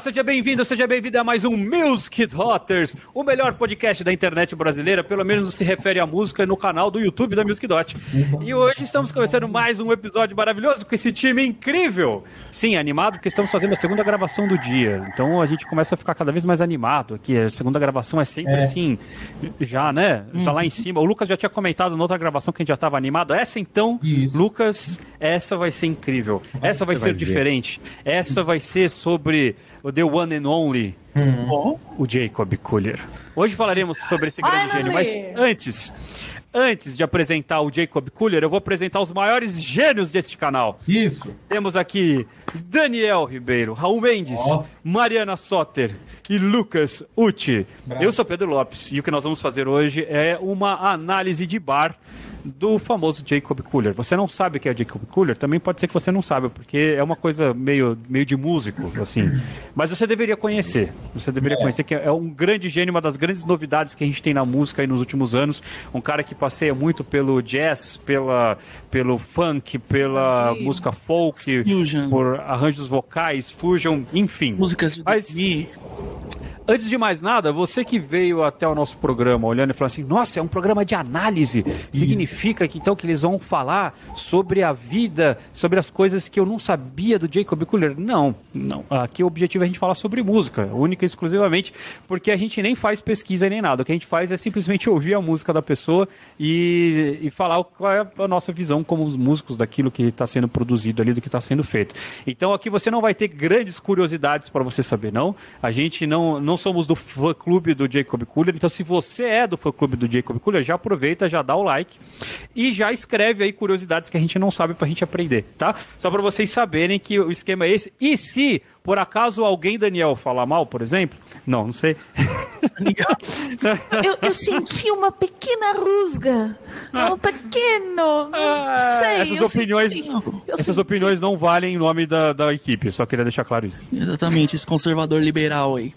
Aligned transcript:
seja 0.00 0.22
bem-vindo, 0.22 0.64
seja 0.64 0.86
bem-vindo 0.86 1.18
a 1.18 1.22
mais 1.22 1.44
um 1.44 1.54
Music 1.54 2.24
Dotters, 2.24 2.96
o 3.12 3.22
melhor 3.22 3.52
podcast 3.52 4.02
da 4.02 4.10
internet 4.10 4.56
brasileira, 4.56 5.04
pelo 5.04 5.22
menos 5.26 5.52
se 5.52 5.62
refere 5.62 6.00
à 6.00 6.06
música 6.06 6.46
no 6.46 6.56
canal 6.56 6.90
do 6.90 6.98
YouTube 6.98 7.36
da 7.36 7.44
Music 7.44 7.66
Dot. 7.66 7.98
E 8.40 8.54
hoje 8.54 8.84
estamos 8.84 9.12
começando 9.12 9.46
mais 9.46 9.78
um 9.78 9.92
episódio 9.92 10.34
maravilhoso 10.34 10.86
com 10.86 10.94
esse 10.94 11.12
time 11.12 11.44
incrível. 11.44 12.24
Sim, 12.50 12.76
animado 12.76 13.14
porque 13.14 13.28
estamos 13.28 13.50
fazendo 13.50 13.74
a 13.74 13.76
segunda 13.76 14.02
gravação 14.02 14.48
do 14.48 14.56
dia. 14.56 15.06
Então 15.12 15.42
a 15.42 15.44
gente 15.44 15.66
começa 15.66 15.94
a 15.94 15.98
ficar 15.98 16.14
cada 16.14 16.32
vez 16.32 16.46
mais 16.46 16.62
animado 16.62 17.14
aqui. 17.14 17.36
A 17.36 17.50
segunda 17.50 17.78
gravação 17.78 18.18
é 18.18 18.24
sempre 18.24 18.54
é. 18.54 18.62
assim, 18.62 18.98
já, 19.60 19.92
né? 19.92 20.24
Já 20.32 20.50
lá 20.50 20.64
em 20.64 20.70
cima. 20.70 20.98
O 21.00 21.04
Lucas 21.04 21.28
já 21.28 21.36
tinha 21.36 21.50
comentado 21.50 21.94
na 21.94 22.02
outra 22.02 22.16
gravação 22.16 22.54
que 22.54 22.62
a 22.62 22.64
gente 22.64 22.68
já 22.68 22.74
estava 22.74 22.96
animado. 22.96 23.34
Essa 23.34 23.60
então, 23.60 24.00
Isso. 24.02 24.36
Lucas, 24.38 24.98
essa 25.18 25.58
vai 25.58 25.70
ser 25.70 25.88
incrível. 25.88 26.40
Essa 26.62 26.86
vai 26.86 26.96
ser 26.96 27.12
diferente. 27.12 27.78
Essa 28.02 28.42
vai 28.42 28.58
ser 28.58 28.88
sobre 28.88 29.56
o 29.90 29.92
The 29.92 30.04
One 30.04 30.36
and 30.36 30.48
Only, 30.48 30.94
hum. 31.16 31.76
o 31.98 32.06
Jacob 32.08 32.56
Collier. 32.58 33.00
Hoje 33.34 33.56
falaremos 33.56 33.98
sobre 33.98 34.28
esse 34.28 34.40
grande 34.40 34.72
gênio, 34.72 34.92
mas 34.92 35.08
antes, 35.36 35.92
antes 36.54 36.96
de 36.96 37.02
apresentar 37.02 37.60
o 37.60 37.72
Jacob 37.72 38.08
Collier, 38.10 38.44
eu 38.44 38.48
vou 38.48 38.58
apresentar 38.58 39.00
os 39.00 39.12
maiores 39.12 39.60
gênios 39.60 40.12
deste 40.12 40.38
canal. 40.38 40.78
Isso. 40.86 41.34
Temos 41.48 41.76
aqui 41.76 42.24
Daniel 42.54 43.24
Ribeiro, 43.24 43.72
Raul 43.72 44.00
Mendes, 44.00 44.40
oh. 44.46 44.62
Mariana 44.84 45.36
Soter 45.36 45.96
e 46.28 46.38
Lucas 46.38 47.02
Uti. 47.16 47.66
Eu 48.00 48.12
sou 48.12 48.24
Pedro 48.24 48.48
Lopes 48.48 48.92
e 48.92 49.00
o 49.00 49.02
que 49.02 49.10
nós 49.10 49.24
vamos 49.24 49.40
fazer 49.40 49.66
hoje 49.66 50.06
é 50.08 50.38
uma 50.40 50.92
análise 50.92 51.48
de 51.48 51.58
bar 51.58 51.98
do 52.44 52.78
famoso 52.78 53.22
Jacob 53.26 53.60
Cooler. 53.62 53.94
Você 53.94 54.16
não 54.16 54.28
sabe 54.28 54.58
o 54.58 54.60
que 54.60 54.68
é 54.68 54.76
Jacob 54.76 55.02
Cooler? 55.10 55.36
Também 55.36 55.60
pode 55.60 55.80
ser 55.80 55.86
que 55.86 55.94
você 55.94 56.10
não 56.10 56.22
saiba, 56.22 56.50
porque 56.50 56.94
é 56.96 57.02
uma 57.02 57.16
coisa 57.16 57.52
meio, 57.54 57.96
meio 58.08 58.24
de 58.24 58.36
músico, 58.36 58.82
assim. 59.00 59.30
Mas 59.74 59.90
você 59.90 60.06
deveria 60.06 60.36
conhecer. 60.36 60.92
Você 61.14 61.30
deveria 61.30 61.56
é. 61.56 61.60
conhecer 61.60 61.84
que 61.84 61.94
é 61.94 62.10
um 62.10 62.28
grande 62.28 62.68
gênio, 62.68 62.92
uma 62.92 63.00
das 63.00 63.16
grandes 63.16 63.44
novidades 63.44 63.94
que 63.94 64.04
a 64.04 64.06
gente 64.06 64.22
tem 64.22 64.34
na 64.34 64.44
música 64.44 64.82
aí 64.82 64.86
nos 64.86 65.00
últimos 65.00 65.34
anos. 65.34 65.62
Um 65.92 66.00
cara 66.00 66.22
que 66.22 66.34
passeia 66.34 66.74
muito 66.74 67.04
pelo 67.04 67.40
jazz, 67.42 67.96
pela, 67.96 68.58
pelo 68.90 69.18
funk, 69.18 69.78
pela 69.78 70.54
música 70.54 70.92
folk, 70.92 71.64
fusion. 71.64 72.08
por 72.08 72.40
arranjos 72.40 72.86
vocais, 72.88 73.50
fusion, 73.50 74.02
enfim. 74.12 74.54
Músicas 74.54 74.96
de 74.96 75.02
Mas, 75.04 75.34
Antes 76.70 76.88
de 76.88 76.96
mais 76.96 77.20
nada, 77.20 77.50
você 77.50 77.84
que 77.84 77.98
veio 77.98 78.44
até 78.44 78.64
o 78.64 78.76
nosso 78.76 78.96
programa 78.96 79.44
olhando 79.48 79.70
e 79.70 79.72
falando 79.72 79.90
assim, 79.90 80.04
nossa, 80.04 80.38
é 80.38 80.42
um 80.42 80.46
programa 80.46 80.84
de 80.84 80.94
análise. 80.94 81.64
Isso. 81.66 81.88
Significa 81.90 82.68
que 82.68 82.78
então 82.78 82.94
que 82.94 83.04
eles 83.04 83.22
vão 83.22 83.40
falar 83.40 83.92
sobre 84.14 84.62
a 84.62 84.72
vida, 84.72 85.36
sobre 85.52 85.80
as 85.80 85.90
coisas 85.90 86.28
que 86.28 86.38
eu 86.38 86.46
não 86.46 86.60
sabia 86.60 87.18
do 87.18 87.28
Jacob 87.28 87.60
Cooler? 87.64 87.98
Não, 87.98 88.36
não. 88.54 88.84
Aqui 88.88 89.24
o 89.24 89.26
objetivo 89.26 89.64
é 89.64 89.66
a 89.66 89.66
gente 89.66 89.80
falar 89.80 89.96
sobre 89.96 90.22
música, 90.22 90.66
única 90.72 91.04
e 91.04 91.06
exclusivamente, 91.06 91.74
porque 92.06 92.30
a 92.30 92.36
gente 92.36 92.62
nem 92.62 92.76
faz 92.76 93.00
pesquisa 93.00 93.48
nem 93.48 93.60
nada. 93.60 93.82
O 93.82 93.84
que 93.84 93.90
a 93.90 93.94
gente 93.96 94.06
faz 94.06 94.30
é 94.30 94.36
simplesmente 94.36 94.88
ouvir 94.88 95.14
a 95.14 95.20
música 95.20 95.52
da 95.52 95.60
pessoa 95.60 96.06
e, 96.38 97.18
e 97.20 97.30
falar 97.30 97.64
qual 97.64 97.92
é 97.92 98.06
a 98.16 98.28
nossa 98.28 98.52
visão 98.52 98.84
como 98.84 99.10
músicos 99.18 99.56
daquilo 99.56 99.90
que 99.90 100.04
está 100.04 100.24
sendo 100.24 100.46
produzido 100.46 101.02
ali, 101.02 101.12
do 101.12 101.20
que 101.20 101.26
está 101.26 101.40
sendo 101.40 101.64
feito. 101.64 101.96
Então 102.24 102.52
aqui 102.52 102.70
você 102.70 102.92
não 102.92 103.00
vai 103.00 103.12
ter 103.12 103.26
grandes 103.26 103.80
curiosidades 103.80 104.48
para 104.48 104.62
você 104.62 104.84
saber, 104.84 105.12
não. 105.12 105.34
A 105.60 105.72
gente 105.72 106.06
não, 106.06 106.40
não 106.40 106.59
somos 106.60 106.86
do 106.86 106.94
fã 106.94 107.34
clube 107.34 107.74
do 107.74 107.90
Jacob 107.90 108.24
Cooler, 108.24 108.54
então 108.54 108.70
se 108.70 108.82
você 108.82 109.24
é 109.24 109.46
do 109.46 109.56
fã 109.56 109.72
clube 109.72 109.96
do 109.96 110.10
Jacob 110.10 110.38
Cooler, 110.38 110.62
já 110.62 110.74
aproveita, 110.74 111.28
já 111.28 111.42
dá 111.42 111.54
o 111.56 111.62
like 111.62 111.98
e 112.54 112.72
já 112.72 112.92
escreve 112.92 113.44
aí 113.44 113.52
curiosidades 113.52 114.10
que 114.10 114.16
a 114.16 114.20
gente 114.20 114.38
não 114.38 114.50
sabe 114.50 114.74
pra 114.74 114.86
gente 114.86 115.04
aprender, 115.04 115.44
tá? 115.56 115.74
Só 115.98 116.10
para 116.10 116.22
vocês 116.22 116.50
saberem 116.50 116.98
que 116.98 117.18
o 117.18 117.30
esquema 117.30 117.64
é 117.64 117.70
esse. 117.70 117.92
E 118.00 118.16
se 118.16 118.62
por 118.82 118.98
acaso 118.98 119.44
alguém, 119.44 119.78
Daniel, 119.78 120.16
falar 120.16 120.46
mal, 120.46 120.64
por 120.64 120.80
exemplo? 120.80 121.18
Não, 121.46 121.66
não 121.66 121.72
sei. 121.72 121.96
eu, 124.04 124.18
eu, 124.22 124.32
senti 124.32 124.90
uma 124.90 125.12
pequena 125.12 125.74
rusga. 125.74 126.58
Um 126.92 127.18
pequeno. 127.18 128.28
Não 128.28 128.30
ah, 128.32 129.00
sei. 129.00 129.16
Essas 129.20 129.40
opiniões, 129.42 129.92
essas 130.48 130.78
opiniões 130.78 131.20
não 131.20 131.36
valem 131.36 131.74
em 131.74 131.78
nome 131.78 132.06
da, 132.06 132.32
da 132.32 132.54
equipe. 132.54 132.90
Só 132.90 133.04
queria 133.04 133.24
deixar 133.24 133.44
claro 133.44 133.66
isso. 133.66 133.86
Exatamente, 133.92 134.56
esse 134.56 134.66
conservador 134.66 135.22
liberal 135.22 135.76
aí. 135.76 135.94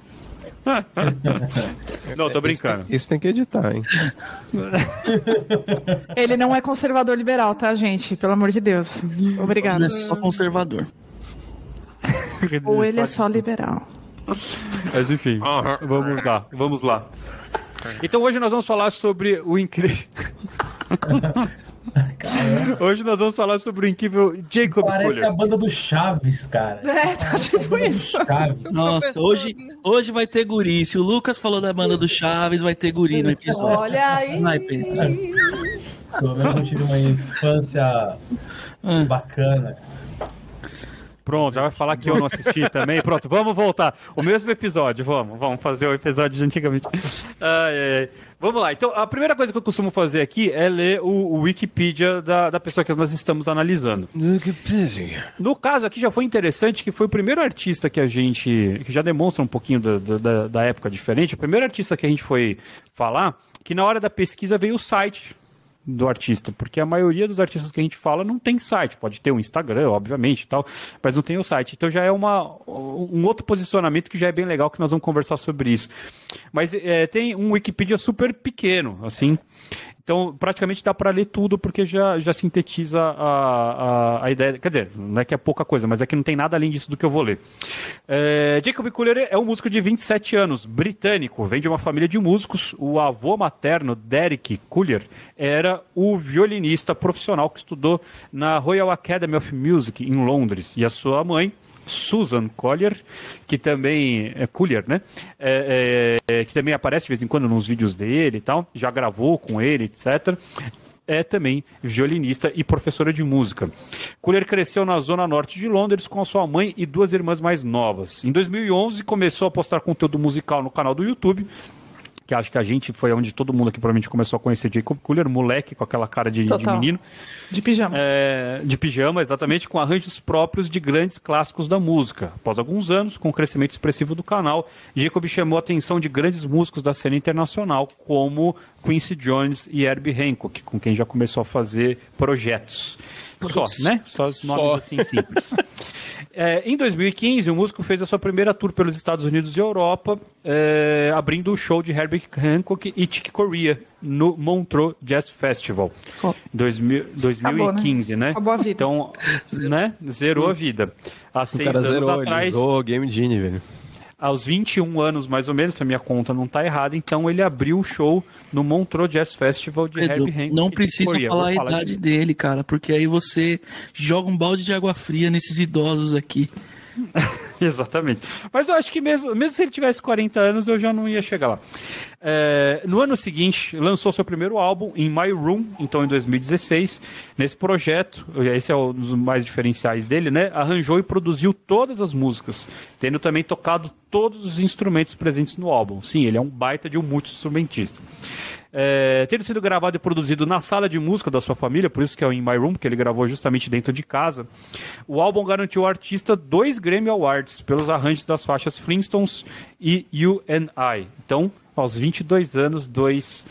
Não, 2.18 2.30
tô 2.30 2.40
brincando. 2.40 2.84
Isso, 2.84 2.96
isso, 2.96 3.10
tem 3.10 3.20
que 3.20 3.28
editar, 3.28 3.76
hein? 3.76 3.84
Ele 6.16 6.38
não 6.38 6.56
é 6.56 6.62
conservador 6.62 7.18
liberal, 7.18 7.54
tá, 7.54 7.76
gente? 7.76 8.16
Pelo 8.16 8.34
amor 8.34 8.52
de 8.52 8.62
Deus. 8.62 9.04
Obrigado. 9.42 9.78
Ele 9.78 9.86
é 9.86 9.90
só 9.90 10.16
conservador. 10.16 10.86
Ou 12.66 12.84
ele 12.84 13.00
é 13.00 13.06
só 13.06 13.28
liberal. 13.28 13.88
Mas 14.94 15.10
enfim, 15.10 15.40
vamos 15.82 16.24
lá, 16.24 16.46
vamos 16.52 16.82
lá. 16.82 17.06
Então 18.02 18.22
hoje 18.22 18.40
nós 18.40 18.52
vamos 18.52 18.66
falar 18.66 18.92
sobre 18.92 19.42
o 19.42 19.58
incrível. 19.58 20.08
Hoje 22.80 23.04
nós 23.04 23.20
vamos 23.20 23.36
falar 23.36 23.60
sobre 23.60 23.86
o 23.86 23.90
incrível 23.90 24.34
Jacob 24.50 24.86
Parece 24.86 25.10
Collier. 25.10 25.28
a 25.28 25.32
banda 25.32 25.58
do 25.58 25.70
Chaves, 25.70 26.46
cara. 26.46 26.82
É, 26.84 27.16
tá 27.16 27.38
tipo 27.38 27.78
isso. 27.78 28.18
Nossa, 28.72 29.20
hoje, 29.20 29.56
hoje 29.84 30.12
vai 30.12 30.26
ter 30.26 30.46
guri. 30.46 30.86
Se 30.86 30.98
o 30.98 31.04
Lucas 31.04 31.38
falou 31.38 31.60
da 31.60 31.74
banda 31.74 31.98
do 31.98 32.08
Chaves, 32.08 32.62
vai 32.62 32.74
ter 32.74 32.92
guri 32.92 33.22
no 33.22 33.32
episódio. 33.32 33.80
Olha 33.80 34.16
aí. 34.16 34.40
Vai, 34.40 34.60
Pedro. 34.60 34.94
Pelo 36.20 36.36
menos 36.36 36.56
eu 36.56 36.64
tive 36.64 36.84
uma 36.84 37.00
infância 37.00 38.18
ah. 38.84 39.04
bacana. 39.08 39.78
Pronto, 41.24 41.54
já 41.54 41.62
vai 41.62 41.72
falar 41.72 41.96
que 41.98 42.10
eu 42.10 42.18
não 42.18 42.26
assisti 42.26 42.68
também. 42.72 43.02
Pronto, 43.02 43.30
vamos 43.30 43.56
voltar. 43.56 43.96
O 44.16 44.22
mesmo 44.22 44.52
episódio, 44.52 45.06
vamos, 45.06 45.40
vamos 45.40 45.62
fazer 45.62 45.88
o 45.88 45.94
episódio 45.94 46.38
de 46.38 46.44
antigamente. 46.44 46.88
Ai, 47.40 47.74
ai. 48.00 48.10
Vamos 48.40 48.62
lá. 48.62 48.74
Então, 48.74 48.92
a 48.94 49.08
primeira 49.08 49.38
coisa 49.38 49.54
que 49.54 49.58
eu 49.58 49.62
costumo 49.62 49.90
fazer 49.90 50.20
aqui 50.20 50.52
é 50.52 50.68
ler 50.68 51.00
o, 51.02 51.08
o 51.08 51.40
Wikipedia 51.42 52.22
da, 52.22 52.50
da 52.50 52.60
pessoa 52.60 52.84
que 52.84 52.94
nós 52.94 53.14
estamos 53.14 53.48
analisando. 53.48 54.10
Wikipedia. 54.14 55.24
No 55.40 55.56
caso 55.56 55.86
aqui 55.86 56.00
já 56.00 56.12
foi 56.12 56.26
interessante 56.26 56.84
que 56.84 56.92
foi 56.92 57.06
o 57.06 57.10
primeiro 57.10 57.42
artista 57.42 57.90
que 57.90 58.02
a 58.02 58.06
gente. 58.06 58.82
que 58.86 58.92
já 58.92 59.02
demonstra 59.02 59.42
um 59.42 59.48
pouquinho 59.48 59.80
da, 59.80 59.98
da, 59.98 60.48
da 60.50 60.64
época 60.64 60.90
diferente. 60.90 61.36
O 61.36 61.38
primeiro 61.38 61.66
artista 61.66 61.96
que 61.96 62.06
a 62.06 62.10
gente 62.10 62.22
foi 62.22 62.58
falar, 62.94 63.38
que 63.64 63.74
na 63.74 63.86
hora 63.86 64.00
da 64.00 64.10
pesquisa 64.10 64.58
veio 64.58 64.76
o 64.76 64.80
site 64.80 65.34
do 65.86 66.08
artista, 66.08 66.52
porque 66.52 66.80
a 66.80 66.86
maioria 66.86 67.28
dos 67.28 67.40
artistas 67.40 67.70
que 67.70 67.80
a 67.80 67.84
gente 67.84 67.98
fala 67.98 68.24
não 68.24 68.40
tem 68.40 68.58
site, 68.58 68.96
pode 68.96 69.20
ter 69.20 69.32
um 69.32 69.40
Instagram, 69.40 69.90
obviamente, 69.90 70.48
tal, 70.48 70.66
mas 71.02 71.16
não 71.16 71.24
tem 71.24 71.38
o 71.38 71.44
site. 71.44 71.74
Então 71.76 71.90
já 71.90 72.04
é 72.04 72.12
uma, 72.12 72.56
um 72.66 73.26
outro 73.26 73.46
posicionamento 73.46 74.10
que 74.10 74.18
já 74.18 74.28
é 74.28 74.32
bem 74.32 74.46
legal 74.46 74.70
que 74.70 74.80
nós 74.80 74.92
vamos 74.92 75.04
conversar 75.04 75.36
sobre 75.38 75.72
isso. 75.72 75.90
Mas 76.52 76.74
é, 76.74 77.06
tem 77.08 77.36
um 77.36 77.52
Wikipedia 77.52 77.98
super 77.98 78.34
pequeno, 78.34 79.00
assim, 79.04 79.38
então, 80.04 80.36
praticamente 80.38 80.84
dá 80.84 80.94
para 80.94 81.12
ler 81.12 81.26
tudo, 81.26 81.58
porque 81.58 81.86
já, 81.86 82.20
já 82.20 82.34
sintetiza 82.34 83.00
a, 83.00 83.12
a, 84.22 84.26
a, 84.26 84.32
ideia. 84.32 84.60
Quer 84.60 84.68
dizer, 84.68 84.92
não 84.94 85.22
é 85.22 85.24
que 85.24 85.34
é 85.34 85.38
pouca 85.38 85.64
coisa, 85.64 85.88
mas 85.88 86.02
é 86.02 86.06
que 86.06 86.14
não 86.14 86.24
tem 86.24 86.36
nada 86.36 86.58
além 86.58 86.70
disso 86.70 86.90
do 86.90 86.98
que 86.98 87.06
eu 87.06 87.10
vou 87.10 87.22
ler. 87.22 87.40
É, 88.06 88.62
Jacob 88.64 88.92
Collier 88.92 89.30
é 89.32 89.38
um 89.38 89.46
músico 89.46 89.70
de 89.70 89.80
27 89.80 90.36
anos, 90.36 90.66
britânico, 90.66 91.46
vem 91.46 91.62
de 91.62 91.70
uma 91.70 91.78
família 91.78 92.08
de 92.08 92.20
músicos. 92.20 92.76
O 92.78 93.00
avô 93.00 93.38
materno, 93.38 93.96
Derek 93.96 94.60
Collier, 94.68 95.08
era 95.38 95.82
o 95.96 96.18
violinista 96.18 96.94
profissional 96.94 97.50
que 97.50 97.60
estudou 97.60 98.02
na 98.32 98.58
Royal 98.58 98.92
Academy 98.92 99.38
of 99.38 99.56
Music 99.56 100.04
em 100.04 100.26
Londres. 100.26 100.74
E 100.76 100.84
a 100.84 100.90
sua 100.90 101.24
mãe, 101.24 101.54
Susan 101.86 102.48
Collier, 102.50 102.96
que 103.48 103.58
também 103.58 104.32
é 104.36 104.48
Collier, 104.48 104.84
né? 104.88 105.02
É, 105.40 106.18
é, 106.28 106.46
que 106.46 106.54
também 106.54 106.74
aparece 106.74 107.06
de 107.06 107.10
vez 107.10 107.24
em 107.24 107.28
quando 107.28 107.48
nos 107.48 107.68
vídeos 107.68 107.96
dele 107.96 108.38
e 108.38 108.42
tal, 108.42 108.70
já 108.74 108.90
gravou 108.92 109.38
com 109.38 109.62
ele, 109.62 109.86
etc. 109.86 110.38
É 111.06 111.22
também 111.22 111.64
violinista 111.82 112.52
e 112.56 112.64
professora 112.64 113.12
de 113.12 113.24
música. 113.24 113.70
Collier 114.22 114.46
cresceu 114.46 114.86
na 114.86 115.00
zona 115.00 115.28
norte 115.28 115.60
de 115.60 115.68
Londres 115.68 116.08
com 116.08 116.24
sua 116.24 116.48
mãe 116.48 116.74
e 116.78 116.86
duas 116.86 117.12
irmãs 117.12 117.42
mais 117.42 117.64
novas. 117.64 118.24
Em 118.24 118.32
2011 118.32 119.04
começou 119.04 119.48
a 119.48 119.52
postar 119.52 119.82
conteúdo 119.82 120.18
musical 120.18 120.64
no 120.64 120.72
canal 120.72 120.96
do 120.96 121.04
YouTube 121.04 121.46
que 122.26 122.34
acho 122.34 122.52
que 122.52 122.58
a 122.58 122.64
gente 122.64 122.94
foi 122.94 123.12
onde 123.12 123.34
todo 123.34 123.54
mundo 123.54 123.70
aqui 123.70 123.80
provavelmente 123.80 124.10
começou 124.10 124.38
a 124.38 124.40
conhecer 124.40 124.72
Jacob 124.74 124.98
Cooler, 125.02 125.28
moleque 125.28 125.76
com 125.76 125.84
aquela 125.84 126.08
cara 126.08 126.32
de, 126.32 126.46
de 126.46 126.66
menino. 126.66 127.00
De 127.52 127.62
pijama. 127.62 127.96
É, 127.98 128.62
de 128.64 128.78
pijama, 128.78 129.22
exatamente, 129.22 129.68
com 129.68 129.80
arranjos 129.80 130.20
próprios 130.20 130.70
de 130.70 130.80
grandes 130.80 131.18
clássicos 131.18 131.68
da 131.68 131.80
música. 131.80 132.32
Após 132.36 132.58
alguns 132.58 132.90
anos, 132.90 133.18
com 133.18 133.30
o 133.30 133.34
crescimento 133.34 133.72
expressivo 133.72 134.16
do 134.16 134.24
canal, 134.24 134.70
Jacob 134.96 135.26
chamou 135.28 135.58
a 135.58 135.60
atenção 135.60 136.00
de 136.00 136.08
grandes 136.08 136.46
músicos 136.46 136.82
da 136.82 136.94
cena 136.94 137.16
internacional, 137.16 137.88
como 138.06 138.56
Quincy 138.84 139.16
Jones 139.16 139.68
e 139.72 139.84
Herbie 139.86 140.12
Hancock, 140.12 140.64
com 140.64 140.80
quem 140.80 140.96
já 140.96 141.06
começou 141.06 141.42
a 141.42 141.46
fazer 141.46 141.98
projetos. 142.18 142.98
Só, 143.50 143.64
né? 143.84 144.02
Só 144.06 144.24
os 144.24 144.44
nomes 144.44 144.64
Só. 144.64 144.76
assim 144.76 145.04
simples. 145.04 145.54
É, 146.36 146.64
em 146.66 146.76
2015, 146.76 147.52
o 147.52 147.56
músico 147.56 147.84
fez 147.84 148.02
a 148.02 148.08
sua 148.08 148.18
primeira 148.18 148.56
tour 148.56 148.74
pelos 148.74 148.96
Estados 148.96 149.24
Unidos 149.24 149.56
e 149.56 149.60
Europa, 149.60 150.20
é, 150.44 151.12
abrindo 151.16 151.54
o 151.54 151.56
show 151.56 151.84
de 151.84 151.92
Herbie 151.92 152.24
Hancock 152.36 152.92
e 152.98 153.02
Chick 153.02 153.32
Corea 153.32 153.80
no 154.02 154.36
Montreux 154.36 154.96
Jazz 155.00 155.30
Festival. 155.30 155.92
Dois, 156.52 156.80
2015, 156.80 158.14
Acabou, 158.14 158.26
né? 158.26 158.32
Acabou 158.32 158.54
a 158.54 158.58
vida. 158.58 158.70
Então, 158.72 159.14
né? 159.52 159.94
Zerou 160.10 160.50
a 160.50 160.54
vida. 160.54 160.92
Há 161.32 161.46
seis 161.46 161.68
anos 161.70 161.88
zerou, 161.88 162.10
atrás. 162.10 162.56
Ele 162.56 162.84
Game 162.84 163.08
Genie, 163.12 163.40
velho. 163.40 163.62
Aos 164.24 164.46
21 164.46 165.02
anos 165.02 165.28
mais 165.28 165.50
ou 165.50 165.54
menos, 165.54 165.76
se 165.76 165.84
a 165.84 165.86
minha 165.86 166.00
conta 166.00 166.34
não 166.34 166.48
tá 166.48 166.66
errada, 166.66 166.96
então 166.96 167.30
ele 167.30 167.42
abriu 167.42 167.78
o 167.78 167.84
show 167.84 168.24
no 168.54 168.64
Montreux 168.64 169.10
Jazz 169.12 169.36
Festival 169.36 169.90
de 169.90 170.00
Pedro, 170.00 170.24
Hancock. 170.24 170.50
não 170.54 170.70
de 170.70 170.76
precisa 170.76 171.12
Coreia. 171.12 171.28
falar 171.28 171.48
a 171.48 171.54
idade 171.54 171.86
disso. 171.88 172.00
dele, 172.00 172.34
cara, 172.34 172.64
porque 172.64 172.94
aí 172.94 173.06
você 173.06 173.60
joga 173.94 174.30
um 174.30 174.38
balde 174.38 174.64
de 174.64 174.74
água 174.74 174.94
fria 174.94 175.30
nesses 175.30 175.60
idosos 175.60 176.14
aqui. 176.14 176.50
Exatamente. 177.68 178.22
Mas 178.52 178.68
eu 178.68 178.76
acho 178.76 178.92
que 178.92 179.02
mesmo, 179.02 179.34
mesmo 179.34 179.56
se 179.56 179.64
ele 179.64 179.72
tivesse 179.72 180.02
40 180.02 180.40
anos, 180.40 180.68
eu 180.68 180.78
já 180.78 180.92
não 180.92 181.08
ia 181.08 181.22
chegar 181.22 181.48
lá. 181.48 181.60
É, 182.22 182.82
no 182.86 183.02
ano 183.02 183.16
seguinte, 183.16 183.76
lançou 183.78 184.12
seu 184.12 184.24
primeiro 184.24 184.58
álbum, 184.58 184.92
em 184.96 185.10
My 185.10 185.32
Room, 185.32 185.66
então 185.80 186.04
em 186.04 186.08
2016. 186.08 187.02
Nesse 187.38 187.58
projeto, 187.58 188.26
esse 188.54 188.72
é 188.72 188.76
um 188.76 188.94
dos 188.94 189.14
mais 189.14 189.44
diferenciais 189.44 190.06
dele, 190.06 190.32
né? 190.32 190.52
Arranjou 190.54 191.00
e 191.00 191.04
produziu 191.04 191.54
todas 191.54 192.02
as 192.02 192.14
músicas, 192.14 192.68
tendo 193.00 193.20
também 193.20 193.44
tocado 193.44 193.90
todos 194.10 194.46
os 194.46 194.60
instrumentos 194.60 195.16
presentes 195.16 195.58
no 195.58 195.70
álbum. 195.70 196.02
Sim, 196.02 196.26
ele 196.26 196.38
é 196.38 196.42
um 196.42 196.50
baita 196.50 196.90
de 196.90 196.98
um 196.98 197.02
multi-instrumentista. 197.02 198.00
É, 198.76 199.28
tendo 199.28 199.44
sido 199.44 199.62
gravado 199.62 199.96
e 199.96 200.00
produzido 200.00 200.48
na 200.48 200.60
sala 200.60 200.90
de 200.90 200.98
música 200.98 201.30
da 201.30 201.40
sua 201.40 201.54
família, 201.54 201.92
por 201.92 202.02
isso 202.02 202.18
que 202.18 202.24
é 202.24 202.28
o 202.28 202.34
In 202.34 202.42
My 202.42 202.58
Room, 202.58 202.74
que 202.74 202.88
ele 202.88 202.96
gravou 202.96 203.28
justamente 203.28 203.70
dentro 203.70 203.94
de 203.94 204.02
casa, 204.02 204.48
o 205.08 205.22
álbum 205.22 205.44
garantiu 205.44 205.84
ao 205.84 205.90
artista 205.90 206.36
dois 206.36 206.80
Grammy 206.80 207.08
Awards 207.08 207.53
pelos 207.62 207.90
arranjos 207.90 208.26
das 208.26 208.46
faixas 208.46 208.78
Flintstones 208.78 209.46
e 209.80 210.06
You 210.12 210.44
and 210.50 210.68
I. 210.78 211.08
Então, 211.26 211.52
aos 211.76 211.96
22 211.96 212.56
anos, 212.56 212.88
dois 212.88 213.46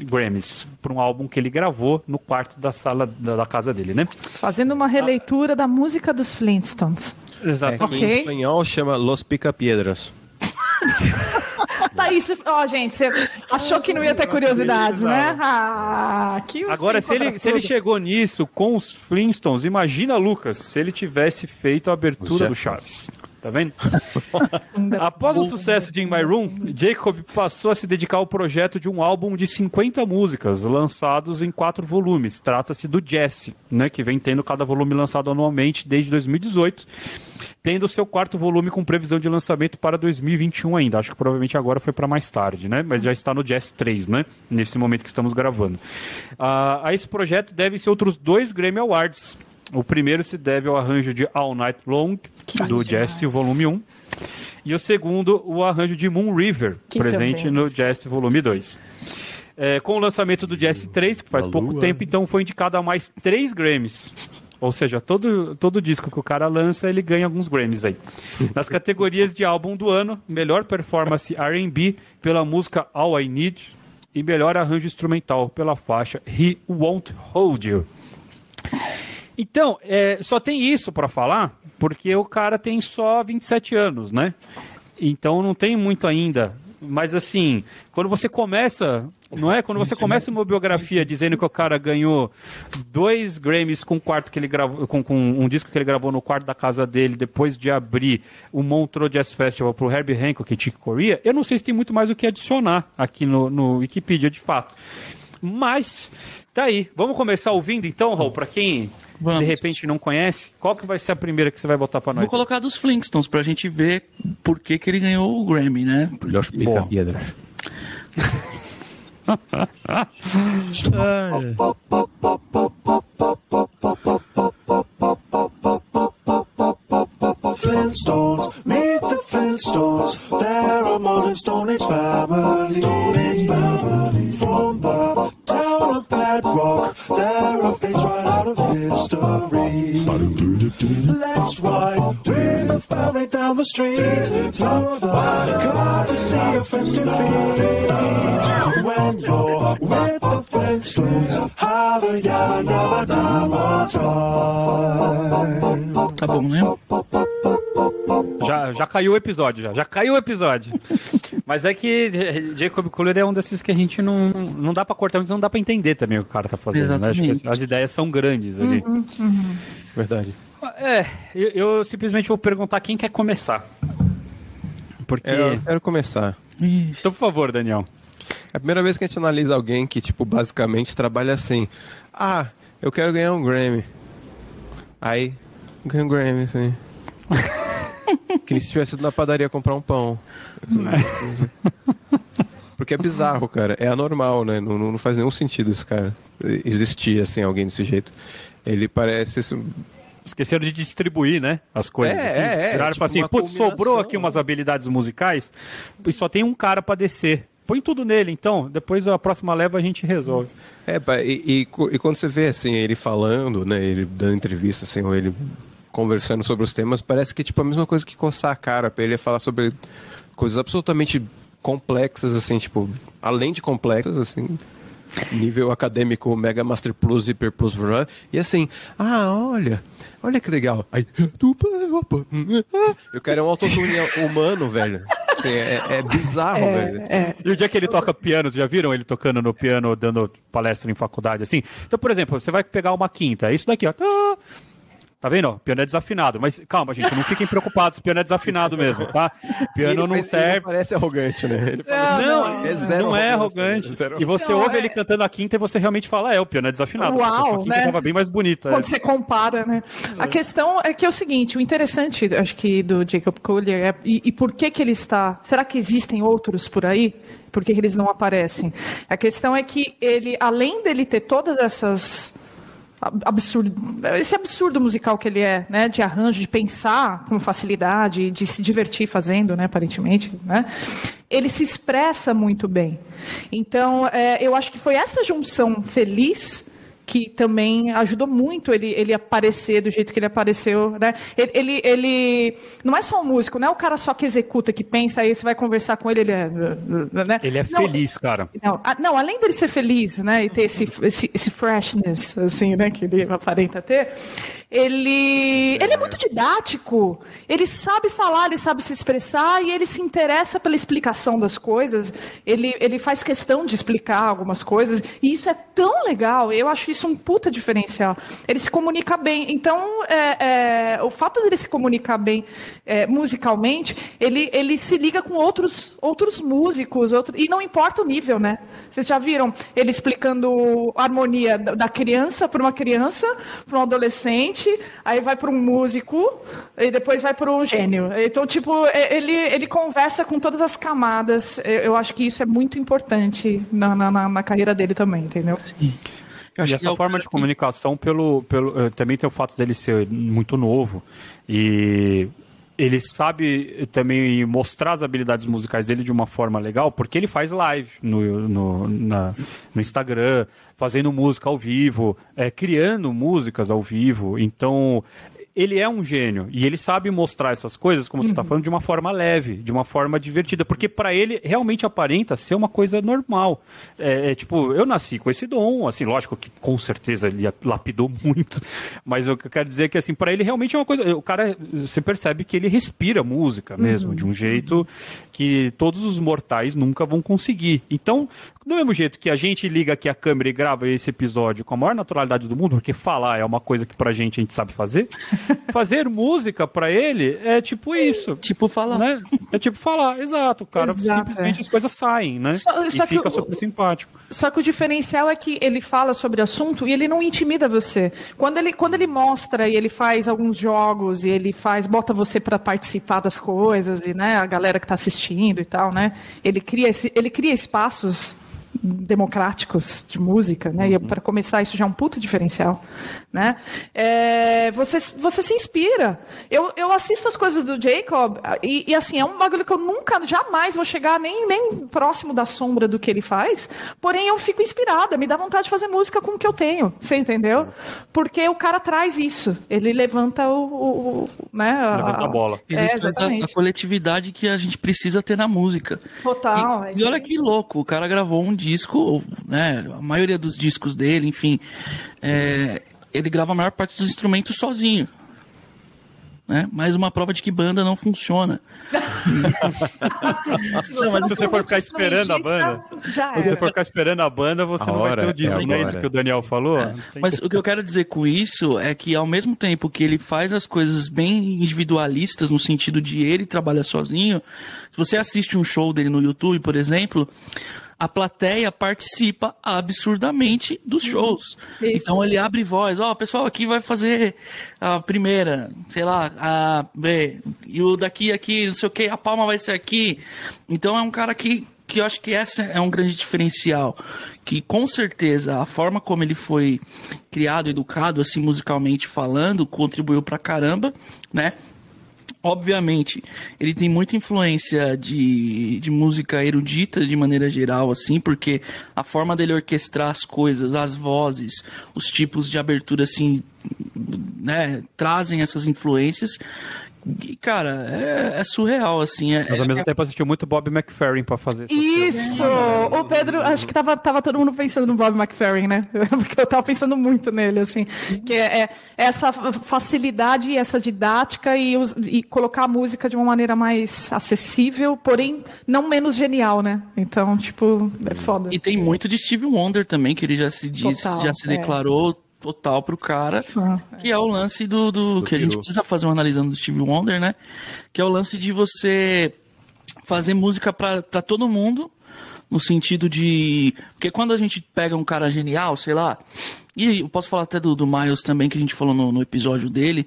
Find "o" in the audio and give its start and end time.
25.38-25.44, 49.72-49.84, 54.74-54.78, 55.46-55.62, 59.96-59.98, 66.18-66.22, 82.16-82.24, 91.44-91.50, 98.52-98.62, 102.10-102.16, 115.40-115.44, 159.12-159.16, 160.14-160.16, 166.18-166.22, 166.28-166.32, 237.50-237.56, 256.40-256.46, 261.08-261.12, 261.58-261.60, 293.70-293.74, 321.02-321.10, 328.02-328.04, 349.26-349.30, 379.28-379.36, 381.12-381.20, 400.64-400.66, 403.28-403.30, 404.60-404.62, 406.40-406.44, 436.32-436.38, 438.48-438.54, 440.48-440.64, 440.64-441.24, 441.24-441.28, 447.80-447.84, 465.26-465.30, 466.06-466.10, 467.46-467.50, 483.10-483.16, 487.82-487.96, 488.86-488.90, 522.44-523.04, 544.18-544.26, 548.04-548.08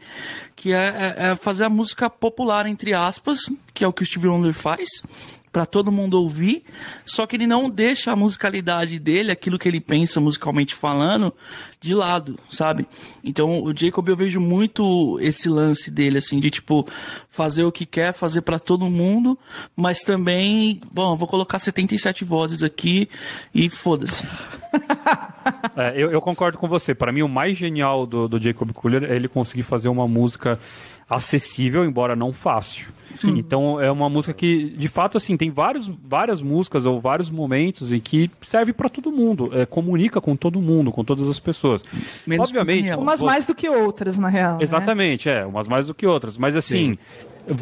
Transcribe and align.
que 0.55 0.71
é, 0.71 1.15
é- 1.17 1.31
é 1.31 1.35
fazer 1.35 1.65
a 1.65 1.69
música 1.69 2.09
popular, 2.09 2.65
entre 2.65 2.93
aspas, 2.93 3.39
que 3.73 3.83
é 3.83 3.87
o 3.87 3.91
que 3.91 4.03
o 4.03 4.05
Steve 4.05 4.29
Wonder 4.29 4.53
faz, 4.53 5.03
pra 5.51 5.65
todo 5.65 5.91
mundo 5.91 6.21
ouvir, 6.21 6.63
só 7.05 7.27
que 7.27 7.35
ele 7.35 7.45
não 7.45 7.69
deixa 7.69 8.11
a 8.11 8.15
musicalidade 8.15 8.97
dele, 8.99 9.31
aquilo 9.31 9.59
que 9.59 9.67
ele 9.67 9.81
pensa 9.81 10.21
musicalmente 10.21 10.73
falando, 10.73 11.33
de 11.79 11.93
lado, 11.93 12.39
sabe? 12.49 12.87
Então, 13.23 13.63
o 13.63 13.75
Jacob 13.75 14.07
eu 14.07 14.15
vejo 14.15 14.39
muito 14.39 15.19
esse 15.19 15.49
lance 15.49 15.91
dele, 15.91 16.19
assim, 16.19 16.39
de 16.39 16.49
tipo, 16.49 16.87
fazer 17.29 17.63
o 17.63 17.71
que 17.71 17.85
quer, 17.85 18.13
fazer 18.13 18.41
pra 18.41 18.59
todo 18.59 18.89
mundo, 18.89 19.37
mas 19.75 20.01
também, 20.01 20.79
bom, 20.91 21.17
vou 21.17 21.27
colocar 21.27 21.59
77 21.59 22.23
vozes 22.23 22.63
aqui 22.63 23.09
e 23.53 23.69
foda-se. 23.69 24.23
É, 25.75 25.93
eu, 25.95 26.11
eu 26.11 26.21
concordo 26.21 26.57
com 26.57 26.67
você. 26.67 26.93
Para 26.93 27.11
mim, 27.11 27.21
o 27.21 27.27
mais 27.27 27.57
genial 27.57 28.05
do, 28.05 28.27
do 28.27 28.39
Jacob 28.39 28.71
Collier 28.73 29.05
é 29.05 29.15
ele 29.15 29.27
conseguir 29.27 29.63
fazer 29.63 29.89
uma 29.89 30.07
música 30.07 30.59
acessível, 31.11 31.83
embora 31.85 32.15
não 32.15 32.31
fácil. 32.31 32.87
Então, 33.25 33.79
é 33.81 33.91
uma 33.91 34.09
música 34.09 34.33
que, 34.33 34.69
de 34.69 34.87
fato, 34.87 35.17
assim, 35.17 35.35
tem 35.35 35.51
vários, 35.51 35.91
várias 36.01 36.41
músicas 36.41 36.85
ou 36.85 36.97
vários 36.97 37.29
momentos 37.29 37.91
em 37.91 37.99
que 37.99 38.31
serve 38.41 38.71
para 38.71 38.87
todo 38.87 39.11
mundo, 39.11 39.49
é, 39.51 39.65
comunica 39.65 40.21
com 40.21 40.33
todo 40.33 40.61
mundo, 40.61 40.93
com 40.93 41.03
todas 41.03 41.27
as 41.27 41.37
pessoas. 41.37 41.83
Menos 42.25 42.47
Obviamente. 42.47 42.89
Umas 42.93 43.19
você- 43.19 43.25
mais 43.25 43.45
do 43.45 43.53
que 43.53 43.67
outras, 43.67 44.17
na 44.17 44.29
real. 44.29 44.53
né? 44.53 44.59
Exatamente, 44.61 45.29
é, 45.29 45.45
umas 45.45 45.67
mais 45.67 45.87
do 45.87 45.93
que 45.93 46.07
outras. 46.07 46.37
Mas 46.37 46.55
assim, 46.55 46.97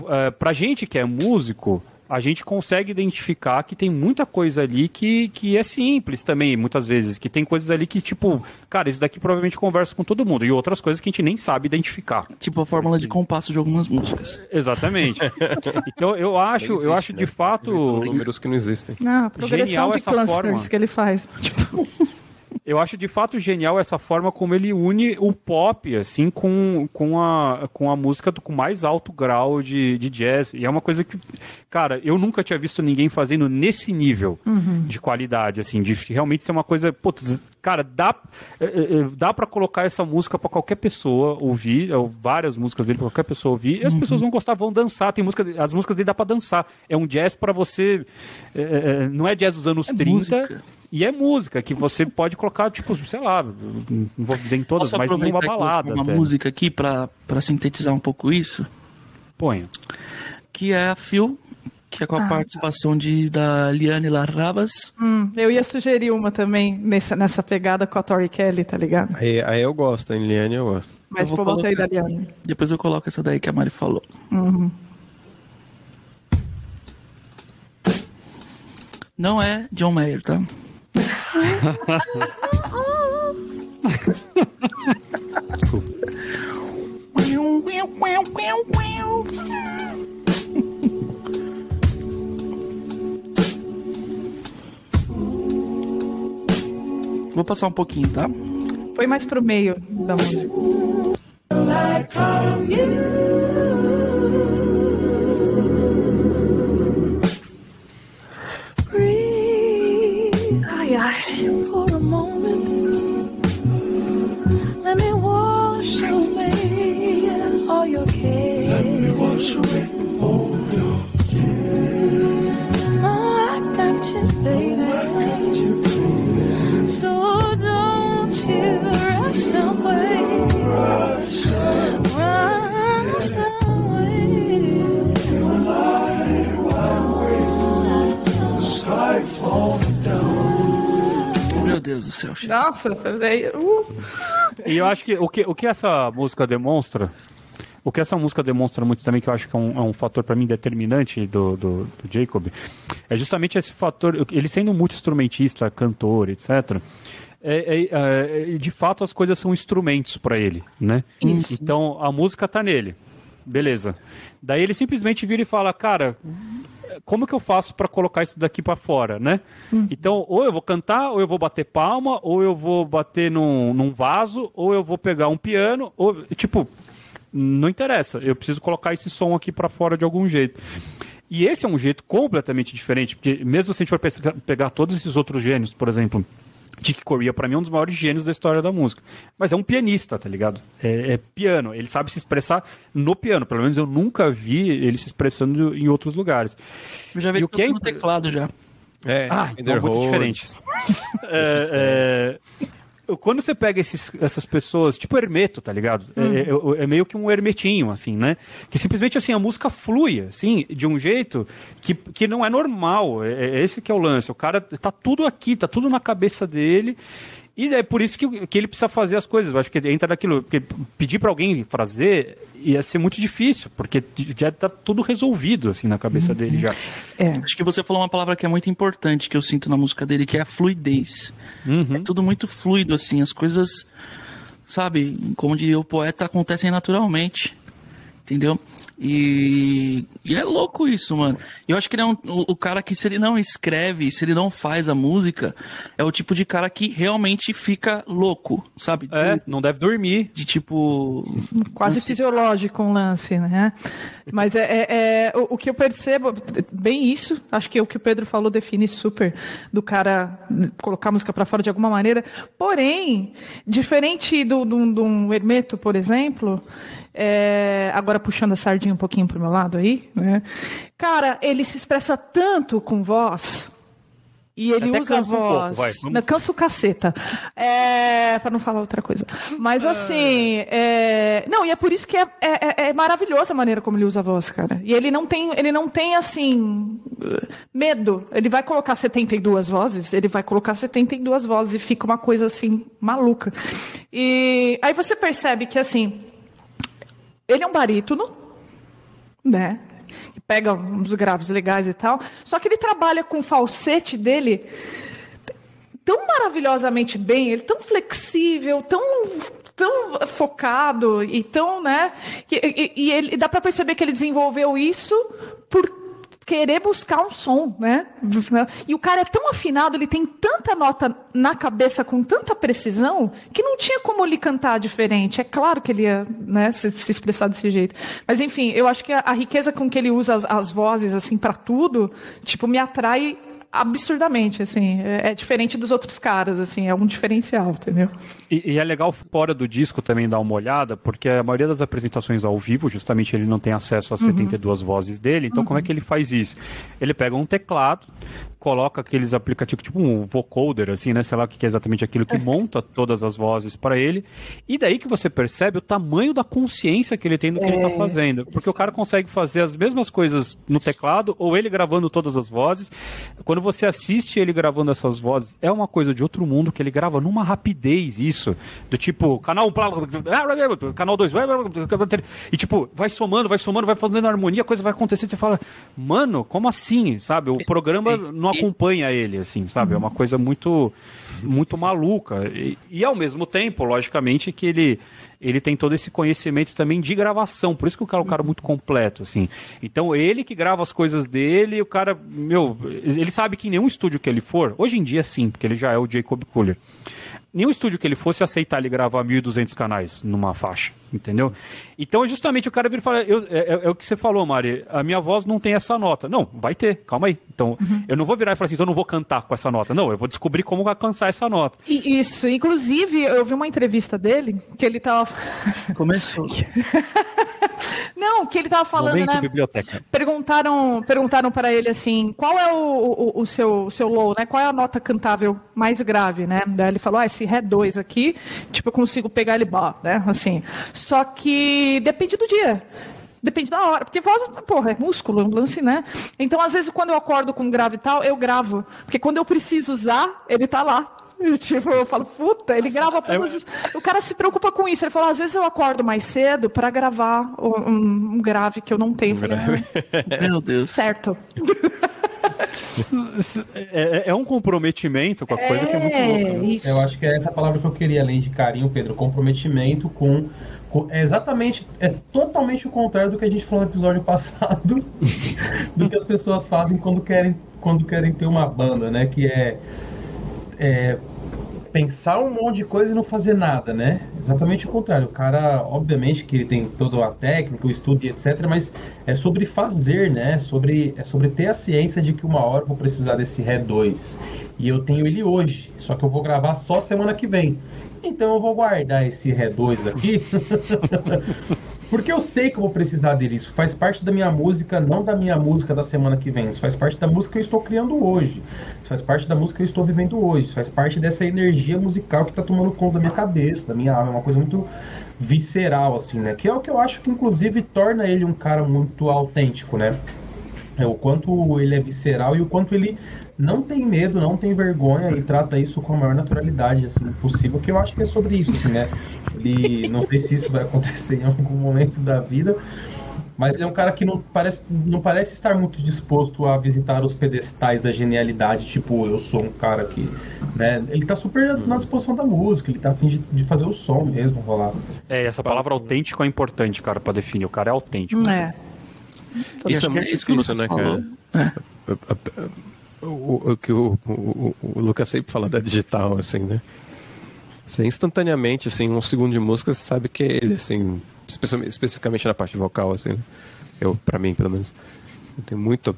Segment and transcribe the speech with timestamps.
[0.10, 4.90] é, pra gente que é músico, a gente consegue identificar que tem muita coisa ali
[4.90, 7.20] que, que é simples também, muitas vezes.
[7.20, 10.44] Que tem coisas ali que, tipo, cara, isso daqui provavelmente conversa com todo mundo.
[10.44, 12.28] E outras coisas que a gente nem sabe identificar.
[12.40, 14.42] Tipo a fórmula de compasso de algumas músicas.
[14.52, 15.20] Exatamente.
[15.96, 17.72] então eu acho, eu acho de fato.
[17.72, 18.96] Números que não existem.
[19.06, 20.70] Ah, progressão Genial de essa clusters forma.
[20.70, 21.28] que ele faz.
[21.42, 21.88] Tipo,
[22.70, 27.20] Eu acho de fato genial essa forma como ele une o pop, assim, com, com,
[27.20, 30.54] a, com a música do, com mais alto grau de, de jazz.
[30.54, 31.18] E é uma coisa que,
[31.68, 34.38] cara, eu nunca tinha visto ninguém fazendo nesse nível
[34.86, 36.94] de qualidade, assim, de realmente ser uma coisa.
[36.94, 38.14] Putz, cara, dá,
[38.60, 43.00] é, é, dá para colocar essa música para qualquer pessoa ouvir, ou várias músicas dele
[43.00, 45.12] pra qualquer pessoa ouvir, e as pessoas vão gostar, vão dançar.
[45.12, 46.68] Tem música, as músicas dele dá para dançar.
[46.88, 48.06] É um jazz para você.
[48.54, 50.12] é, é, não é jazz dos anos É 30.
[50.12, 50.62] música.
[50.92, 54.90] E é música que você pode colocar, tipo, sei lá, não vou dizer em todas,
[54.90, 55.94] Posso mas em uma colocar balada.
[55.94, 56.14] uma até.
[56.16, 57.10] música aqui pra
[57.42, 58.66] sintetizar um pouco isso?
[59.38, 59.70] Ponha.
[60.52, 61.38] Que é a Phil,
[61.92, 62.28] que é com a Ah.
[62.28, 64.92] participação de, da Liane Larrabas.
[65.00, 69.16] hum, eu ia sugerir uma também nessa, nessa pegada com a Tori Kelly, tá ligado?
[69.16, 70.92] Aí, aí eu gosto, em Liane eu gosto.
[71.08, 72.28] Mas Eu vou bota aí da colocar Liane.
[72.44, 74.02] Depois eu coloco essa daí que a Mari falou.
[79.18, 80.42] Não é John Mayer, tá?
[97.40, 98.28] Vou passar um pouquinho, tá?
[98.96, 100.52] Foi mais pro meio da música.
[101.50, 102.06] Ai,
[142.48, 143.48] Nossa, peraí.
[143.50, 143.86] Uh.
[144.66, 147.12] E eu acho que o, que o que essa música demonstra,
[147.84, 149.94] o que essa música demonstra muito também, que eu acho que é um, é um
[149.94, 152.48] fator para mim determinante do, do, do Jacob,
[153.10, 156.82] é justamente esse fator, ele sendo um multi-instrumentista, cantor, etc.
[157.42, 161.04] é- é- é- de fato as coisas são instrumentos para ele, né?
[161.62, 162.96] Então a música tá nele,
[163.46, 163.96] beleza.
[164.42, 166.18] Daí ele simplesmente vira e fala, cara,
[167.06, 169.40] como que eu faço para colocar isso daqui para fora, né?
[169.90, 173.74] Então, ou eu vou cantar, ou eu vou bater palma, ou eu vou bater num,
[173.74, 176.68] num vaso, ou eu vou pegar um piano, ou tipo,
[177.32, 178.18] não interessa.
[178.20, 180.60] Eu preciso colocar esse som aqui para fora de algum jeito.
[181.30, 184.00] E esse é um jeito completamente diferente, porque mesmo se a gente for
[184.46, 186.26] pegar todos esses outros gênios, por exemplo,
[186.82, 189.04] Dick Corea, pra mim, é um dos maiores gênios da história da música.
[189.38, 190.60] Mas é um pianista, tá ligado?
[190.82, 191.76] É, é piano.
[191.76, 192.64] Ele sabe se expressar
[192.94, 193.46] no piano.
[193.46, 196.58] Pelo menos eu nunca vi ele se expressando em outros lugares.
[197.14, 198.50] Eu já vi E o que é no teclado já.
[199.06, 200.06] É, Ah, então Ender muito Rhodes.
[200.06, 200.60] diferentes.
[201.32, 202.40] É, é,
[203.18, 206.06] quando você pega esses- essas pessoas, tipo Hermeto, tá ligado?
[206.16, 208.38] É, é- é meio que um hermetinho, assim, né?
[208.70, 211.48] Que simplesmente, assim, a música flui, assim, de um jeito
[211.82, 213.24] que, que não é normal.
[213.24, 214.32] É, é esse que é o lance.
[214.32, 216.98] O cara tá tudo aqui, tá tudo na cabeça dele.
[217.60, 219.54] E é por isso que, que ele precisa fazer as coisas.
[219.54, 220.42] Eu acho que entra naquilo.
[220.42, 220.64] Porque
[220.98, 224.02] pedir pra alguém fazer ia ser muito difícil, porque
[224.38, 226.74] já tá tudo resolvido, assim, na cabeça dele já.
[227.18, 227.32] É.
[227.44, 230.06] Acho que você falou uma palavra que é muito importante que eu sinto na música
[230.06, 231.34] dele, que é a fluidez.
[231.66, 231.96] Uhum.
[231.96, 233.86] É tudo muito fluido, assim, as coisas
[234.66, 235.18] sabe?
[235.36, 237.58] Como diria o poeta, acontecem naturalmente.
[238.24, 238.58] Entendeu?
[239.02, 241.38] E, e é louco isso, mano.
[241.66, 244.26] Eu acho que ele é um, o, o cara que, se ele não escreve, se
[244.26, 245.56] ele não faz a música,
[245.98, 249.08] é o tipo de cara que realmente fica louco, sabe?
[249.12, 250.32] É, não deve dormir.
[250.34, 251.24] De tipo.
[251.74, 253.72] Quase fisiológico um lance, né?
[254.32, 256.34] Mas é, é- é- o, o que eu percebo,
[256.72, 259.34] bem isso, acho que o que o Pedro falou define super
[259.72, 260.40] do cara
[260.82, 262.24] colocar a música pra fora de alguma maneira.
[262.58, 263.34] Porém,
[263.66, 266.62] diferente do, do, do um Hermeto, por exemplo,
[267.14, 270.42] é, agora puxando a sardinha um pouquinho pro meu lado aí, né?
[270.98, 273.72] Cara, ele se expressa tanto com voz.
[274.60, 276.02] E ele Até usa a cansa um pouco, voz.
[276.26, 277.14] cansa o caceta.
[277.56, 279.26] É, para não falar outra coisa.
[279.58, 283.80] Mas assim, é, não, e é por isso que é, é, é maravilhosa a maneira
[283.80, 284.82] como ele usa a voz, cara.
[284.84, 287.00] E ele não tem, ele não tem assim
[287.74, 288.28] medo.
[288.34, 292.86] Ele vai colocar 72 vozes, ele vai colocar 72 vozes e fica uma coisa assim
[293.00, 293.54] maluca.
[294.12, 296.22] E aí você percebe que assim,
[297.48, 298.39] ele é um barítono,
[299.44, 299.80] né?
[300.48, 302.20] Pega uns graves legais e tal.
[302.44, 304.66] Só que ele trabalha com o falsete dele
[306.04, 309.02] tão maravilhosamente bem, ele tão flexível, tão
[309.76, 312.12] tão focado e tão, né?
[312.52, 315.16] E, e- e ele, dá para perceber que ele desenvolveu isso
[315.70, 315.90] por
[316.50, 318.08] querer buscar um som, né?
[318.88, 323.32] E o cara é tão afinado, ele tem tanta nota na cabeça com tanta precisão
[323.54, 325.40] que não tinha como ele cantar diferente.
[325.40, 327.94] É claro que ele ia, né, se, se expressar desse jeito.
[328.28, 331.14] Mas enfim, eu acho que a, a riqueza com que ele usa as, as vozes
[331.14, 332.12] assim para tudo,
[332.44, 333.38] tipo, me atrai
[333.72, 335.02] absurdamente, assim.
[335.02, 338.10] É, é diferente dos outros caras, assim, é um diferencial, entendeu?
[338.50, 341.82] E, e é legal fora do disco também dar uma olhada, porque a maioria das
[341.82, 345.82] apresentações ao vivo, justamente ele não tem acesso às 72 vozes dele, então como é
[345.82, 346.56] que ele faz isso?
[347.00, 348.08] Ele pega um teclado,
[348.60, 351.24] coloca aqueles aplicativos, tipo um vocoder, assim, né?
[351.24, 354.26] Sei lá o que é exatamente aquilo que monta todas as vozes para ele,
[354.68, 357.80] e daí que você percebe o tamanho da consciência que ele tem do que ele
[357.80, 358.46] tá fazendo.
[358.46, 362.50] Porque o cara consegue fazer as mesmas coisas no teclado, ou ele gravando todas as
[362.50, 362.92] vozes.
[363.46, 366.92] Quando você assiste ele gravando essas vozes, é uma coisa de outro mundo que ele
[366.92, 368.56] grava numa rapidez, isso.
[368.90, 371.32] Do tipo, canal 1, canal 2,
[372.52, 375.60] e tipo, vai somando, vai somando, vai fazendo harmonia, a coisa vai acontecendo, você fala,
[375.96, 377.50] mano, como assim, sabe?
[377.50, 379.94] O programa não acompanha ele, assim, sabe?
[379.94, 380.92] É uma coisa muito,
[381.44, 382.50] muito maluca.
[382.54, 385.00] E, e ao mesmo tempo, logicamente, que ele,
[385.42, 388.30] ele tem todo esse conhecimento também de gravação, por isso que o cara é um
[388.30, 389.48] cara muito completo, assim.
[389.82, 393.88] Então, ele que grava as coisas dele, o cara, meu, ele sabe que em nenhum
[393.88, 396.78] estúdio que ele for, hoje em dia sim, porque ele já é o Jacob Cooler,
[397.54, 401.52] nenhum estúdio que ele fosse aceitar ele gravar 1.200 canais numa faixa, entendeu?
[401.98, 404.46] Então, justamente, o cara vira e fala, eu- é, é- é o que você falou,
[404.46, 406.28] Mari, a minha voz não tem essa nota.
[406.30, 407.38] Não, vai ter, calma aí.
[407.54, 409.70] Então, eu não vou virar e falar assim, então eu não vou cantar com essa
[409.72, 409.94] nota.
[409.94, 411.78] Não, eu vou descobrir como alcançar essa nota.
[411.88, 415.30] Isso, inclusive, eu vi uma entrevista dele que ele tava.
[415.96, 416.46] Começou.
[418.16, 419.42] Não, que ele tava falando, Momento né?
[419.42, 420.04] biblioteca.
[420.12, 424.46] Perguntaram, perguntaram para ele assim, qual é o, o, o seu, o seu low, né?
[424.46, 426.62] Qual é a nota cantável mais grave, né?
[426.68, 428.36] Daí ele falou, ah, esse Ré 2 aqui,
[428.72, 430.22] tipo, eu consigo pegar ele, bah, né?
[430.28, 430.62] Assim.
[431.00, 432.82] Só que depende do dia.
[433.42, 436.04] Depende da hora, porque voz, porra, é músculo, é um lance, né?
[436.38, 438.86] Então, às vezes, quando eu acordo com grave e tal, eu gravo.
[439.06, 441.16] Porque quando eu preciso usar, ele tá lá.
[441.42, 443.56] E, Tipo, eu falo, puta, ele grava todas.
[443.56, 445.06] as- O cara se preocupa com isso.
[445.06, 448.98] Ele fala, às vezes eu acordo mais cedo para gravar um, um grave que eu
[448.98, 449.38] não tenho.
[449.38, 449.58] Falei,
[450.38, 450.90] "Ah, Meu Deus.
[450.90, 451.38] certo.
[453.74, 456.60] É, é um comprometimento com a coisa que é muito louca.
[456.60, 456.66] né?
[456.66, 456.90] isso.
[456.90, 460.50] Eu acho que é essa palavra que eu queria, além de carinho, Pedro, comprometimento com.
[461.10, 465.06] É exatamente, é totalmente o contrário do que a gente falou no episódio passado,
[465.96, 469.26] do que as pessoas fazem quando querem, quando querem ter uma banda, né?
[469.28, 469.78] Que é,
[470.80, 471.18] é
[471.92, 474.22] pensar um monte de coisa e não fazer nada, né?
[474.40, 475.26] Exatamente o contrário.
[475.26, 478.94] O cara, obviamente, que ele tem toda a técnica, o estudo e etc., mas
[479.26, 480.58] é sobre fazer, né?
[480.58, 483.80] Sobre, é sobre ter a ciência de que uma hora eu vou precisar desse Ré
[483.80, 484.40] 2.
[484.78, 487.78] E eu tenho ele hoje, só que eu vou gravar só semana que vem.
[488.24, 490.42] Então eu vou guardar esse Ré 2 aqui.
[492.10, 493.56] Porque eu sei que eu vou precisar dele.
[493.56, 496.68] Isso faz parte da minha música, não da minha música da semana que vem.
[496.68, 498.64] Isso faz parte da música que eu estou criando hoje.
[499.00, 500.66] Isso faz parte da música que eu estou vivendo hoje.
[500.66, 504.14] Isso faz parte dessa energia musical que está tomando conta da minha cabeça, da minha
[504.14, 504.30] alma.
[504.30, 504.88] É uma coisa muito
[505.40, 506.56] visceral, assim, né?
[506.56, 510.18] Que é o que eu acho que, inclusive, torna ele um cara muito autêntico, né?
[511.00, 513.18] É o quanto ele é visceral e o quanto ele
[513.58, 517.80] não tem medo, não tem vergonha e trata isso com a maior naturalidade assim, possível,
[517.80, 519.10] que eu acho que é sobre isso, assim, né?
[519.56, 522.78] Ele, não sei se isso vai acontecer em algum momento da vida,
[523.60, 527.22] Mas ele é um cara que não parece, não parece estar muito disposto a visitar
[527.22, 530.30] os pedestais da genialidade, tipo, eu sou um cara que.
[530.78, 531.04] Né?
[531.10, 533.92] Ele tá super na disposição da música, ele tá a fim de, de fazer o
[533.92, 534.94] som mesmo rolar.
[535.28, 537.66] É, essa palavra autêntico é importante, cara, pra definir.
[537.66, 538.50] O cara é autêntico.
[538.50, 538.74] É.
[539.88, 541.24] Isso é muito difícil, né, cara?
[543.22, 546.82] O, que o, o, o Lucas sempre fala da digital, assim, né?
[547.86, 552.46] Você instantaneamente, assim, um segundo de música, você sabe que é ele, assim, especi- especificamente
[552.48, 553.30] na parte vocal, assim.
[553.30, 553.40] né?
[554.00, 554.94] Eu, pra mim, pelo menos.
[555.58, 556.16] Eu tenho muito.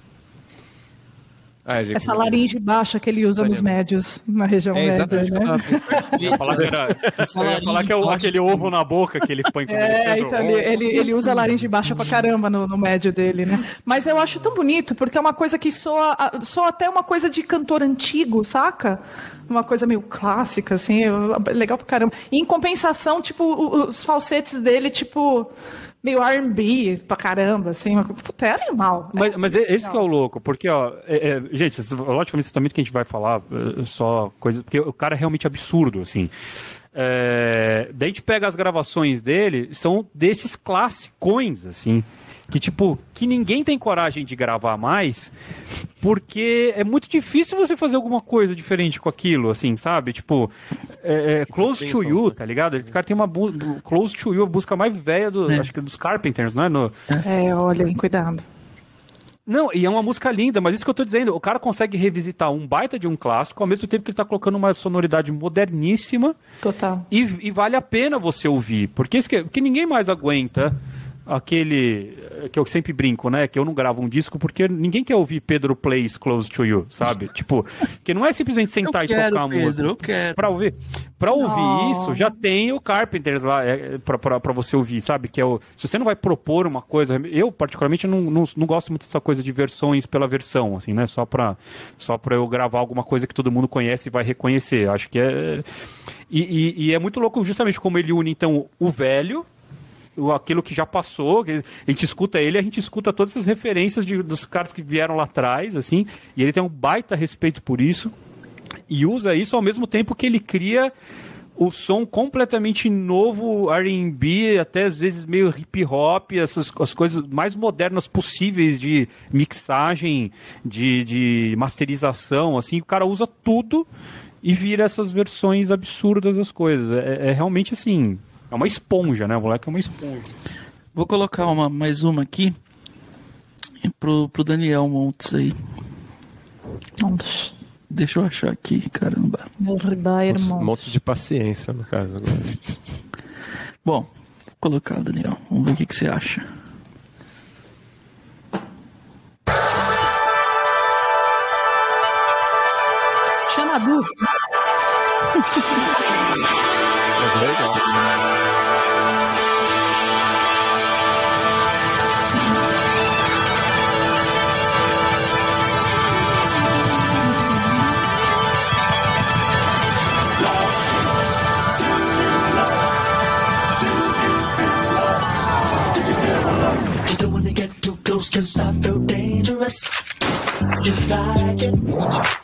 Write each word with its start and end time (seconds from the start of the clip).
Ah, 1.63 1.79
ele- 1.79 1.95
Essa 1.95 2.13
laringe 2.13 2.57
baixa 2.59 2.99
que 2.99 3.07
ele 3.09 3.23
usa 3.25 3.43
nos 3.47 3.61
médios, 3.61 4.23
na 4.27 4.47
região 4.47 4.75
É 4.75 4.97
média, 4.97 5.21
né? 5.23 5.57
Eu 6.13 6.19
ia 6.19 6.37
falar 6.37 6.57
que, 6.57 6.63
era, 6.63 6.97
ia 7.19 7.61
falar 7.63 7.83
que 7.83 7.91
é 7.93 7.95
o- 7.95 8.09
aquele 8.09 8.39
ovo 8.39 8.69
na 8.71 8.83
boca 8.83 9.19
que 9.19 9.31
ele 9.31 9.43
põe 9.53 9.65
É, 9.69 10.11
ele 10.17 10.21
então 10.21 10.39
ele, 10.39 10.53
ele, 10.59 10.85
ele 10.97 11.13
usa 11.13 11.31
a 11.31 11.33
laringe 11.35 11.67
baixa 11.67 11.95
pra 11.95 12.03
caramba 12.05 12.49
no, 12.49 12.65
no 12.67 12.77
médio 12.77 13.13
dele, 13.13 13.45
né? 13.45 13.63
Mas 13.85 14.07
eu 14.07 14.17
acho 14.19 14.39
tão 14.39 14.55
bonito, 14.55 14.95
porque 14.95 15.17
é 15.17 15.21
uma 15.21 15.33
coisa 15.33 15.59
que 15.59 15.71
soa, 15.71 16.15
soa 16.43 16.69
até 16.69 16.89
uma 16.89 17.03
coisa 17.03 17.29
de 17.29 17.43
cantor 17.43 17.83
antigo, 17.83 18.43
saca? 18.43 18.99
Uma 19.47 19.63
coisa 19.63 19.85
meio 19.85 20.01
clássica, 20.01 20.75
assim, 20.75 21.01
legal 21.53 21.77
pra 21.77 21.85
caramba. 21.85 22.13
E 22.31 22.39
em 22.39 22.45
compensação, 22.45 23.21
tipo, 23.21 23.43
os 23.85 24.03
falsetes 24.03 24.59
dele, 24.59 24.89
tipo, 24.89 25.51
meio 26.03 26.21
R&B 26.21 27.01
pra 27.07 27.15
caramba, 27.17 27.69
assim. 27.71 28.01
Puta, 28.03 28.45
é 28.47 28.63
animal. 28.67 29.09
Mas, 29.13 29.35
mas 29.35 29.55
é- 29.55 29.73
esse 29.73 29.89
que 29.89 29.95
é 29.95 29.99
o 29.99 30.05
louco, 30.05 30.39
porque, 30.41 30.67
ó, 30.69 30.93
é- 31.07 31.29
é, 31.29 31.41
gente, 31.51 31.79
logicamente, 31.93 32.43
vocês 32.45 32.51
também 32.51 32.69
que 32.69 32.81
a 32.81 32.83
gente 32.83 32.93
vai 32.93 33.03
falar 33.03 33.41
é, 33.79 33.85
só 33.85 34.31
coisas, 34.39 34.61
porque 34.63 34.79
o 34.79 34.93
cara 34.93 35.15
é 35.15 35.17
realmente 35.17 35.45
absurdo, 35.47 36.01
assim. 36.01 36.29
É, 36.93 37.89
daí 37.93 38.07
a 38.07 38.09
gente 38.09 38.21
pega 38.21 38.47
as 38.47 38.55
gravações 38.55 39.21
dele, 39.21 39.69
são 39.71 40.05
desses 40.13 40.55
classicões, 40.57 41.65
assim, 41.65 42.03
que, 42.51 42.59
tipo, 42.59 42.99
que 43.13 43.25
ninguém 43.25 43.63
tem 43.63 43.79
coragem 43.79 44.25
de 44.25 44.35
gravar 44.35 44.77
mais, 44.77 45.31
porque 46.01 46.73
é 46.75 46.83
muito 46.83 47.09
difícil 47.09 47.57
você 47.57 47.77
fazer 47.77 47.95
alguma 47.95 48.19
coisa 48.19 48.53
diferente 48.53 48.99
com 48.99 49.07
aquilo, 49.07 49.49
assim, 49.49 49.77
sabe? 49.77 50.11
Tipo, 50.11 50.51
é, 51.01 51.41
é, 51.41 51.45
Close 51.45 51.85
to 51.89 52.03
You, 52.03 52.29
tá 52.29 52.45
ligado? 52.45 52.75
Esse 52.75 52.91
cara 52.91 53.05
tem 53.05 53.15
uma 53.15 53.29
Close 53.83 54.15
to 54.15 54.33
You, 54.33 54.43
a 54.43 54.45
busca 54.45 54.75
mais 54.75 54.95
velha 54.95 55.31
do, 55.31 55.47
acho 55.47 55.73
que 55.73 55.79
dos 55.81 55.95
Carpenters, 55.95 56.53
não 56.53 56.65
é? 56.65 56.69
No, 56.69 56.91
É, 57.25 57.55
olhem, 57.55 57.95
cuidado. 57.95 58.43
não, 59.47 59.69
e 59.73 59.85
é 59.85 59.89
uma 59.89 60.03
música 60.03 60.29
linda, 60.31 60.59
mas 60.59 60.75
isso 60.75 60.83
que 60.83 60.89
eu 60.89 60.93
tô 60.93 61.05
dizendo, 61.05 61.33
o 61.35 61.39
cara 61.39 61.57
consegue 61.57 61.97
revisitar 61.97 62.51
um 62.51 62.67
baita 62.67 62.99
de 62.99 63.07
um 63.07 63.15
clássico, 63.15 63.63
ao 63.63 63.67
mesmo 63.67 63.87
tempo 63.87 64.03
que 64.03 64.11
ele 64.11 64.15
tá 64.17 64.25
colocando 64.25 64.55
uma 64.55 64.73
sonoridade 64.73 65.31
moderníssima 65.31 66.35
Total. 66.61 67.05
e, 67.09 67.19
e 67.41 67.51
vale 67.51 67.75
a 67.75 67.81
pena 67.81 68.19
você 68.19 68.47
ouvir, 68.47 68.87
porque, 68.89 69.17
isso 69.17 69.29
que, 69.29 69.41
porque 69.43 69.61
ninguém 69.61 69.85
mais 69.85 70.09
aguenta 70.09 70.75
aquele 71.25 72.17
que 72.51 72.57
eu 72.59 72.65
sempre 72.65 72.91
brinco, 72.91 73.29
né, 73.29 73.47
que 73.47 73.57
eu 73.57 73.63
não 73.65 73.73
gravo 73.73 74.01
um 74.01 74.09
disco 74.09 74.39
porque 74.39 74.67
ninguém 74.67 75.03
quer 75.03 75.15
ouvir 75.15 75.39
Pedro 75.41 75.75
Plays 75.75 76.17
Close 76.17 76.49
to 76.49 76.65
You, 76.65 76.85
sabe? 76.89 77.27
tipo, 77.33 77.65
que 78.03 78.13
não 78.13 78.25
é 78.25 78.33
simplesmente 78.33 78.67
Eu 78.69 78.73
sentar 78.73 79.05
e 79.05 79.07
quero, 79.07 79.29
tocar 79.29 79.43
a 79.43 79.47
música. 79.47 79.65
Pedro, 79.71 79.87
eu 79.89 79.95
quero. 79.95 80.35
Pra 80.35 80.49
ouvir, 80.49 80.73
pra 81.19 81.31
ouvir 81.31 81.55
Não. 81.55 81.91
isso, 81.91 82.15
já 82.15 82.31
tem 82.31 82.71
o 82.71 82.81
Carpenters 82.81 83.43
lá 83.43 83.63
é, 83.63 83.97
pra, 83.99 84.17
pra, 84.17 84.39
pra 84.39 84.53
você 84.53 84.75
ouvir, 84.75 85.01
sabe? 85.01 85.27
Que 85.29 85.39
é 85.39 85.45
o. 85.45 85.59
Se 85.77 85.87
você 85.87 85.97
não 85.97 86.05
vai 86.05 86.15
propor 86.15 86.65
uma 86.67 86.81
coisa. 86.81 87.21
Eu, 87.31 87.51
particularmente, 87.51 88.07
não, 88.07 88.19
não, 88.21 88.43
não 88.57 88.65
gosto 88.67 88.89
muito 88.89 89.05
dessa 89.05 89.21
coisa 89.21 89.43
de 89.43 89.51
versões 89.51 90.05
pela 90.05 90.27
versão, 90.27 90.75
assim, 90.75 90.93
né? 90.93 91.05
Só 91.07 91.25
pra, 91.25 91.55
só 91.97 92.17
pra 92.17 92.35
eu 92.35 92.47
gravar 92.47 92.79
alguma 92.79 93.03
coisa 93.03 93.27
que 93.27 93.33
todo 93.33 93.51
mundo 93.51 93.67
conhece 93.67 94.09
e 94.09 94.11
vai 94.11 94.23
reconhecer. 94.23 94.89
Acho 94.89 95.09
que 95.09 95.19
é. 95.19 95.61
E, 96.29 96.41
e- 96.41 96.85
e 96.87 96.93
é 96.95 96.99
muito 96.99 97.19
louco 97.19 97.43
justamente 97.43 97.79
como 97.79 97.97
ele 97.97 98.11
une, 98.11 98.31
então, 98.31 98.65
o 98.79 98.89
velho. 98.89 99.45
Aquilo 100.35 100.61
que 100.61 100.73
já 100.73 100.85
passou, 100.85 101.43
que 101.43 101.51
a 101.51 101.61
gente 101.91 102.03
escuta 102.03 102.39
ele, 102.39 102.57
a 102.57 102.61
gente 102.61 102.79
escuta 102.79 103.13
todas 103.13 103.31
essas 103.33 103.45
referências 103.47 104.05
de- 104.05 104.21
dos 104.21 104.45
caras 104.45 104.73
que 104.73 104.81
vieram 104.81 105.15
lá 105.15 105.23
atrás, 105.23 105.75
assim, 105.75 106.05
e 106.35 106.43
ele 106.43 106.51
tem 106.51 106.61
um 106.61 106.67
baita 106.69 107.15
respeito 107.15 107.61
por 107.63 107.79
isso 107.79 108.11
e 108.89 109.05
usa 109.05 109.33
isso 109.33 109.55
ao 109.55 109.61
mesmo 109.61 109.87
tempo 109.87 110.13
que 110.13 110.25
ele 110.25 110.39
cria 110.39 110.91
o 111.55 111.69
som 111.69 112.05
completamente 112.05 112.89
novo, 112.89 113.71
R&B, 113.71 114.57
até 114.59 114.85
às 114.85 114.99
vezes 114.99 115.25
meio 115.25 115.49
hip 115.49 115.85
hop, 115.85 116.31
essas 116.33 116.71
as 116.79 116.93
coisas 116.93 117.25
mais 117.27 117.55
modernas 117.55 118.07
possíveis 118.07 118.79
de 118.79 119.07
mixagem, 119.31 120.31
de, 120.65 121.03
de 121.03 121.55
masterização, 121.57 122.57
assim, 122.57 122.79
o 122.79 122.85
cara 122.85 123.05
usa 123.05 123.27
tudo 123.27 123.85
e 124.41 124.53
vira 124.53 124.83
essas 124.85 125.11
versões 125.11 125.69
absurdas 125.69 126.37
das 126.37 126.51
coisas. 126.51 126.89
É, 126.97 127.27
é 127.29 127.31
realmente 127.31 127.73
assim, 127.73 128.17
é 128.51 128.55
uma 128.55 128.67
esponja, 128.67 129.27
né? 129.27 129.37
O 129.37 129.41
moleque 129.41 129.67
é 129.67 129.71
uma 129.71 129.79
esponja. 129.79 130.21
Vou 130.93 131.07
colocar 131.07 131.47
uma, 131.47 131.69
mais 131.69 132.03
uma 132.03 132.21
aqui 132.21 132.53
pro, 133.97 134.27
pro 134.27 134.43
Daniel 134.43 134.89
Montes 134.89 135.33
aí. 135.33 135.55
Montes. 137.01 137.53
Deixa 137.89 138.19
eu 138.19 138.25
achar 138.25 138.51
aqui, 138.51 138.89
caramba. 138.89 139.47
Montes. 139.57 140.49
monte 140.49 140.91
de 140.91 140.99
paciência, 140.99 141.73
no 141.73 141.85
caso. 141.85 142.17
Agora. 142.17 142.31
Bom, 143.83 144.01
vou 144.01 144.55
colocar, 144.59 145.01
Daniel. 145.01 145.37
Vamos 145.49 145.65
ver 145.65 145.71
o 145.71 145.75
que, 145.75 145.85
que 145.85 145.95
você 145.95 146.07
acha. 146.07 146.45
Xanadu. 153.55 154.05
cause 178.31 178.59
I 178.59 178.71
feel 178.73 178.99
dangerous. 178.99 180.03
You 180.83 180.93
like 181.07 181.61
it. 181.61 182.40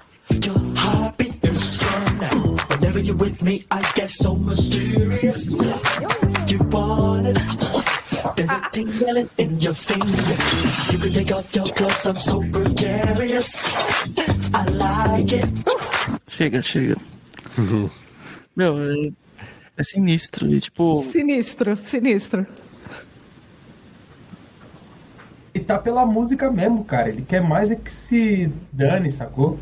Whenever 2.97 3.13
you're 3.13 3.29
with 3.29 3.41
me, 3.43 3.63
I 3.69 3.79
get 3.93 4.09
so 4.09 4.33
mysterious. 4.33 5.61
You 6.47 6.57
want 6.71 7.27
it. 7.27 7.37
There's 8.35 8.49
a 8.49 8.61
tingling 8.71 9.29
in 9.37 9.59
your 9.59 9.75
fingers. 9.75 10.91
You 10.91 10.97
can 10.97 11.11
take 11.13 11.31
off 11.31 11.55
your 11.55 11.65
clothes, 11.65 12.05
I'm 12.07 12.15
so 12.15 12.41
precarious. 12.49 13.71
I 14.51 14.65
like 14.73 15.31
it. 15.31 15.45
Chega, 16.25 16.63
chega. 16.63 16.97
Meu, 18.55 18.79
é, 18.79 19.11
é 19.77 19.83
sinistro. 19.83 20.49
E, 20.49 20.59
tipo, 20.59 21.03
Sinistro, 21.03 21.77
sinistro. 21.77 22.47
Ele 25.53 25.63
tá 25.63 25.77
pela 25.77 26.03
música 26.03 26.49
mesmo, 26.49 26.83
cara. 26.83 27.09
Ele 27.09 27.21
quer 27.21 27.41
mais 27.43 27.69
é 27.69 27.75
que 27.75 27.91
se 27.91 28.51
dane, 28.73 29.11
sacou? 29.11 29.59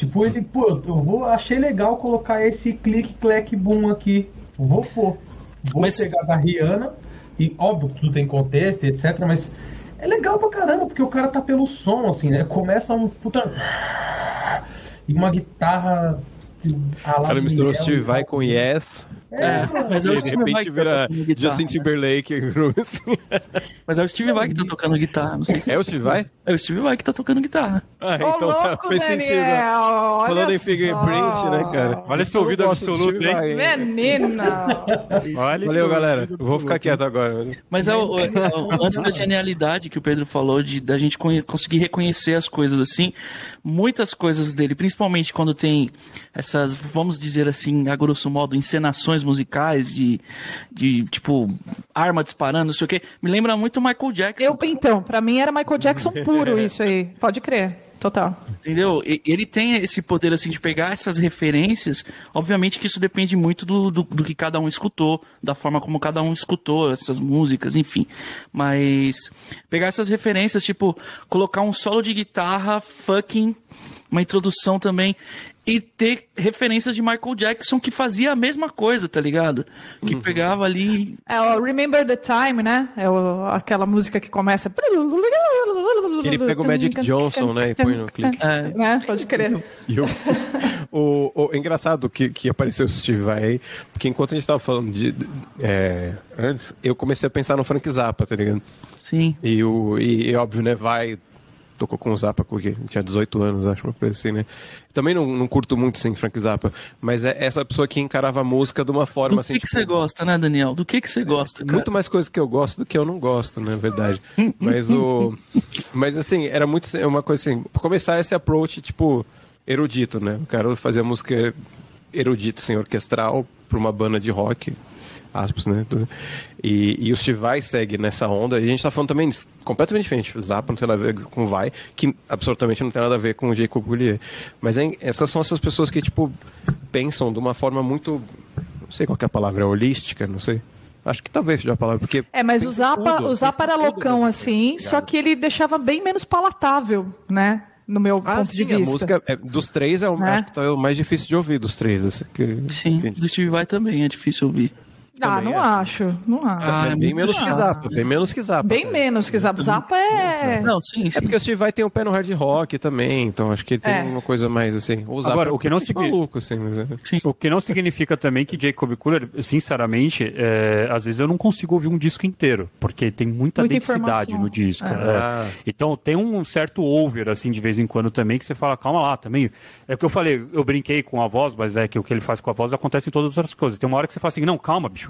Tipo, 0.00 0.24
ele, 0.24 0.40
pô, 0.40 0.66
eu 0.86 0.96
vou, 0.96 1.26
achei 1.26 1.58
legal 1.58 1.98
colocar 1.98 2.42
esse 2.42 2.72
clique, 2.72 3.12
clack, 3.20 3.54
boom 3.54 3.90
aqui. 3.90 4.30
Vou 4.56 4.80
pôr. 4.80 5.18
Vou 5.70 5.82
Mas- 5.82 5.98
pegar 5.98 6.22
da 6.22 6.36
Rihanna. 6.36 6.94
E 7.38 7.54
óbvio 7.58 7.90
que 7.90 8.00
tudo 8.00 8.12
tem 8.12 8.26
contexto, 8.26 8.84
e 8.84 8.88
etc. 8.88 9.18
Mas 9.26 9.52
é 9.98 10.06
legal 10.06 10.38
pra 10.38 10.48
caramba, 10.48 10.86
porque 10.86 11.02
o 11.02 11.06
cara 11.08 11.28
tá 11.28 11.42
pelo 11.42 11.66
som, 11.66 12.06
assim, 12.06 12.30
né? 12.30 12.44
Começa 12.44 12.94
um 12.94 13.08
puta. 13.08 13.52
E 15.06 15.12
uma 15.12 15.30
guitarra. 15.30 16.18
O 16.64 17.22
cara 17.22 17.42
misturou 17.42 17.74
Steve 17.74 18.00
Vai 18.00 18.24
com 18.24 18.42
Yes. 18.42 19.06
É, 19.32 19.68
mas 19.88 20.06
é 20.06 20.10
o 20.10 20.14
de 20.14 20.20
Steve 20.20 20.36
Vai 20.36 20.44
repente 20.46 20.64
que 20.64 20.70
tá 20.70 20.70
vira 20.72 21.02
tocando 21.08 21.24
guitarra. 21.24 21.48
Justin 21.56 21.66
Timberlake. 21.66 22.34
assim. 22.80 23.18
Mas 23.86 23.98
é 23.98 24.04
o 24.04 24.08
Steve 24.08 24.32
Vai 24.32 24.48
que 24.48 24.54
tá 24.54 24.64
tocando 24.64 24.96
guitarra. 24.96 25.36
Não 25.36 25.44
sei 25.44 25.60
se 25.60 25.72
É 25.72 25.78
o 25.78 25.82
Steve 25.82 25.98
Vai? 25.98 26.26
É 26.46 26.52
o 26.54 26.58
Steve 26.58 26.80
Vai 26.80 26.96
que 26.96 27.02
tá 27.04 27.12
tocando 27.12 27.40
guitarra. 27.40 27.82
Ah, 28.00 28.12
Ô, 28.12 28.36
então 28.36 28.48
louco, 28.48 28.88
fez 28.88 29.00
Daniel, 29.00 29.20
sentido. 29.20 29.40
né? 29.40 29.70
olha 29.72 30.28
Falando 30.28 30.52
em 30.52 30.58
fingerprint, 30.58 31.44
né, 31.50 31.72
cara? 31.72 32.04
Olha 32.06 32.22
esse 32.22 32.36
ouvido 32.36 32.64
absoluto, 32.68 33.22
hein? 33.24 33.32
Vai, 33.56 33.76
Menina! 33.76 34.84
Olha 35.36 35.66
Valeu, 35.66 35.88
galera. 35.88 36.28
Vou 36.38 36.58
ficar 36.58 36.78
quieto 36.78 37.02
agora. 37.02 37.46
mas- 37.68 37.88
é 37.88 37.96
o, 37.96 38.18
é 38.18 38.28
o 38.56 38.82
lance 38.82 39.00
da 39.00 39.10
genialidade 39.10 39.88
que 39.88 39.98
o 39.98 40.02
Pedro 40.02 40.24
falou, 40.26 40.62
de 40.62 40.80
da 40.80 40.96
gente 40.96 41.18
conseguir 41.18 41.78
reconhecer 41.78 42.34
as 42.34 42.48
coisas 42.48 42.78
assim. 42.80 43.12
Muitas 43.64 44.14
coisas 44.14 44.54
dele, 44.54 44.74
principalmente 44.74 45.32
quando 45.32 45.52
tem 45.54 45.90
essas, 46.34 46.74
vamos 46.74 47.18
dizer 47.18 47.48
assim, 47.48 47.88
a 47.88 47.96
grosso 47.96 48.30
modo, 48.30 48.54
encenações 48.56 49.19
musicais, 49.24 49.94
de, 49.94 50.20
de 50.70 51.04
tipo, 51.04 51.48
arma 51.94 52.24
disparando, 52.24 52.66
não 52.66 52.72
sei 52.72 52.84
o 52.84 52.88
quê, 52.88 53.02
me 53.20 53.30
lembra 53.30 53.56
muito 53.56 53.80
Michael 53.80 54.12
Jackson. 54.12 54.44
Eu, 54.44 54.58
então, 54.64 55.02
pra 55.02 55.20
mim 55.20 55.38
era 55.38 55.52
Michael 55.52 55.78
Jackson 55.78 56.10
puro 56.24 56.58
isso 56.58 56.82
aí. 56.82 57.04
Pode 57.18 57.40
crer. 57.40 57.90
Total. 58.00 58.34
Entendeu? 58.48 59.02
Ele 59.04 59.44
tem 59.44 59.76
esse 59.76 60.00
poder 60.00 60.32
assim 60.32 60.48
de 60.48 60.58
pegar 60.58 60.90
essas 60.90 61.18
referências. 61.18 62.02
Obviamente 62.32 62.78
que 62.78 62.86
isso 62.86 62.98
depende 62.98 63.36
muito 63.36 63.66
do, 63.66 63.90
do, 63.90 64.02
do 64.02 64.24
que 64.24 64.34
cada 64.34 64.58
um 64.58 64.66
escutou, 64.66 65.22
da 65.42 65.54
forma 65.54 65.82
como 65.82 66.00
cada 66.00 66.22
um 66.22 66.32
escutou 66.32 66.90
essas 66.90 67.20
músicas, 67.20 67.76
enfim. 67.76 68.06
Mas 68.50 69.30
pegar 69.68 69.88
essas 69.88 70.08
referências, 70.08 70.64
tipo, 70.64 70.96
colocar 71.28 71.60
um 71.60 71.74
solo 71.74 72.00
de 72.00 72.14
guitarra, 72.14 72.80
fucking, 72.80 73.54
uma 74.10 74.22
introdução 74.22 74.78
também. 74.78 75.14
E 75.70 75.80
ter 75.80 76.28
referências 76.36 76.94
de 76.94 77.02
Michael 77.02 77.34
Jackson 77.36 77.78
que 77.78 77.90
fazia 77.90 78.32
a 78.32 78.36
mesma 78.36 78.68
coisa, 78.68 79.08
tá 79.08 79.20
ligado? 79.20 79.64
Que 80.04 80.16
pegava 80.16 80.64
ali. 80.64 81.16
É 81.28 81.40
o 81.40 81.62
Remember 81.62 82.04
the 82.06 82.16
Time, 82.16 82.62
né? 82.62 82.88
É 82.96 83.08
o- 83.08 83.46
aquela 83.46 83.86
música 83.86 84.18
que 84.18 84.28
começa. 84.28 84.68
Que 86.20 86.28
ele 86.28 86.38
pega 86.38 86.60
o 86.62 86.66
Magic 86.66 87.00
Johnson, 87.00 87.52
né, 87.52 87.70
e 87.70 87.74
põe 87.74 87.94
no 87.96 88.06
clipe. 88.06 88.36
É, 88.40 88.62
Né? 88.76 89.02
Pode 89.06 89.26
crer. 89.26 89.62
E 89.88 90.00
o, 90.00 90.06
o, 90.90 91.32
o- 91.34 91.50
é 91.52 91.56
engraçado 91.56 92.08
que, 92.10 92.28
que 92.30 92.48
apareceu 92.48 92.86
o 92.86 92.88
Steve 92.88 93.22
Vai 93.22 93.44
aí, 93.44 93.60
porque 93.92 94.08
enquanto 94.08 94.34
a 94.34 94.38
gente 94.38 94.46
tava 94.46 94.58
falando 94.58 94.90
de. 94.92 95.14
é, 95.58 96.12
antes, 96.38 96.74
eu 96.82 96.94
comecei 96.94 97.26
a 97.26 97.30
pensar 97.30 97.56
no 97.56 97.64
Frank 97.64 97.88
Zappa, 97.90 98.26
tá 98.26 98.36
ligado? 98.36 98.62
sim. 99.00 99.36
E, 99.42 99.62
o, 99.64 99.98
e, 99.98 100.30
e 100.30 100.36
óbvio, 100.36 100.62
né, 100.62 100.74
vai. 100.74 101.18
Tocou 101.80 101.98
com 101.98 102.12
o 102.12 102.16
Zappa 102.16 102.44
porque 102.44 102.76
tinha 102.90 103.02
18 103.02 103.42
anos, 103.42 103.66
acho, 103.66 103.86
uma 103.86 103.94
coisa 103.94 104.12
assim, 104.12 104.32
né? 104.32 104.44
Também 104.92 105.14
não, 105.14 105.26
não 105.26 105.48
curto 105.48 105.78
muito, 105.78 105.96
assim, 105.96 106.14
Frank 106.14 106.38
Zappa, 106.38 106.70
mas 107.00 107.24
é 107.24 107.34
essa 107.42 107.64
pessoa 107.64 107.88
que 107.88 107.98
encarava 108.00 108.42
a 108.42 108.44
música 108.44 108.84
de 108.84 108.90
uma 108.90 109.06
forma 109.06 109.36
Do 109.36 109.40
assim. 109.40 109.54
que, 109.54 109.60
que 109.60 109.66
tipo, 109.66 109.80
você 109.80 109.86
gosta, 109.86 110.22
né, 110.26 110.36
Daniel? 110.36 110.74
Do 110.74 110.84
que, 110.84 111.00
que 111.00 111.08
você 111.08 111.24
gosta, 111.24 111.64
cara? 111.64 111.72
muito 111.72 111.90
mais 111.90 112.06
coisas 112.06 112.28
que 112.28 112.38
eu 112.38 112.46
gosto 112.46 112.80
do 112.80 112.84
que 112.84 112.98
eu 112.98 113.06
não 113.06 113.18
gosto, 113.18 113.62
na 113.62 113.76
verdade. 113.76 114.20
Mas 114.58 114.90
o. 114.90 115.34
Mas 115.94 116.18
assim, 116.18 116.44
era 116.44 116.66
muito. 116.66 116.94
É 116.94 117.06
uma 117.06 117.22
coisa 117.22 117.40
assim. 117.40 117.62
Pra 117.72 117.80
começar, 117.80 118.20
esse 118.20 118.34
approach, 118.34 118.82
tipo, 118.82 119.24
erudito, 119.66 120.22
né? 120.22 120.38
O 120.42 120.46
cara 120.46 120.76
fazia 120.76 121.02
música 121.02 121.54
erudita, 122.12 122.60
assim, 122.60 122.76
orquestral, 122.76 123.46
pra 123.70 123.78
uma 123.78 123.90
banda 123.90 124.20
de 124.20 124.30
rock. 124.30 124.74
Aspas, 125.32 125.66
né? 125.66 125.86
E, 126.62 127.08
e 127.08 127.12
o 127.12 127.16
Steve 127.16 127.38
Vai 127.38 127.62
segue 127.62 127.96
nessa 127.96 128.26
onda. 128.28 128.58
E 128.60 128.64
a 128.64 128.68
gente 128.68 128.82
tá 128.82 128.90
falando 128.90 129.08
também 129.08 129.30
completamente 129.64 130.02
diferente. 130.04 130.36
O 130.36 130.40
Zappa 130.40 130.72
não 130.72 130.76
tem 130.76 130.88
nada 130.88 131.00
a 131.00 131.06
ver 131.12 131.14
com 131.24 131.44
o 131.44 131.48
Vai, 131.48 131.72
que 131.94 132.14
absolutamente 132.28 132.82
não 132.82 132.90
tem 132.90 133.00
nada 133.00 133.14
a 133.14 133.18
ver 133.18 133.34
com 133.34 133.48
o 133.50 133.54
Jacob 133.54 133.84
Collier. 133.84 134.18
Mas 134.60 134.76
é- 134.76 134.90
essas 135.00 135.30
são 135.30 135.40
essas 135.40 135.58
pessoas 135.60 135.90
que, 135.90 136.02
tipo, 136.02 136.32
pensam 136.90 137.32
de 137.32 137.38
uma 137.38 137.54
forma 137.54 137.82
muito. 137.82 138.20
Não 138.82 138.90
sei 138.90 139.06
qual 139.06 139.16
que 139.16 139.24
é 139.24 139.26
a 139.26 139.28
palavra, 139.28 139.62
é 139.62 139.66
holística, 139.66 140.26
não 140.26 140.38
sei. 140.40 140.60
Acho 141.04 141.22
que 141.22 141.30
talvez 141.30 141.60
seja 141.60 141.72
a 141.72 141.76
palavra, 141.76 142.00
porque. 142.00 142.24
É, 142.32 142.42
mas 142.42 142.64
o 142.66 142.70
Zappa, 142.72 143.16
tudo, 143.18 143.28
o 143.28 143.34
Zappa 143.34 143.62
era 143.62 143.76
loucão 143.76 144.24
assim, 144.24 144.72
músicas, 144.72 144.84
só 144.90 144.96
ligado? 144.96 145.08
que 145.08 145.16
ele 145.16 145.36
deixava 145.36 145.78
bem 145.78 146.02
menos 146.02 146.24
palatável, 146.24 147.06
né? 147.28 147.62
No 147.88 147.98
meu 147.98 148.22
Ah, 148.24 148.36
ponto 148.36 148.48
sim, 148.48 148.64
de 148.66 148.74
a 148.74 148.76
vista. 148.78 148.92
música 148.92 149.22
é- 149.26 149.36
dos 149.36 149.68
três 149.68 150.02
é 150.02 150.08
o, 150.08 150.16
Né? 150.18 150.30
acho 150.32 150.44
que 150.44 150.52
tá 150.52 150.72
o 150.72 150.76
mais 150.76 150.96
difícil 150.96 151.26
de 151.26 151.34
ouvir 151.36 151.58
dos 151.58 151.74
três. 151.76 152.04
Assim, 152.04 152.24
que, 152.34 152.64
Sim, 152.70 153.00
que- 153.00 153.10
do 153.10 153.28
Steve 153.28 153.48
Vai 153.48 153.64
também 153.64 154.04
é 154.04 154.08
difícil 154.08 154.46
ouvir. 154.48 154.72
Ah, 155.28 155.40
não 155.40 155.52
é. 155.52 155.56
acho, 155.56 156.14
não 156.26 156.38
acho. 156.46 156.66
Ah, 156.70 156.88
é 156.88 156.92
é 156.92 156.96
bem 156.96 157.14
menos 157.14 157.38
que. 157.38 157.50
Zappa, 157.50 157.88
bem 157.88 158.04
menos 158.04 158.32
que 158.32 158.40
Zappa. 158.42 158.68
Bem 158.68 158.86
menos 158.90 159.30
que 159.30 159.38
Zappa. 159.38 159.62
Zappa 159.62 159.96
é... 159.96 160.60
Não, 160.60 160.80
sim, 160.80 161.06
É 161.06 161.10
sim. 161.10 161.20
porque 161.20 161.36
o 161.36 161.40
Steve 161.40 161.56
Vai 161.56 161.72
tem 161.72 161.84
o 161.84 161.90
pé 161.90 162.04
no 162.04 162.10
hard 162.10 162.30
rock 162.32 162.78
também, 162.78 163.26
então 163.26 163.50
acho 163.52 163.64
que 163.64 163.74
ele 163.74 163.80
tem 163.82 163.92
É. 163.94 164.02
uma 164.02 164.22
coisa 164.22 164.48
mais 164.48 164.74
assim. 164.74 165.04
O 165.06 165.20
Zappa 165.20 165.32
Agora, 165.34 165.50
é 165.50 165.52
o 165.52 165.58
que 165.58 165.68
não 165.70 165.78
significa- 165.80 166.14
maluco, 166.16 166.38
assim. 166.38 166.56
Mas 166.58 166.78
é. 166.78 166.86
O 167.24 167.34
que 167.34 167.50
não 167.50 167.60
significa 167.60 168.16
também 168.16 168.44
que 168.46 168.58
Jacob 168.60 168.94
Cooler, 168.96 169.28
sinceramente, 169.40 170.32
é, 170.36 170.88
às 170.90 171.04
vezes 171.04 171.20
eu 171.20 171.28
não 171.28 171.36
consigo 171.36 171.74
ouvir 171.74 171.88
um 171.88 171.98
disco 171.98 172.24
inteiro, 172.26 172.68
porque 172.80 173.10
tem 173.10 173.26
muita, 173.26 173.62
Muita 173.62 173.74
densidade 173.74 174.30
informação. 174.32 174.38
no 174.40 174.50
disco. 174.50 174.86
É. 174.86 174.90
é. 174.90 175.16
Ah. 175.16 175.46
Então 175.66 175.96
tem 175.96 176.16
um 176.16 176.42
certo 176.44 176.82
over, 176.84 177.28
assim, 177.28 177.50
de 177.50 177.60
vez 177.60 177.78
em 177.78 177.86
quando 177.86 178.10
também, 178.10 178.38
que 178.38 178.44
você 178.44 178.54
fala, 178.54 178.76
calma 178.76 179.00
lá, 179.02 179.16
também. 179.16 179.50
É 179.86 179.94
o 179.94 179.98
que 179.98 180.04
eu 180.04 180.08
falei, 180.08 180.44
eu 180.52 180.64
brinquei 180.64 181.02
com 181.02 181.20
a 181.22 181.28
voz, 181.28 181.54
mas 181.54 181.76
é 181.76 181.86
que 181.86 181.98
o 181.98 182.02
que 182.02 182.12
ele 182.12 182.20
faz 182.20 182.40
com 182.40 182.50
a 182.50 182.52
voz 182.52 182.72
acontece 182.72 183.08
em 183.08 183.12
todas 183.12 183.32
as 183.32 183.38
outras 183.38 183.54
coisas. 183.54 183.78
Tem 183.78 183.86
uma 183.88 183.96
hora 183.98 184.06
que 184.06 184.12
você 184.12 184.20
fala 184.20 184.28
assim, 184.28 184.40
não, 184.44 184.56
calma, 184.58 184.88
bicho. 184.88 185.09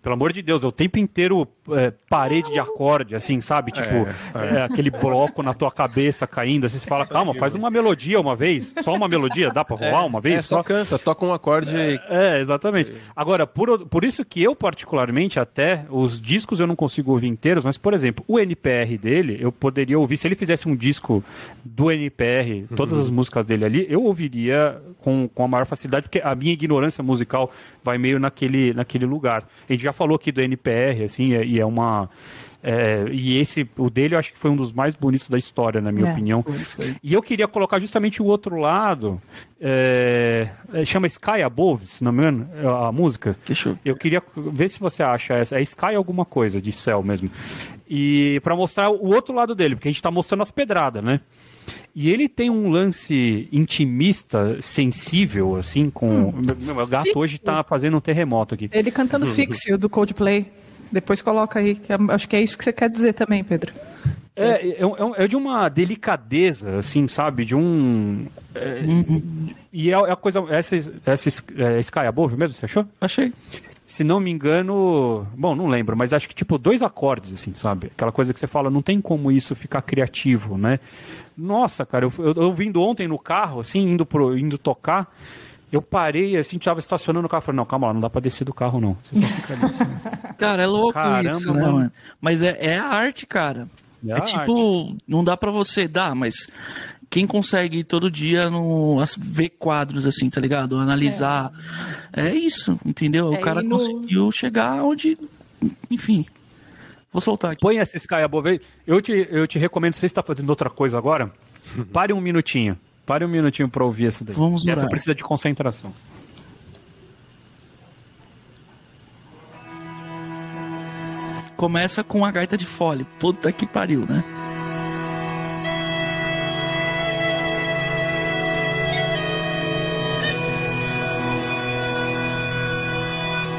Pelo 0.00 0.14
amor 0.14 0.32
de 0.32 0.42
Deus, 0.42 0.62
é 0.62 0.66
o 0.66 0.72
tempo 0.72 0.96
inteiro 0.98 1.46
é, 1.72 1.92
parede 2.08 2.52
de 2.52 2.60
acorde, 2.60 3.16
assim, 3.16 3.40
sabe? 3.40 3.72
Tipo, 3.72 4.06
é, 4.38 4.62
aquele 4.62 4.90
bloco 4.90 5.42
na 5.42 5.52
tua 5.52 5.72
cabeça 5.72 6.24
caindo. 6.24 6.66
Assim, 6.66 6.78
você 6.78 6.86
fala, 6.86 7.04
calma, 7.04 7.34
faz 7.34 7.56
uma 7.56 7.68
melodia 7.68 8.20
uma 8.20 8.36
vez. 8.36 8.72
Só 8.80 8.94
uma 8.94 9.08
melodia, 9.08 9.50
dá 9.50 9.64
pra 9.64 9.76
rolar 9.76 10.06
uma 10.06 10.20
vez? 10.20 10.38
É, 10.38 10.42
só 10.42 10.62
canta, 10.62 10.98
toca 10.98 11.26
um 11.26 11.32
acorde 11.32 11.76
É, 12.08 12.38
exatamente. 12.38 12.92
Agora, 13.14 13.44
por, 13.44 13.86
por 13.86 14.04
isso 14.04 14.24
que 14.24 14.40
eu, 14.40 14.54
particularmente, 14.54 15.40
até, 15.40 15.84
os 15.90 16.20
discos 16.20 16.60
eu 16.60 16.66
não 16.66 16.76
consigo 16.76 17.10
ouvir 17.10 17.26
inteiros, 17.26 17.64
mas, 17.64 17.76
por 17.76 17.92
exemplo, 17.92 18.24
o 18.28 18.38
NPR 18.38 18.96
dele, 18.96 19.36
eu 19.40 19.50
poderia 19.50 19.98
ouvir, 19.98 20.16
se 20.16 20.28
ele 20.28 20.36
fizesse 20.36 20.68
um 20.68 20.76
disco 20.76 21.24
do 21.64 21.90
NPR, 21.90 22.66
todas 22.76 22.96
as 22.96 23.10
músicas 23.10 23.44
dele 23.44 23.64
ali, 23.64 23.86
eu 23.90 24.04
ouviria 24.04 24.80
com, 25.00 25.28
com 25.28 25.44
a 25.44 25.48
maior 25.48 25.66
facilidade, 25.66 26.04
porque 26.04 26.20
a 26.22 26.34
minha 26.36 26.52
ignorância 26.52 27.02
musical 27.02 27.50
vai 27.82 27.98
meio 27.98 28.20
naquele, 28.20 28.72
naquele 28.72 29.04
lugar. 29.04 29.42
A 29.68 29.72
gente 29.72 29.87
já 29.88 29.92
falou 29.92 30.16
aqui 30.16 30.30
do 30.30 30.40
NPR, 30.42 31.04
assim, 31.04 31.28
e 31.30 31.34
é- 31.34 31.44
e 31.44 31.60
é 31.60 31.64
uma. 31.66 32.08
é, 32.62 33.04
e 33.12 33.38
esse, 33.38 33.68
o 33.78 33.88
dele, 33.88 34.14
eu 34.14 34.18
acho 34.18 34.32
que 34.32 34.38
foi 34.38 34.50
um 34.50 34.56
dos 34.56 34.72
mais 34.72 34.96
bonitos 34.96 35.28
da 35.28 35.38
história, 35.38 35.80
na 35.80 35.92
minha 35.92 36.08
É. 36.08 36.12
opinião. 36.12 36.44
E 37.02 37.14
eu 37.14 37.22
queria 37.22 37.46
colocar 37.46 37.78
justamente 37.78 38.20
o 38.20 38.26
outro 38.26 38.56
lado, 38.56 39.20
é, 39.60 40.48
é, 40.72 40.84
chama 40.84 41.06
Sky 41.06 41.40
Above, 41.42 41.86
se 41.86 42.02
não 42.02 42.10
me 42.12 42.18
engano, 42.20 42.48
é 42.54 42.66
a 42.88 42.90
música. 42.92 43.36
Deixa 43.46 43.68
eu. 43.70 43.78
Eu 43.84 43.96
queria 43.96 44.20
ver 44.36 44.68
se 44.68 44.80
você 44.80 45.02
acha 45.04 45.34
essa. 45.34 45.56
É 45.58 45.62
Sky 45.62 45.94
alguma 45.94 46.24
coisa, 46.24 46.60
de 46.60 46.72
céu 46.72 47.02
mesmo. 47.02 47.30
E 47.88 48.40
para 48.40 48.54
mostrar 48.56 48.90
o 48.90 49.06
outro 49.14 49.34
lado 49.34 49.54
dele, 49.54 49.74
porque 49.76 49.88
a 49.88 49.92
gente 49.92 50.02
tá 50.02 50.10
mostrando 50.10 50.42
as 50.42 50.50
pedradas, 50.50 51.02
né? 51.02 51.20
E 51.94 52.10
ele 52.10 52.28
tem 52.28 52.50
um 52.50 52.70
lance 52.70 53.48
intimista, 53.52 54.56
sensível, 54.60 55.56
assim, 55.56 55.90
com. 55.90 56.32
Meu, 56.32 56.74
meu 56.74 56.86
gato 56.86 57.18
hoje 57.18 57.38
tá 57.38 57.62
fazendo 57.62 57.96
um 57.96 58.00
terremoto 58.00 58.54
aqui. 58.54 58.68
Ele 58.72 58.90
cantando 58.90 59.26
Fixio 59.26 59.76
do 59.78 59.88
Coldplay. 59.88 60.46
Depois 60.90 61.20
coloca 61.20 61.58
aí, 61.58 61.74
que 61.74 61.92
é- 61.92 61.98
acho 62.10 62.28
que 62.28 62.34
é 62.36 62.40
isso 62.40 62.56
que 62.56 62.64
você 62.64 62.72
quer 62.72 62.88
dizer 62.88 63.12
também, 63.12 63.44
Pedro. 63.44 63.72
É, 64.34 64.80
é, 64.80 64.86
um- 64.86 65.14
é 65.16 65.26
de 65.26 65.36
uma 65.36 65.68
delicadeza, 65.68 66.78
assim, 66.78 67.08
sabe? 67.08 67.44
De 67.44 67.54
um. 67.54 68.26
é, 68.54 68.82
E 69.72 69.90
é, 69.90 69.94
é 69.94 70.10
a 70.12 70.16
coisa. 70.16 70.44
Essa, 70.48 70.76
essa 71.04 71.28
é 71.56 71.80
Sky 71.80 71.98
Above 72.00 72.36
mesmo, 72.36 72.54
você 72.54 72.64
achou? 72.64 72.86
Achei. 73.00 73.32
Se 73.86 74.04
não 74.04 74.20
me 74.20 74.30
engano. 74.30 75.26
Bom, 75.36 75.56
não 75.56 75.66
lembro, 75.66 75.96
mas 75.96 76.12
acho 76.14 76.28
que 76.28 76.34
tipo 76.34 76.56
dois 76.56 76.82
acordes, 76.82 77.32
assim, 77.34 77.52
sabe? 77.54 77.88
Aquela 77.88 78.12
coisa 78.12 78.32
que 78.32 78.38
você 78.38 78.46
fala, 78.46 78.70
não 78.70 78.80
tem 78.82 79.00
como 79.00 79.32
isso 79.32 79.54
ficar 79.54 79.82
criativo, 79.82 80.56
né? 80.56 80.78
Nossa, 81.38 81.86
cara, 81.86 82.04
eu, 82.06 82.12
eu, 82.18 82.32
eu 82.34 82.52
vindo 82.52 82.82
ontem 82.82 83.06
no 83.06 83.18
carro, 83.18 83.60
assim, 83.60 83.78
indo, 83.80 84.04
pro, 84.04 84.36
indo 84.36 84.58
tocar. 84.58 85.14
Eu 85.70 85.80
parei, 85.82 86.36
assim, 86.36 86.58
tava 86.58 86.80
estacionando 86.80 87.26
o 87.26 87.28
carro. 87.30 87.42
Falei, 87.42 87.56
não, 87.58 87.64
calma 87.66 87.86
lá, 87.88 87.92
não 87.94 88.00
dá 88.00 88.08
pra 88.10 88.20
descer 88.20 88.44
do 88.44 88.54
carro, 88.54 88.80
não. 88.80 88.96
Você 89.04 89.20
só 89.20 89.26
fica 89.28 89.52
ali, 89.54 89.64
assim. 89.66 89.84
Cara, 90.38 90.62
é 90.62 90.66
louco 90.66 90.94
Caramba, 90.94 91.30
isso, 91.30 91.52
né, 91.52 91.62
mano. 91.62 91.92
Mas 92.20 92.42
é, 92.42 92.56
é 92.60 92.78
a 92.78 92.86
arte, 92.86 93.26
cara. 93.26 93.68
É 94.06 94.12
É, 94.12 94.20
tipo, 94.20 94.96
não 95.06 95.22
dá 95.22 95.36
pra 95.36 95.50
você 95.50 95.86
dar, 95.86 96.14
mas 96.14 96.48
quem 97.10 97.26
consegue 97.26 97.82
todo 97.84 98.10
dia 98.10 98.48
no, 98.48 98.98
as- 99.00 99.16
ver 99.20 99.50
quadros 99.50 100.06
assim, 100.06 100.30
tá 100.30 100.40
ligado? 100.40 100.78
Analisar. 100.78 101.52
É, 102.12 102.32
isso, 102.34 102.78
entendeu? 102.86 103.34
É, 103.34 103.38
o 103.38 103.40
cara 103.40 103.60
e 103.60 103.64
no- 103.64 103.70
conseguiu 103.76 104.32
chegar 104.32 104.82
onde. 104.82 105.18
Enfim. 105.90 106.24
Vou 107.12 107.20
soltar 107.20 107.52
aqui. 107.52 107.60
Põe 107.60 107.78
essa 107.78 107.96
Sky 107.96 108.16
Above. 108.16 108.60
Eu 108.86 109.00
te, 109.00 109.26
eu 109.30 109.46
te 109.46 109.58
recomendo, 109.58 109.94
se 109.94 110.00
você 110.00 110.06
está 110.06 110.22
fazendo 110.22 110.50
outra 110.50 110.68
coisa 110.68 110.98
agora, 110.98 111.32
pare 111.92 112.12
um 112.12 112.20
minutinho. 112.20 112.78
Pare 113.06 113.24
um 113.24 113.28
minutinho 113.28 113.68
pra 113.68 113.84
ouvir 113.84 114.06
essa 114.06 114.24
daí. 114.24 114.36
Vamos 114.36 114.66
essa 114.66 114.80
orar. 114.80 114.90
precisa 114.90 115.14
de 115.14 115.24
concentração. 115.24 115.92
Começa 121.56 122.04
com 122.04 122.24
a 122.24 122.30
gaita 122.30 122.56
de 122.56 122.66
fole. 122.66 123.04
Puta 123.18 123.50
que 123.50 123.66
pariu, 123.66 124.06
né? 124.06 124.22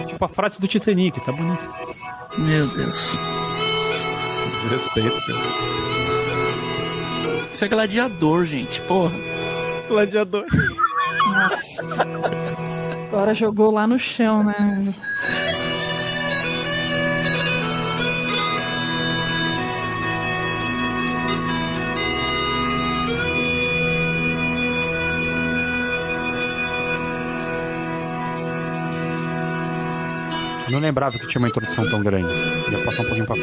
Tipo 0.08 0.26
a 0.26 0.28
frase 0.28 0.60
do 0.60 0.68
Titanic, 0.68 1.20
tá 1.26 1.32
bonito. 1.32 1.70
Meu 2.38 2.68
Deus. 2.68 3.18
Desrespeito. 4.70 5.18
Isso 7.52 7.66
é 7.66 7.68
gladiador, 7.68 8.46
gente. 8.46 8.80
Porra. 8.82 9.12
Gladiador. 9.88 10.46
Nossa. 11.34 12.06
Agora 13.08 13.34
jogou 13.34 13.72
lá 13.72 13.88
no 13.88 13.98
chão, 13.98 14.44
né? 14.44 14.54
Eu 30.70 30.74
não 30.74 30.82
lembrava 30.82 31.18
que 31.18 31.28
tinha 31.28 31.42
uma 31.42 31.48
introdução 31.48 31.84
tão 31.90 32.04
grande. 32.04 32.32
Ia 32.72 32.86
passar 32.86 33.02
um 33.02 33.06
pouquinho 33.06 33.26
pra 33.26 33.36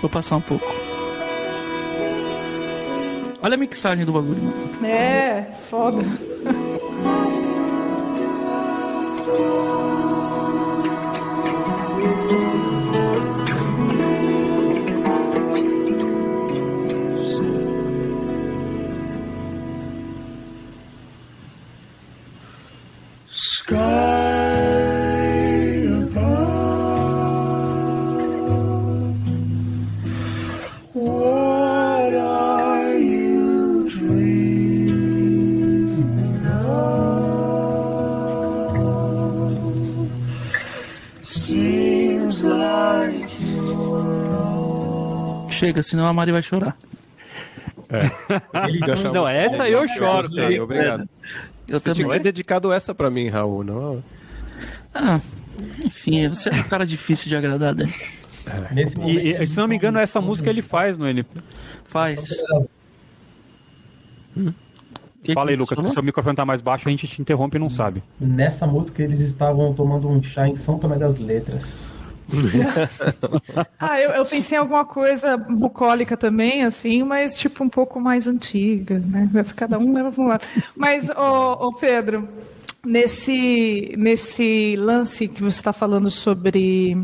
Vou 0.00 0.10
passar 0.10 0.36
um 0.36 0.40
pouco. 0.40 0.66
Olha 3.40 3.54
a 3.54 3.56
mixagem 3.56 4.04
do 4.04 4.12
bagulho, 4.12 4.42
mano. 4.42 4.84
É, 4.84 5.46
foda. 5.70 6.02
Chega, 45.58 45.82
senão 45.82 46.06
a 46.06 46.12
Mari 46.12 46.32
vai 46.32 46.42
chorar. 46.42 46.76
Achava- 48.52 49.12
Não, 49.12 49.28
essa 49.28 49.68
eu 49.68 49.86
choro. 49.88 50.22
Gostei, 50.28 50.58
obrigado. 50.60 51.08
Eu 51.68 51.78
Você 51.78 51.92
tinha 51.92 52.06
também. 52.06 52.20
dedicado 52.20 52.72
essa 52.72 52.94
pra 52.94 53.10
mim, 53.10 53.28
Raul, 53.28 53.62
não? 53.64 54.02
Ah, 54.94 55.20
enfim, 55.84 56.28
você 56.28 56.48
é 56.50 56.52
um 56.54 56.62
cara 56.64 56.84
difícil 56.86 57.28
de 57.28 57.36
agradar, 57.36 57.74
né? 57.74 57.86
Nesse 58.72 58.98
momento, 58.98 59.18
E, 59.20 59.42
e, 59.42 59.46
se 59.46 59.56
não 59.56 59.66
me 59.66 59.76
engano, 59.76 59.98
essa 59.98 60.20
música 60.20 60.50
ele 60.50 60.60
faz 60.60 60.98
no 60.98 61.08
ele. 61.08 61.24
Faz. 61.84 62.42
Fala 65.32 65.50
aí, 65.50 65.56
Lucas, 65.56 65.80
que 65.80 65.90
seu 65.90 66.02
microfone 66.02 66.36
tá 66.36 66.44
mais 66.44 66.60
baixo, 66.60 66.86
a 66.86 66.90
gente 66.90 67.06
te 67.08 67.22
interrompe 67.22 67.56
e 67.56 67.60
não 67.60 67.70
sabe. 67.70 68.02
Nessa 68.20 68.66
música 68.66 69.02
eles 69.02 69.20
estavam 69.20 69.72
tomando 69.72 70.08
um 70.08 70.22
chá 70.22 70.46
em 70.46 70.56
São 70.56 70.78
Tomé 70.78 70.96
das 70.98 71.16
Letras. 71.16 71.98
Ah, 73.78 74.00
eu, 74.00 74.10
eu 74.10 74.24
pensei 74.24 74.56
em 74.56 74.60
alguma 74.60 74.84
coisa 74.84 75.36
bucólica 75.36 76.16
também, 76.16 76.62
assim, 76.64 77.02
mas 77.02 77.38
tipo 77.38 77.62
um 77.62 77.68
pouco 77.68 78.00
mais 78.00 78.26
antiga, 78.26 78.98
né? 78.98 79.28
Cada 79.54 79.78
um 79.78 79.92
leva 79.92 80.10
para 80.10 80.22
um 80.24 80.26
lado. 80.28 80.44
Mas, 80.76 81.10
ô, 81.10 81.66
ô 81.68 81.72
Pedro, 81.72 82.28
nesse, 82.84 83.94
nesse 83.98 84.74
lance 84.78 85.28
que 85.28 85.42
você 85.42 85.58
está 85.58 85.72
falando 85.72 86.10
sobre. 86.10 86.96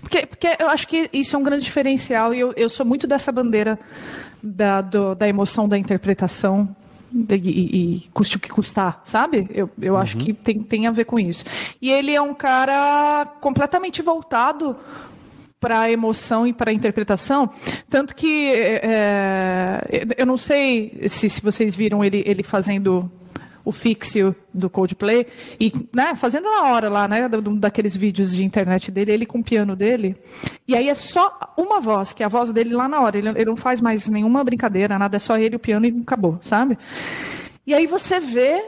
Porque, 0.00 0.26
porque 0.26 0.56
eu 0.60 0.68
acho 0.68 0.86
que 0.86 1.08
isso 1.12 1.34
é 1.34 1.38
um 1.38 1.42
grande 1.42 1.64
diferencial 1.64 2.32
e 2.34 2.40
eu, 2.40 2.52
eu 2.56 2.68
sou 2.68 2.84
muito 2.86 3.06
dessa 3.06 3.32
bandeira 3.32 3.78
da, 4.42 4.80
do- 4.80 5.14
da 5.14 5.26
emoção 5.28 5.68
da 5.68 5.78
interpretação 5.78 6.74
e, 7.12 7.94
e 7.96 8.00
custe 8.12 8.36
o 8.36 8.40
que 8.40 8.48
custar, 8.48 9.00
sabe? 9.04 9.48
Eu, 9.50 9.68
eu 9.80 9.96
acho 9.96 10.16
que 10.16 10.32
tem, 10.32 10.62
tem 10.62 10.86
a 10.86 10.90
ver 10.90 11.04
com 11.04 11.18
isso. 11.18 11.44
E 11.80 11.90
ele 11.90 12.14
é 12.14 12.20
um 12.20 12.34
cara 12.34 13.26
completamente 13.40 14.02
voltado 14.02 14.76
para 15.60 15.80
a 15.80 15.90
emoção 15.90 16.44
e 16.44 16.52
para 16.52 16.72
a 16.72 16.74
interpretação, 16.74 17.48
tanto 17.88 18.16
que 18.16 18.50
é, 18.52 20.04
eu 20.18 20.26
não 20.26 20.36
sei 20.36 21.04
se, 21.06 21.28
se 21.28 21.40
vocês 21.40 21.76
viram 21.76 22.04
ele, 22.04 22.20
ele 22.26 22.42
fazendo 22.42 23.08
o 23.64 23.70
fixio 23.72 24.34
do 24.52 24.68
Coldplay. 24.68 25.26
E 25.60 25.72
né, 25.92 26.14
fazendo 26.14 26.44
na 26.44 26.64
hora 26.72 26.88
lá, 26.88 27.06
né, 27.06 27.28
daqueles 27.28 27.96
vídeos 27.96 28.34
de 28.34 28.44
internet 28.44 28.90
dele, 28.90 29.12
ele 29.12 29.26
com 29.26 29.38
o 29.38 29.44
piano 29.44 29.76
dele, 29.76 30.16
e 30.66 30.74
aí 30.76 30.88
é 30.88 30.94
só 30.94 31.38
uma 31.56 31.80
voz, 31.80 32.12
que 32.12 32.22
é 32.22 32.26
a 32.26 32.28
voz 32.28 32.50
dele 32.50 32.74
lá 32.74 32.88
na 32.88 33.00
hora, 33.00 33.16
ele, 33.18 33.28
ele 33.28 33.44
não 33.44 33.56
faz 33.56 33.80
mais 33.80 34.08
nenhuma 34.08 34.42
brincadeira, 34.42 34.98
nada, 34.98 35.16
é 35.16 35.18
só 35.18 35.38
ele, 35.38 35.56
o 35.56 35.60
piano 35.60 35.86
e 35.86 36.00
acabou, 36.02 36.38
sabe? 36.42 36.76
E 37.66 37.74
aí 37.74 37.86
você 37.86 38.18
vê 38.18 38.62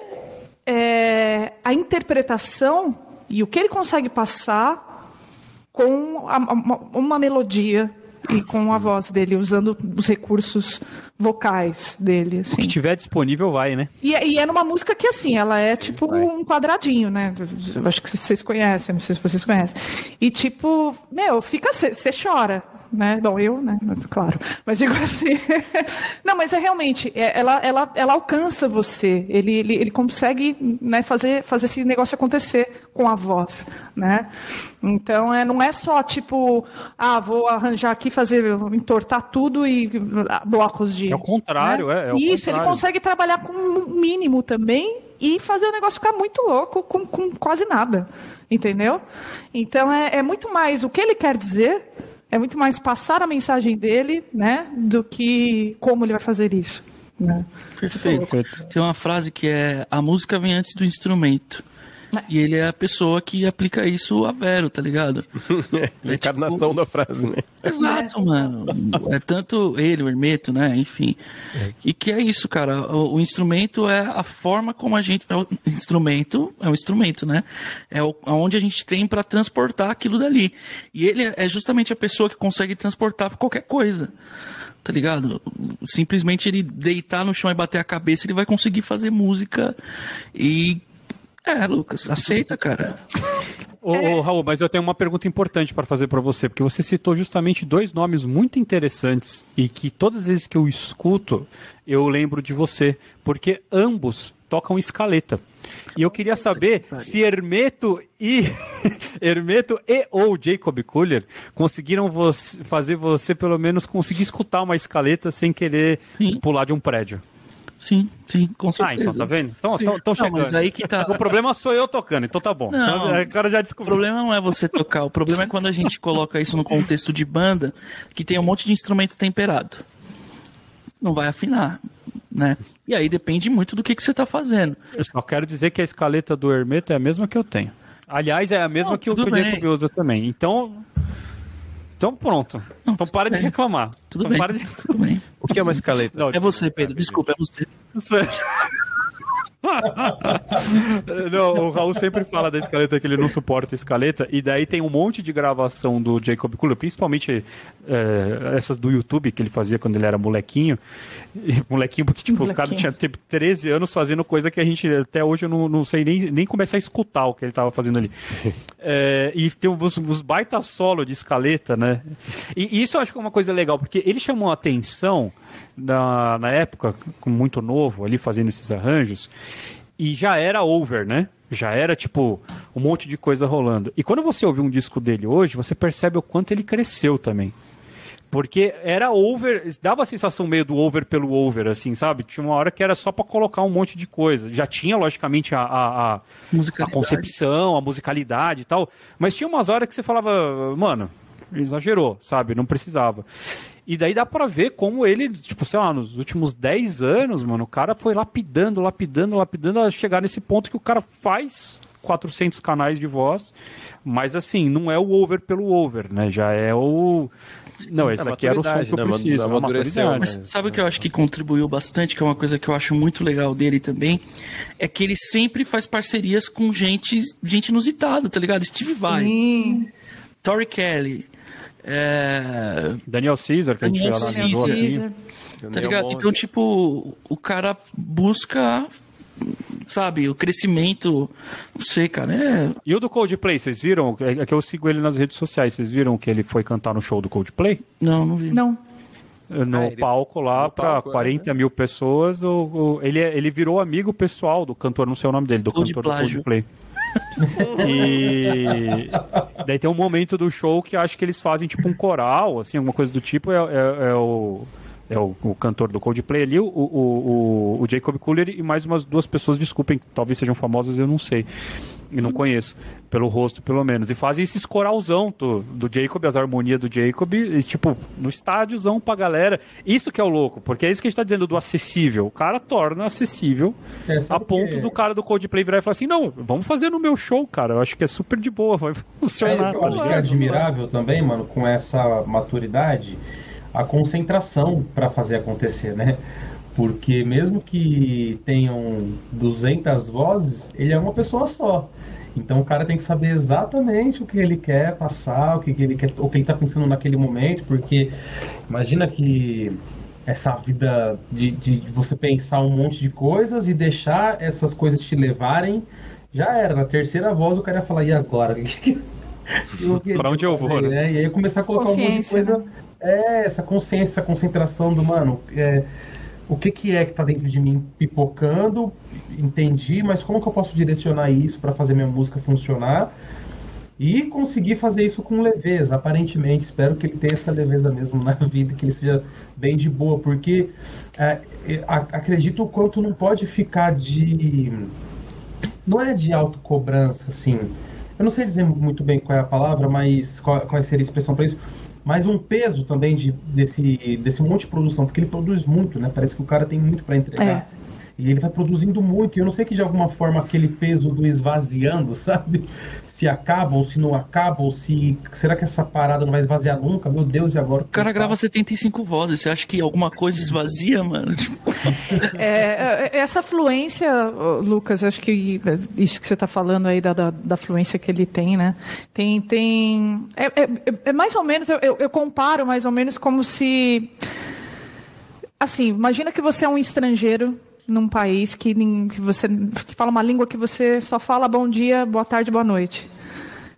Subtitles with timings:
[0.67, 2.97] é, a interpretação
[3.29, 5.13] e o que ele consegue passar
[5.73, 7.91] com a- uma, uma melodia
[8.31, 10.81] e com a voz dele, usando os recursos
[11.19, 12.63] vocais dele, O assim.
[12.63, 13.89] que tiver disponível vai, né?
[14.03, 17.35] E, é- e é numa música que, assim, ela é tipo um quadradinho, né?
[17.75, 19.81] Eu acho que vocês conhecem, não sei se vocês conhecem.
[20.21, 21.73] E, tipo, meu, fica.
[21.73, 22.63] Você chora,
[22.95, 23.19] né?
[23.23, 23.79] Bom, eu, né?
[24.09, 24.39] Claro.
[24.65, 25.39] Mas digo assim.
[26.25, 27.13] não, mas é realmente.
[27.15, 29.27] é- ela, ela, ela alcança você.
[29.29, 34.29] Ele, ele, ele consegue né, fazer, fazer esse negócio acontecer com a voz, né?
[34.83, 36.65] Então, é, não é só, tipo,
[36.97, 39.91] ah, vou arranjar aqui, fazer, entortar tudo e
[40.29, 41.13] ah, blocos de.
[41.13, 42.07] É o contrário, né?
[42.07, 42.69] é, é o Isso, ele contrário.
[42.69, 47.31] consegue trabalhar com um mínimo também e fazer o negócio ficar muito louco com, com
[47.33, 48.07] quase nada.
[48.51, 49.01] Entendeu?
[49.53, 51.83] Então é, é muito mais o que ele quer dizer,
[52.35, 54.67] é muito mais passar a mensagem dele, né?
[54.77, 56.85] Do que como ele vai fazer isso.
[57.19, 57.45] Né?
[57.79, 58.27] Perfeito.
[58.27, 58.65] Perfeito.
[58.65, 61.63] Tem uma frase que é: a música vem antes do instrumento.
[62.29, 65.25] E ele é a pessoa que aplica isso a Vero, tá ligado?
[66.05, 67.37] É Encarnação da frase, né?
[67.63, 68.67] Exato, mano.
[69.11, 70.77] É tanto ele, o Hermeto, né?
[70.77, 71.17] Enfim.
[71.85, 72.93] E que é isso, cara.
[72.95, 75.25] O, o instrumento é a forma como a gente.
[75.29, 77.45] É o instrumento é um instrumento, né?
[77.91, 80.53] É o, onde a gente tem pra transportar aquilo dali.
[80.93, 84.13] E ele é justamente a pessoa que consegue transportar pra qualquer coisa.
[84.83, 85.41] Tá ligado?
[85.85, 89.77] Simplesmente ele deitar no chão e bater a cabeça, ele vai conseguir fazer música.
[90.35, 90.81] E.
[91.47, 92.99] É, Lucas, aceita, cara.
[93.83, 96.83] Ô, ô, Raul, mas eu tenho uma pergunta importante para fazer para você, porque você
[96.83, 101.47] citou justamente dois nomes muito interessantes e que todas as vezes que eu escuto,
[101.87, 105.39] eu lembro de você, porque ambos tocam escaleta.
[105.99, 108.45] E eu queria saber se Hermeto e
[109.21, 111.25] Hermeto e ou Jacob Kuller
[111.55, 116.39] conseguiram você- fazer você pelo menos conseguir escutar uma escaleta sem querer Sim.
[116.41, 117.21] pular de um prédio.
[117.85, 119.03] Sim, sim, com Ah, certeza.
[119.03, 119.55] então tá vendo?
[119.59, 119.77] Então, Sim.
[119.83, 120.39] então, então Não, chegando.
[120.39, 121.03] mas aí que tá.
[121.07, 122.71] O problema sou eu tocando, então tá bom.
[122.71, 123.11] Não.
[123.11, 123.93] Então, o cara já O descobriu.
[123.97, 127.13] problema não é você tocar, o problema é quando a gente coloca isso no contexto
[127.13, 127.75] de banda,
[128.15, 129.77] que tem um monte de instrumento temperado.
[131.03, 131.79] Não vai afinar,
[132.33, 132.57] né?
[132.89, 134.75] E aí depende muito do que, que você tá fazendo.
[134.95, 137.71] Eu só quero dizer que a escaleta do Hermeto é a mesma que eu tenho.
[138.09, 139.17] Aliás, é a mesma Não, que o o.
[139.45, 140.27] Jacob usa também.
[140.27, 140.83] Então.
[142.05, 142.63] Então pronto.
[142.87, 143.45] então para de bem.
[143.45, 143.91] reclamar.
[144.11, 144.39] Tudo então bem.
[144.39, 144.67] Para de...
[144.67, 145.23] Tudo bem.
[145.41, 146.19] O que é uma escaleta?
[146.19, 146.95] Não, É você, Pedro.
[146.95, 147.67] Desculpa, é você.
[151.33, 154.81] não, o Raul sempre fala da escaleta que ele não suporta escaleta, e daí tem
[154.81, 157.45] um monte de gravação do Jacob Cooler, principalmente
[157.87, 160.79] é, essas do YouTube que ele fazia quando ele era molequinho.
[161.35, 162.79] E, molequinho, porque tipo, o cara Molequinho.
[162.79, 166.05] tinha tipo, 13 anos fazendo coisa que a gente até hoje eu não, não sei
[166.05, 168.11] nem, nem começar a escutar o que ele tava fazendo ali.
[168.79, 172.03] É, e tem os, os baita solo de escaleta, né?
[172.57, 175.33] E isso eu acho que é uma coisa legal, porque ele chamou a atenção
[175.77, 179.29] na, na época, com muito novo, ali fazendo esses arranjos,
[179.99, 181.29] e já era over, né?
[181.51, 182.41] Já era, tipo,
[182.75, 183.93] um monte de coisa rolando.
[183.97, 187.53] E quando você ouve um disco dele hoje, você percebe o quanto ele cresceu também.
[188.35, 192.25] Porque era over, dava a sensação meio do over pelo over, assim, sabe?
[192.25, 194.53] Tinha uma hora que era só pra colocar um monte de coisa.
[194.53, 196.21] Já tinha, logicamente, a, a, a,
[196.81, 198.91] a concepção, a musicalidade e tal.
[199.17, 201.09] Mas tinha umas horas que você falava, mano,
[201.55, 202.57] exagerou, sabe?
[202.57, 203.25] Não precisava.
[203.87, 207.65] E daí dá pra ver como ele, tipo, sei lá, nos últimos 10 anos, mano,
[207.65, 212.61] o cara foi lapidando, lapidando, lapidando, a chegar nesse ponto que o cara faz 400
[212.61, 213.53] canais de voz,
[214.05, 216.31] mas assim, não é o over pelo over, né?
[216.31, 217.31] Já é o.
[217.91, 219.05] Não, esse É aqui era o som que eu né?
[219.05, 219.43] preciso.
[219.43, 220.21] é maturidade.
[220.21, 222.75] Mas sabe o que eu acho que contribuiu bastante, que é uma coisa que eu
[222.75, 224.21] acho muito legal dele também,
[224.79, 228.65] é que ele sempre faz parcerias com gente, gente inusitada, tá ligado?
[228.65, 229.89] Steve Vai, Sim.
[230.43, 231.27] Tori Kelly,
[231.85, 234.41] é, Daniel Caesar, que Daniel a gente Caesar.
[234.41, 234.65] analisou
[235.07, 235.15] aqui.
[235.73, 236.11] Tá ligado?
[236.13, 238.87] Então, tipo, o cara busca,
[239.87, 241.31] sabe, o crescimento,
[241.75, 242.71] não sei, cara, é...
[242.85, 244.17] E o do Coldplay, vocês viram?
[244.21, 245.73] É é que eu sigo ele nas redes sociais.
[245.75, 247.81] Vocês viram que ele foi cantar no show do Coldplay?
[248.01, 248.51] Não, não vi.
[248.51, 248.77] Não.
[249.49, 252.43] No Ah, ele- palco lá no para palco, é, 40 mil pessoas.
[252.43, 255.63] O, o- ele, é- ele virou amigo pessoal do cantor, não sei o nome dele,
[255.63, 256.35] do Cold cantor do plágio.
[256.43, 256.65] Coldplay.
[257.87, 259.11] e
[259.67, 262.77] daí tem um momento do show que acho que eles fazem tipo um coral, assim,
[262.77, 263.51] alguma coisa do tipo.
[263.53, 264.63] É, é- é o.
[265.11, 269.05] É o, o cantor do Coldplay ali, o, o, o, Jacob Cooler e mais umas
[269.05, 271.45] duas pessoas, desculpem, talvez sejam famosas, eu não sei.
[272.13, 272.77] E não conheço,
[273.11, 274.11] pelo rosto pelo menos.
[274.11, 279.01] E fazem esses coralzão do, do Jacob, as harmonias do Jacob, e, tipo, no estádiozão
[279.01, 279.61] pra galera.
[279.85, 282.27] Isso que é o louco, porque é isso que a gente tá dizendo do acessível.
[282.27, 283.75] O cara torna acessível
[284.09, 286.91] É, a ponto que- do cara do Coldplay virar e falar assim: não, vamos fazer
[286.91, 287.75] no meu show, cara.
[287.75, 289.73] Eu acho que é super de boa, vai funcionar.
[289.73, 293.19] É, eu tá acho que é admirável também, mano, com essa maturidade,
[293.73, 296.17] a concentração para fazer acontecer, né?
[296.75, 301.89] Porque mesmo que tenham 200 vozes, ele é uma pessoa só.
[302.37, 305.95] Então o cara tem que saber exatamente o que ele quer passar, o que, ele
[305.95, 308.11] quer, o que ele tá pensando naquele momento, porque
[308.69, 309.73] imagina que
[310.27, 315.15] essa vida de, de você pensar um monte de coisas e deixar essas coisas te
[315.15, 315.83] levarem,
[316.33, 316.75] já era.
[316.75, 318.57] Na terceira voz o cara ia falar, e agora?
[320.17, 321.13] Pra onde eu vou, fazer, né?
[321.13, 322.59] E aí começar a colocar um monte de coisa.
[322.59, 322.65] né?
[323.01, 325.85] É, essa consciência, essa concentração do, mano, é,
[326.49, 328.93] o que, que é que tá dentro de mim pipocando,
[329.39, 333.13] entendi, mas como que eu posso direcionar isso para fazer minha música funcionar?
[333.99, 336.65] E conseguir fazer isso com leveza, aparentemente.
[336.65, 339.23] Espero que ele tenha essa leveza mesmo na vida, que ele seja
[339.57, 340.69] bem de boa, porque
[341.17, 344.73] é, é, acredito o quanto não pode ficar de.
[345.87, 347.59] Não é de autocobrança, assim.
[348.19, 351.07] Eu não sei dizer muito bem qual é a palavra, mas qual, qual seria a
[351.07, 351.59] expressão para isso.
[352.05, 356.11] Mas um peso também de, desse, desse monte de produção, porque ele produz muito, né?
[356.15, 357.71] Parece que o cara tem muito para entregar.
[358.19, 359.37] E ele vai produzindo muito.
[359.37, 362.65] E eu não sei que de alguma forma aquele peso do esvaziando, sabe?
[363.15, 365.17] Se acaba ou se não acaba, ou se.
[365.33, 367.09] Será que essa parada não vai esvaziar nunca?
[367.09, 367.85] Meu Deus, e agora?
[367.85, 371.33] O cara grava 75 vozes, você acha que alguma coisa esvazia, mano?
[371.39, 371.57] Tipo,
[372.37, 374.11] É, é, essa fluência,
[374.65, 375.61] Lucas, acho que
[375.97, 378.75] isso que você está falando aí da, da, da fluência que ele tem, né?
[379.13, 379.41] Tem.
[379.41, 383.45] tem é, é- é mais ou menos, eu, eu- eu comparo mais ou menos como
[383.45, 384.11] se.
[385.61, 387.57] Assim, imagina que você é um estrangeiro
[387.87, 389.49] num país que, que você
[389.87, 393.11] que fala uma língua que você só fala bom dia, boa tarde, boa noite.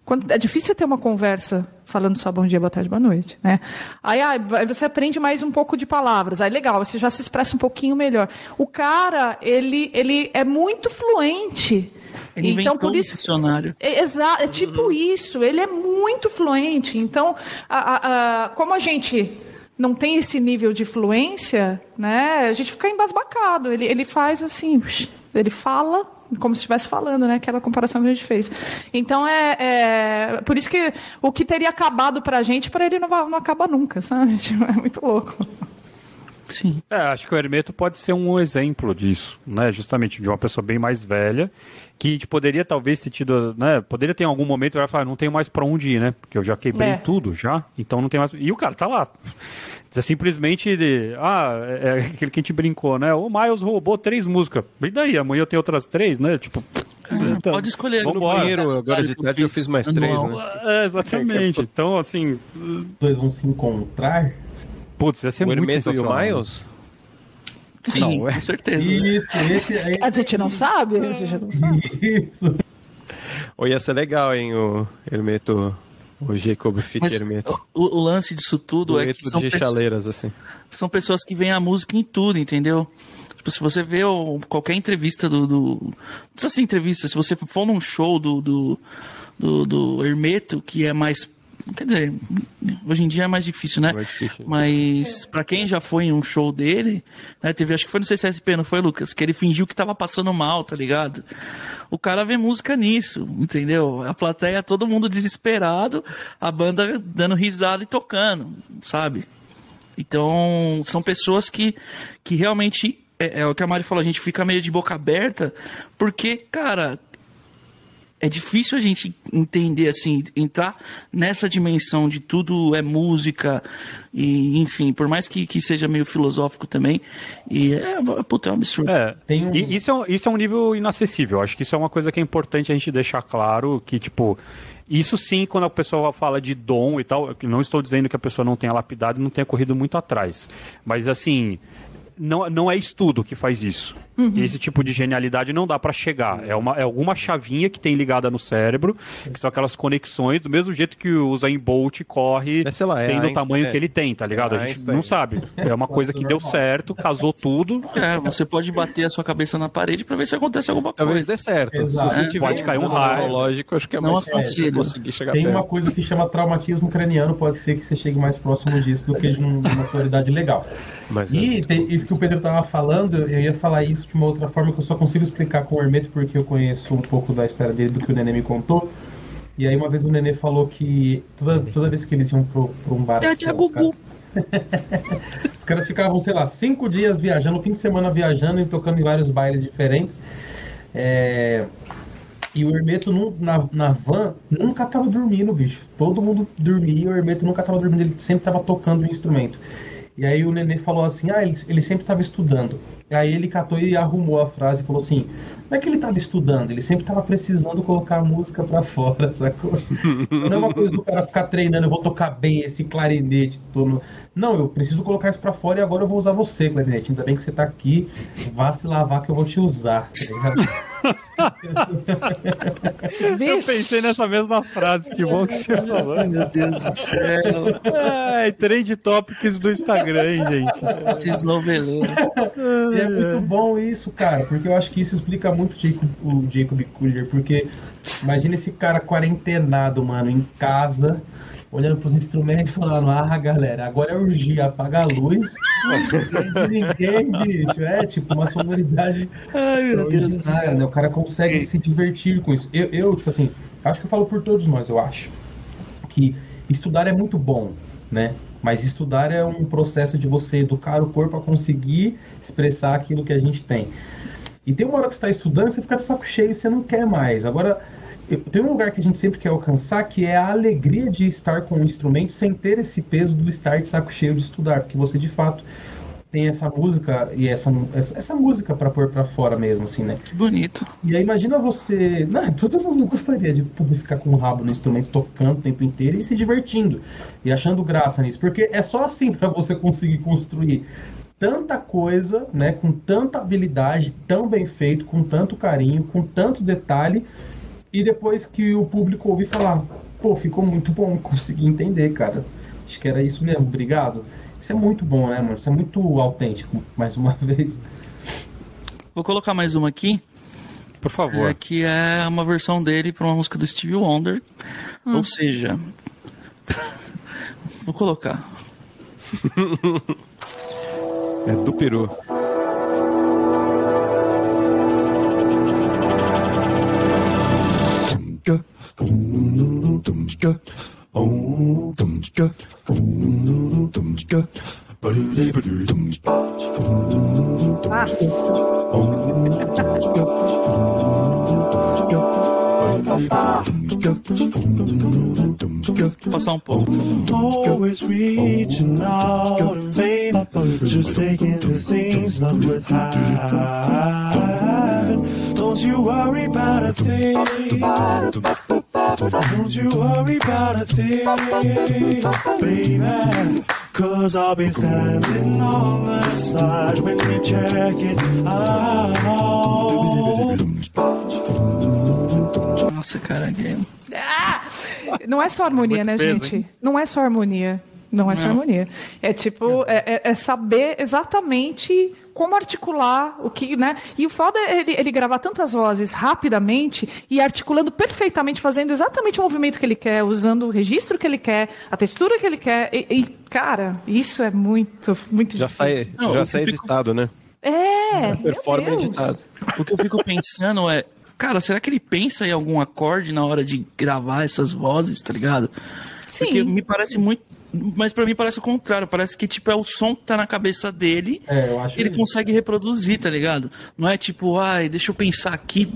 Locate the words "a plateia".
104.03-104.63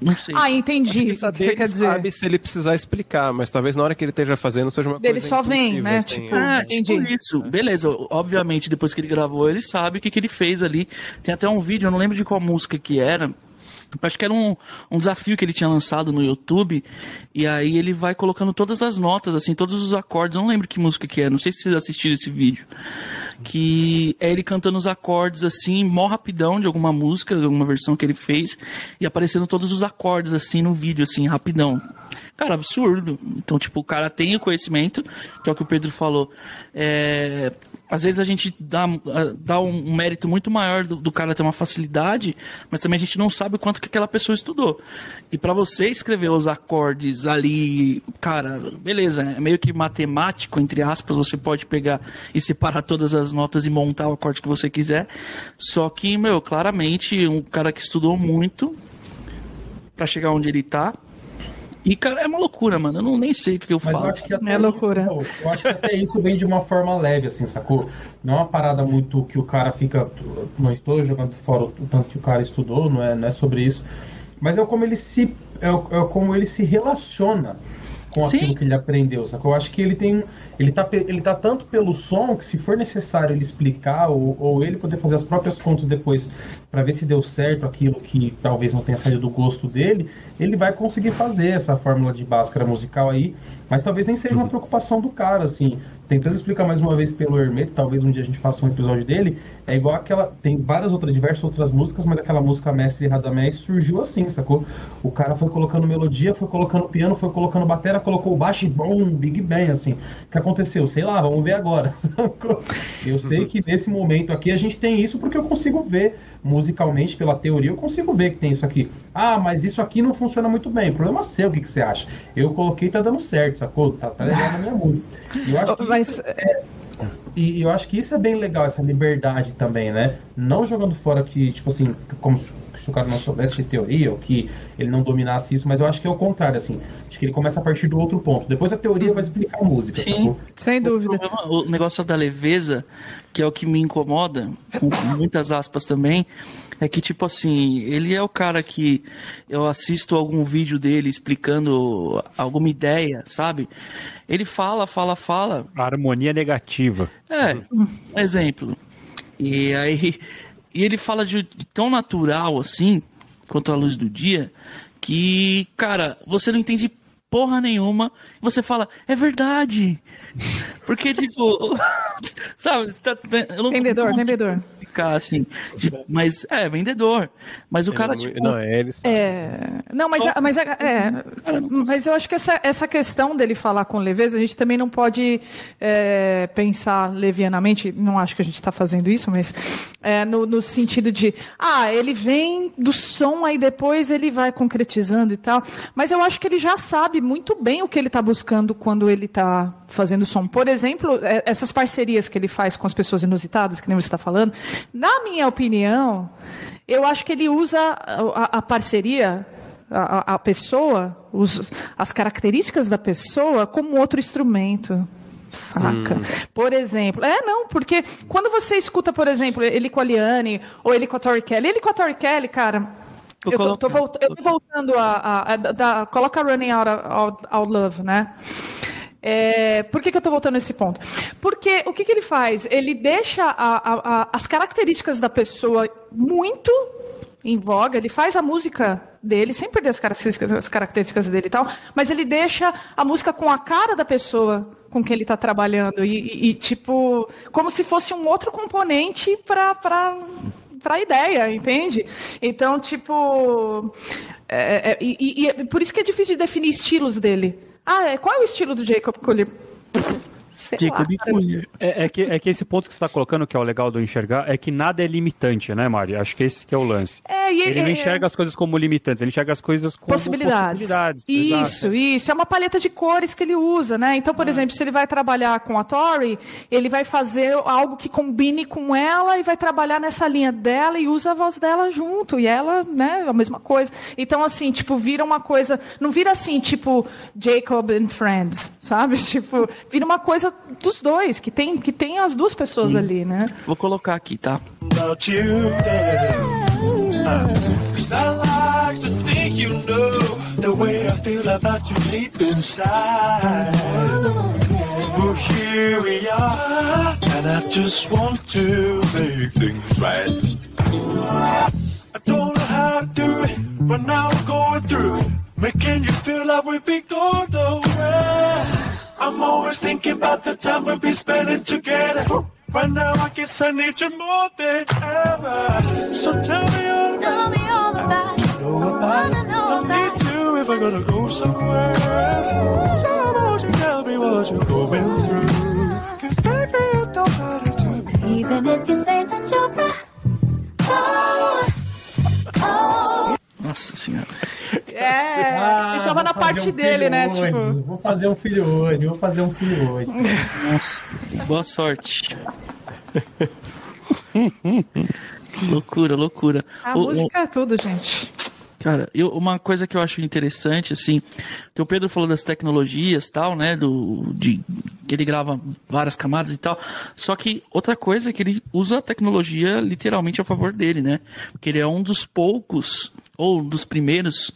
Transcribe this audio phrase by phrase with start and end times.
[0.00, 0.34] Não sei.
[0.38, 1.86] Ah, entendi Ele que saber, você ele quer dizer.
[1.86, 4.98] sabe se ele precisar explicar, mas talvez na hora que ele esteja fazendo seja uma
[5.02, 5.98] Ele coisa só vem, né?
[5.98, 6.22] assim.
[6.22, 6.82] Tipo, Ah, entendi.
[6.98, 7.42] tipo isso.
[7.42, 10.88] Beleza, obviamente, depois que ele gravou, ele sabe o que, que ele fez ali.
[11.22, 13.30] Tem até um vídeo, eu não lembro de qual música que era.
[14.02, 14.54] Acho que era um,
[14.90, 16.84] um desafio que ele tinha lançado no YouTube.
[17.34, 20.36] E aí ele vai colocando todas as notas, assim, todos os acordes.
[20.36, 22.66] Eu não lembro que música que é, não sei se vocês assistiram esse vídeo.
[23.42, 27.96] Que é ele cantando os acordes, assim, mó rapidão de alguma música, de alguma versão
[27.96, 28.58] que ele fez.
[29.00, 31.80] E aparecendo todos os acordes, assim, no vídeo, assim, rapidão.
[32.36, 33.18] Cara, absurdo.
[33.36, 35.02] Então, tipo, o cara tem o conhecimento,
[35.42, 36.30] que é o que o Pedro falou.
[36.74, 37.52] É,
[37.90, 38.86] às vezes a gente dá,
[39.38, 42.36] dá um mérito muito maior do, do cara ter uma facilidade,
[42.70, 44.80] mas também a gente não sabe o quanto que aquela pessoa estudou.
[45.32, 51.16] E pra você escrever os acordes ali, cara, beleza, é meio que matemático, entre aspas,
[51.16, 52.00] você pode pegar
[52.34, 55.06] e separar todas as notas e montar o acorde que você quiser.
[55.56, 58.76] Só que, meu, claramente, um cara que estudou muito
[59.96, 60.94] pra chegar onde ele tá.
[61.84, 62.98] E, cara, é uma loucura, mano.
[62.98, 64.06] Eu não nem sei o que eu Mas falo.
[64.06, 65.08] eu acho que até É loucura.
[65.20, 67.88] Isso, eu acho que até isso vem de uma forma leve, assim, sacou?
[68.22, 70.08] Não é uma parada muito que o cara fica.
[70.58, 73.62] Não estou jogando fora o tanto que o cara estudou, não é, não é sobre
[73.62, 73.84] isso.
[74.40, 75.34] Mas é como ele se.
[75.60, 77.56] É, o- é como ele se relaciona
[78.10, 78.38] com Sim.
[78.38, 79.50] aquilo que ele aprendeu, sacou?
[79.52, 80.22] Eu acho que ele tem.
[80.58, 84.64] Ele tá, ele tá tanto pelo som que se for necessário ele explicar ou, ou
[84.64, 86.28] ele poder fazer as próprias contas depois
[86.70, 90.08] para ver se deu certo aquilo que talvez não tenha saído do gosto dele,
[90.38, 93.34] ele vai conseguir fazer essa fórmula de báscara musical aí,
[93.70, 95.78] mas talvez nem seja uma preocupação do cara, assim.
[96.08, 99.04] Tentando explicar mais uma vez pelo Hermeto, talvez um dia a gente faça um episódio
[99.04, 100.32] dele, é igual aquela.
[100.40, 104.64] Tem várias outras, diversas outras músicas, mas aquela música Mestre Radamés surgiu assim, sacou?
[105.02, 108.70] O cara foi colocando melodia, foi colocando piano, foi colocando batera, colocou o baixo e
[108.70, 109.92] bom, Big Bang, assim.
[109.92, 110.86] O que aconteceu?
[110.86, 111.92] Sei lá, vamos ver agora.
[111.98, 112.62] sacou?
[113.04, 116.18] Eu sei que nesse momento aqui a gente tem isso porque eu consigo ver
[116.58, 118.90] musicalmente, pela teoria, eu consigo ver que tem isso aqui.
[119.14, 120.92] Ah, mas isso aqui não funciona muito bem.
[120.92, 122.08] Problema seu, o que, que você acha?
[122.34, 123.92] Eu coloquei e tá dando certo, sacou?
[123.92, 125.06] Tá, tá legal na minha música.
[125.46, 126.62] E eu acho que Mas isso é-
[127.36, 130.16] e eu acho que isso é bem legal, essa liberdade também, né?
[130.36, 132.36] Não jogando fora que, tipo assim, como
[132.88, 135.86] se o cara não soubesse de teoria, ou que ele não dominasse isso, mas eu
[135.86, 136.80] acho que é o contrário, assim.
[137.06, 138.48] Acho que ele começa a partir do outro ponto.
[138.48, 140.10] Depois a teoria vai explicar a música, Sim.
[140.16, 140.40] sacou?
[140.56, 141.18] sem O dúvida.
[141.18, 142.84] problema- O negócio da leveza,
[143.32, 146.24] que é o que me incomoda, com muitas aspas também,
[146.80, 149.02] é que, tipo assim, ele é o cara que
[149.48, 153.68] eu assisto algum vídeo dele explicando alguma ideia, sabe?
[154.28, 155.66] Ele fala, fala, fala.
[155.76, 157.10] A harmonia negativa.
[157.28, 157.86] É, um
[158.18, 158.76] exemplo.
[159.38, 160.18] E aí.
[160.78, 161.42] E ele fala de
[161.74, 163.02] tão natural assim,
[163.48, 164.52] quanto a luz do dia,
[165.00, 166.88] que, cara, você não entende
[167.28, 168.12] porra nenhuma.
[168.36, 170.00] E você fala, é verdade.
[170.86, 171.76] Porque, tipo.
[172.56, 172.92] sabe?
[172.92, 173.18] tá-
[173.56, 174.62] eu não Vendedor, não vendedor.
[174.98, 175.46] Explicar, assim.
[175.76, 177.30] de- mas é, vendedor.
[177.70, 178.44] Mas o cara, Ele não- tipo.
[178.44, 178.92] Não, é ele.
[178.92, 179.14] sabe.
[179.14, 179.58] É,
[179.92, 180.66] não, mas, mas, é,
[181.60, 184.76] não mas eu acho que essa, essa questão dele falar com leveza, a gente também
[184.76, 185.40] não pode
[185.80, 189.54] é, pensar levianamente, não acho que a gente está fazendo isso, mas
[190.02, 195.32] é, no, no sentido de, ah, ele vem do som, aí depois ele vai concretizando
[195.32, 195.62] e tal,
[195.94, 199.08] mas eu acho que ele já sabe muito bem o que ele está buscando quando
[199.10, 200.46] ele está fazendo som.
[200.46, 204.06] Por exemplo, é, essas parcerias que ele faz com as pessoas inusitadas, que nem você
[204.06, 204.52] está falando,
[204.92, 206.30] na minha opinião,
[206.86, 209.46] eu acho que ele usa a, a- parceria,
[209.90, 215.06] a, a- pessoa, os- as características da pessoa como outro instrumento.
[215.50, 216.18] Saca?
[216.52, 217.24] Por exemplo.
[217.24, 221.16] É, não, porque quando você escuta, por exemplo, ele com a Liane ou ele com
[221.16, 222.86] a Tori Kelly, ele com a Tori Kelly, cara.
[223.46, 223.88] Eu tô, tô colocar.
[223.98, 225.04] volta- eu tô voltando a.
[225.54, 228.34] a- a- coloca Running Out, out, out Love, né?
[229.20, 231.00] É, por que, que eu tô voltando nesse ponto?
[231.40, 232.66] Porque o que, que ele faz?
[232.70, 236.70] Ele deixa a- a- a- as características da pessoa muito
[237.44, 241.50] em voga, ele faz a música dele, sem perder as características, as características dele e
[241.50, 245.36] tal, mas ele deixa a música com a cara da pessoa com quem ele está
[245.36, 251.52] trabalhando e, e- e, tipo, como se fosse um outro componente para para a ideia,
[251.52, 252.06] entende?
[252.40, 253.92] Então, tipo,
[254.48, 257.58] é, é, e, e- e é por isso que é difícil de definir estilos dele.
[257.90, 259.48] Ah, é, qual é o estilo do Jacob Collier?
[260.58, 261.32] Sei lá, Jacob cara.
[261.32, 261.68] Collier.
[261.78, 263.90] É, é que, é que esse ponto que você está colocando, que é o legal
[263.90, 266.16] do enxergar, é que nada é limitante, né, Mari?
[266.16, 267.22] Acho que esse que é o lance.
[267.28, 270.12] É, e Ele não é- enxerga as coisas como limitantes, ele enxerga as coisas como
[270.12, 270.88] possibilidades.
[270.88, 271.24] possibilidades.
[271.28, 271.94] Isso, Exato.
[271.94, 272.30] isso.
[272.30, 274.16] É uma paleta de cores que ele usa, né?
[274.16, 274.36] Então, Ah.
[274.36, 276.38] por exemplo, se ele vai trabalhar com a Tori,
[276.70, 281.06] ele vai fazer algo que combine com ela e vai trabalhar nessa linha dela e
[281.08, 282.38] usa a voz dela junto.
[282.40, 283.92] E ela, né, a mesma coisa.
[284.16, 285.78] Então, assim, tipo, vira uma coisa.
[286.00, 287.06] Não vira assim, tipo,
[287.38, 289.16] Jacob and Friends, sabe?
[289.28, 290.47] Tipo, vira uma coisa
[290.82, 293.48] dos dois, que tem, que tem as duas pessoas ali, né?
[293.66, 294.60] Vou colocar aqui, tá?
[294.98, 297.46] about you, yeah.
[297.94, 300.18] Cause I like to think you know
[300.56, 303.72] the way I feel about you deep inside.
[305.16, 310.30] Well, here we are, and I just want to make things right.
[310.86, 315.26] I don't know how to do it, but now I'm going through it.
[315.56, 318.97] Making you feel like we've been going nowhere.
[319.20, 322.24] I'm always thinking about the time we'll be spending together.
[322.72, 326.14] Right now, I guess I need you more than ever.
[326.14, 328.60] So tell me all about Tell me all about it.
[328.60, 329.36] know about it.
[329.36, 331.96] I need to if I'm gonna go somewhere.
[332.96, 335.48] So won't you tell me what you're going through?
[336.20, 337.88] Cause baby, it don't matter to
[338.26, 338.40] me.
[338.40, 339.94] Even if you say that you're right.
[343.68, 344.26] Nossa senhora.
[344.86, 347.28] É, Ah, ele tava na parte um dele, né?
[347.28, 347.82] hoje, Tipo.
[347.82, 350.10] Vou fazer um filho hoje, vou fazer um filho hoje.
[350.72, 351.02] Nossa.
[351.46, 352.34] Boa sorte.
[355.70, 356.64] loucura, loucura.
[356.82, 358.32] A O- o- música é tudo, gente.
[358.78, 361.20] Cara, eu, uma coisa que eu acho interessante, assim,
[361.74, 363.74] que o Pedro falou das tecnologias tal, né?
[363.74, 364.60] Do, de,
[365.06, 366.78] que ele grava várias camadas e tal.
[367.16, 371.20] Só que outra coisa é que ele usa a tecnologia literalmente a favor dele, né?
[371.50, 374.52] Porque ele é um dos poucos, ou dos primeiros,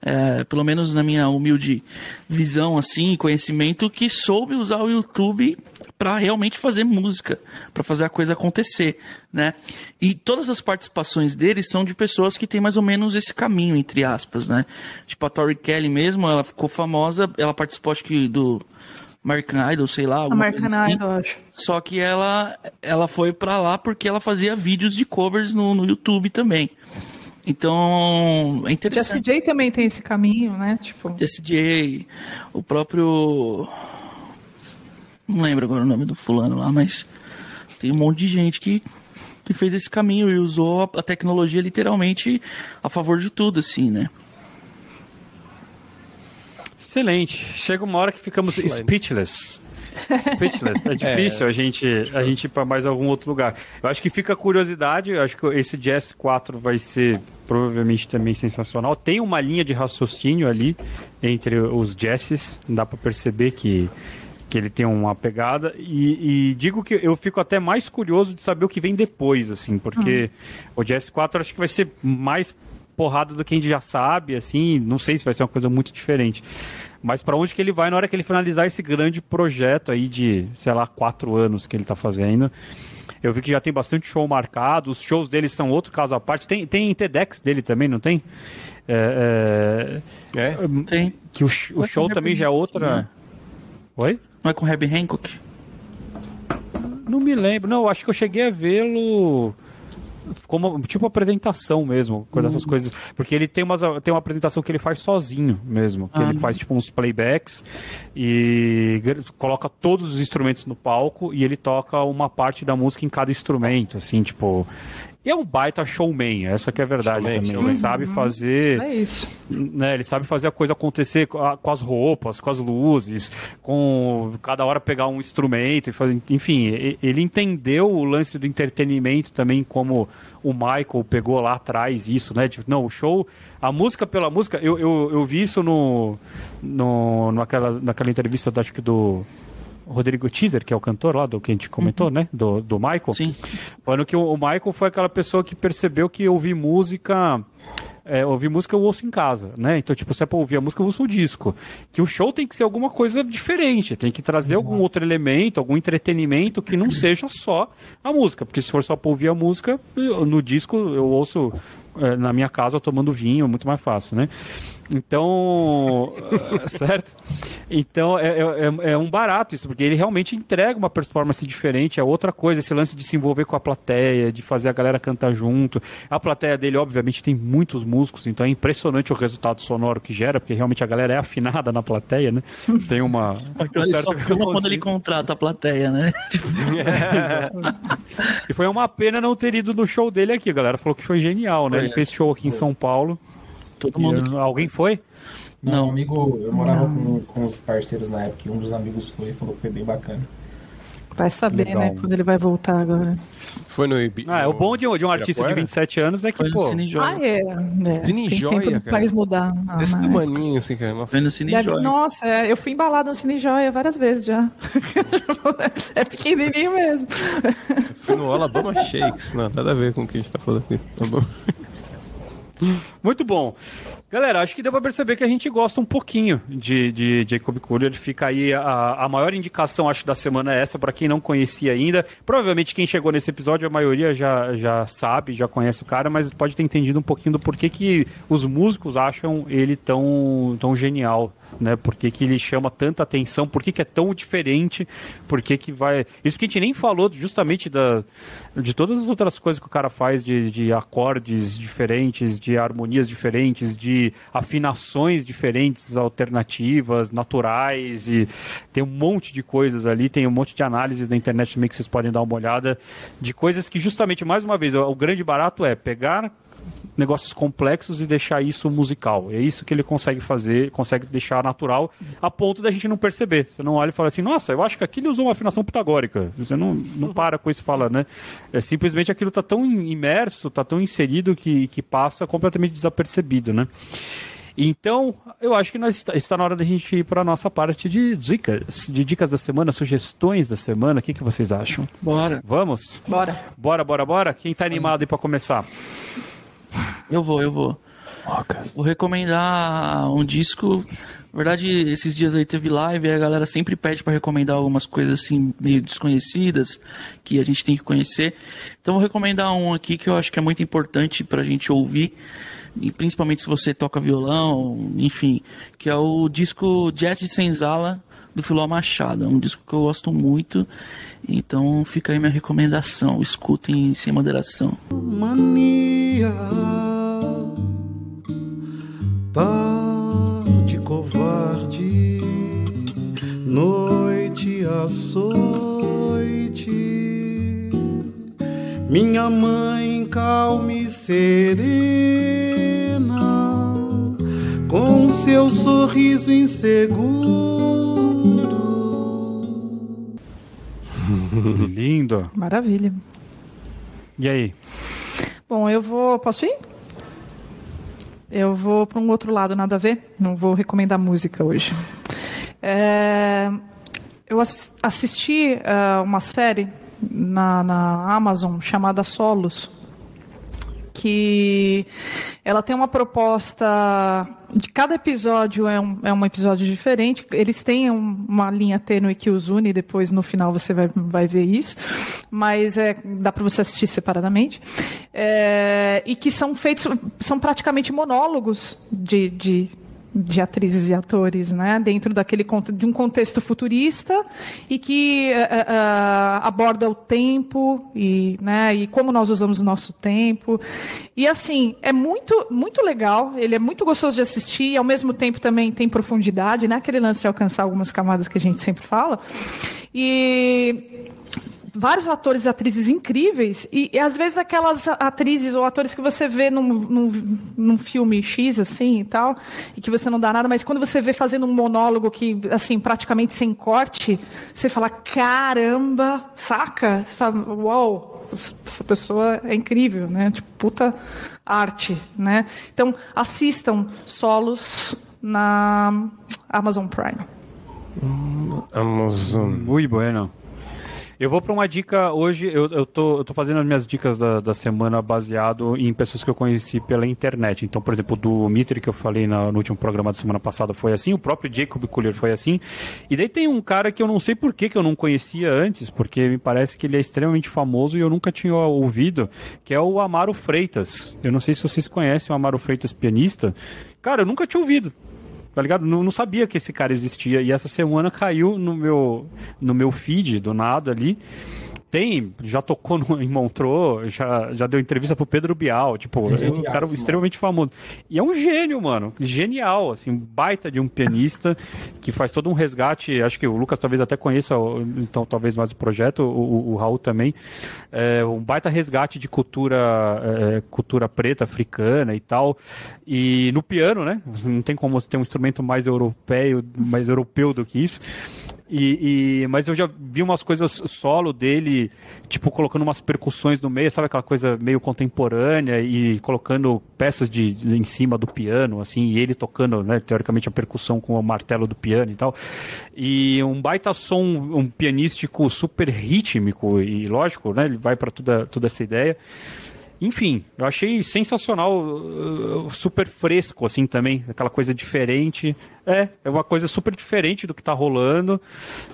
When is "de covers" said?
24.94-25.52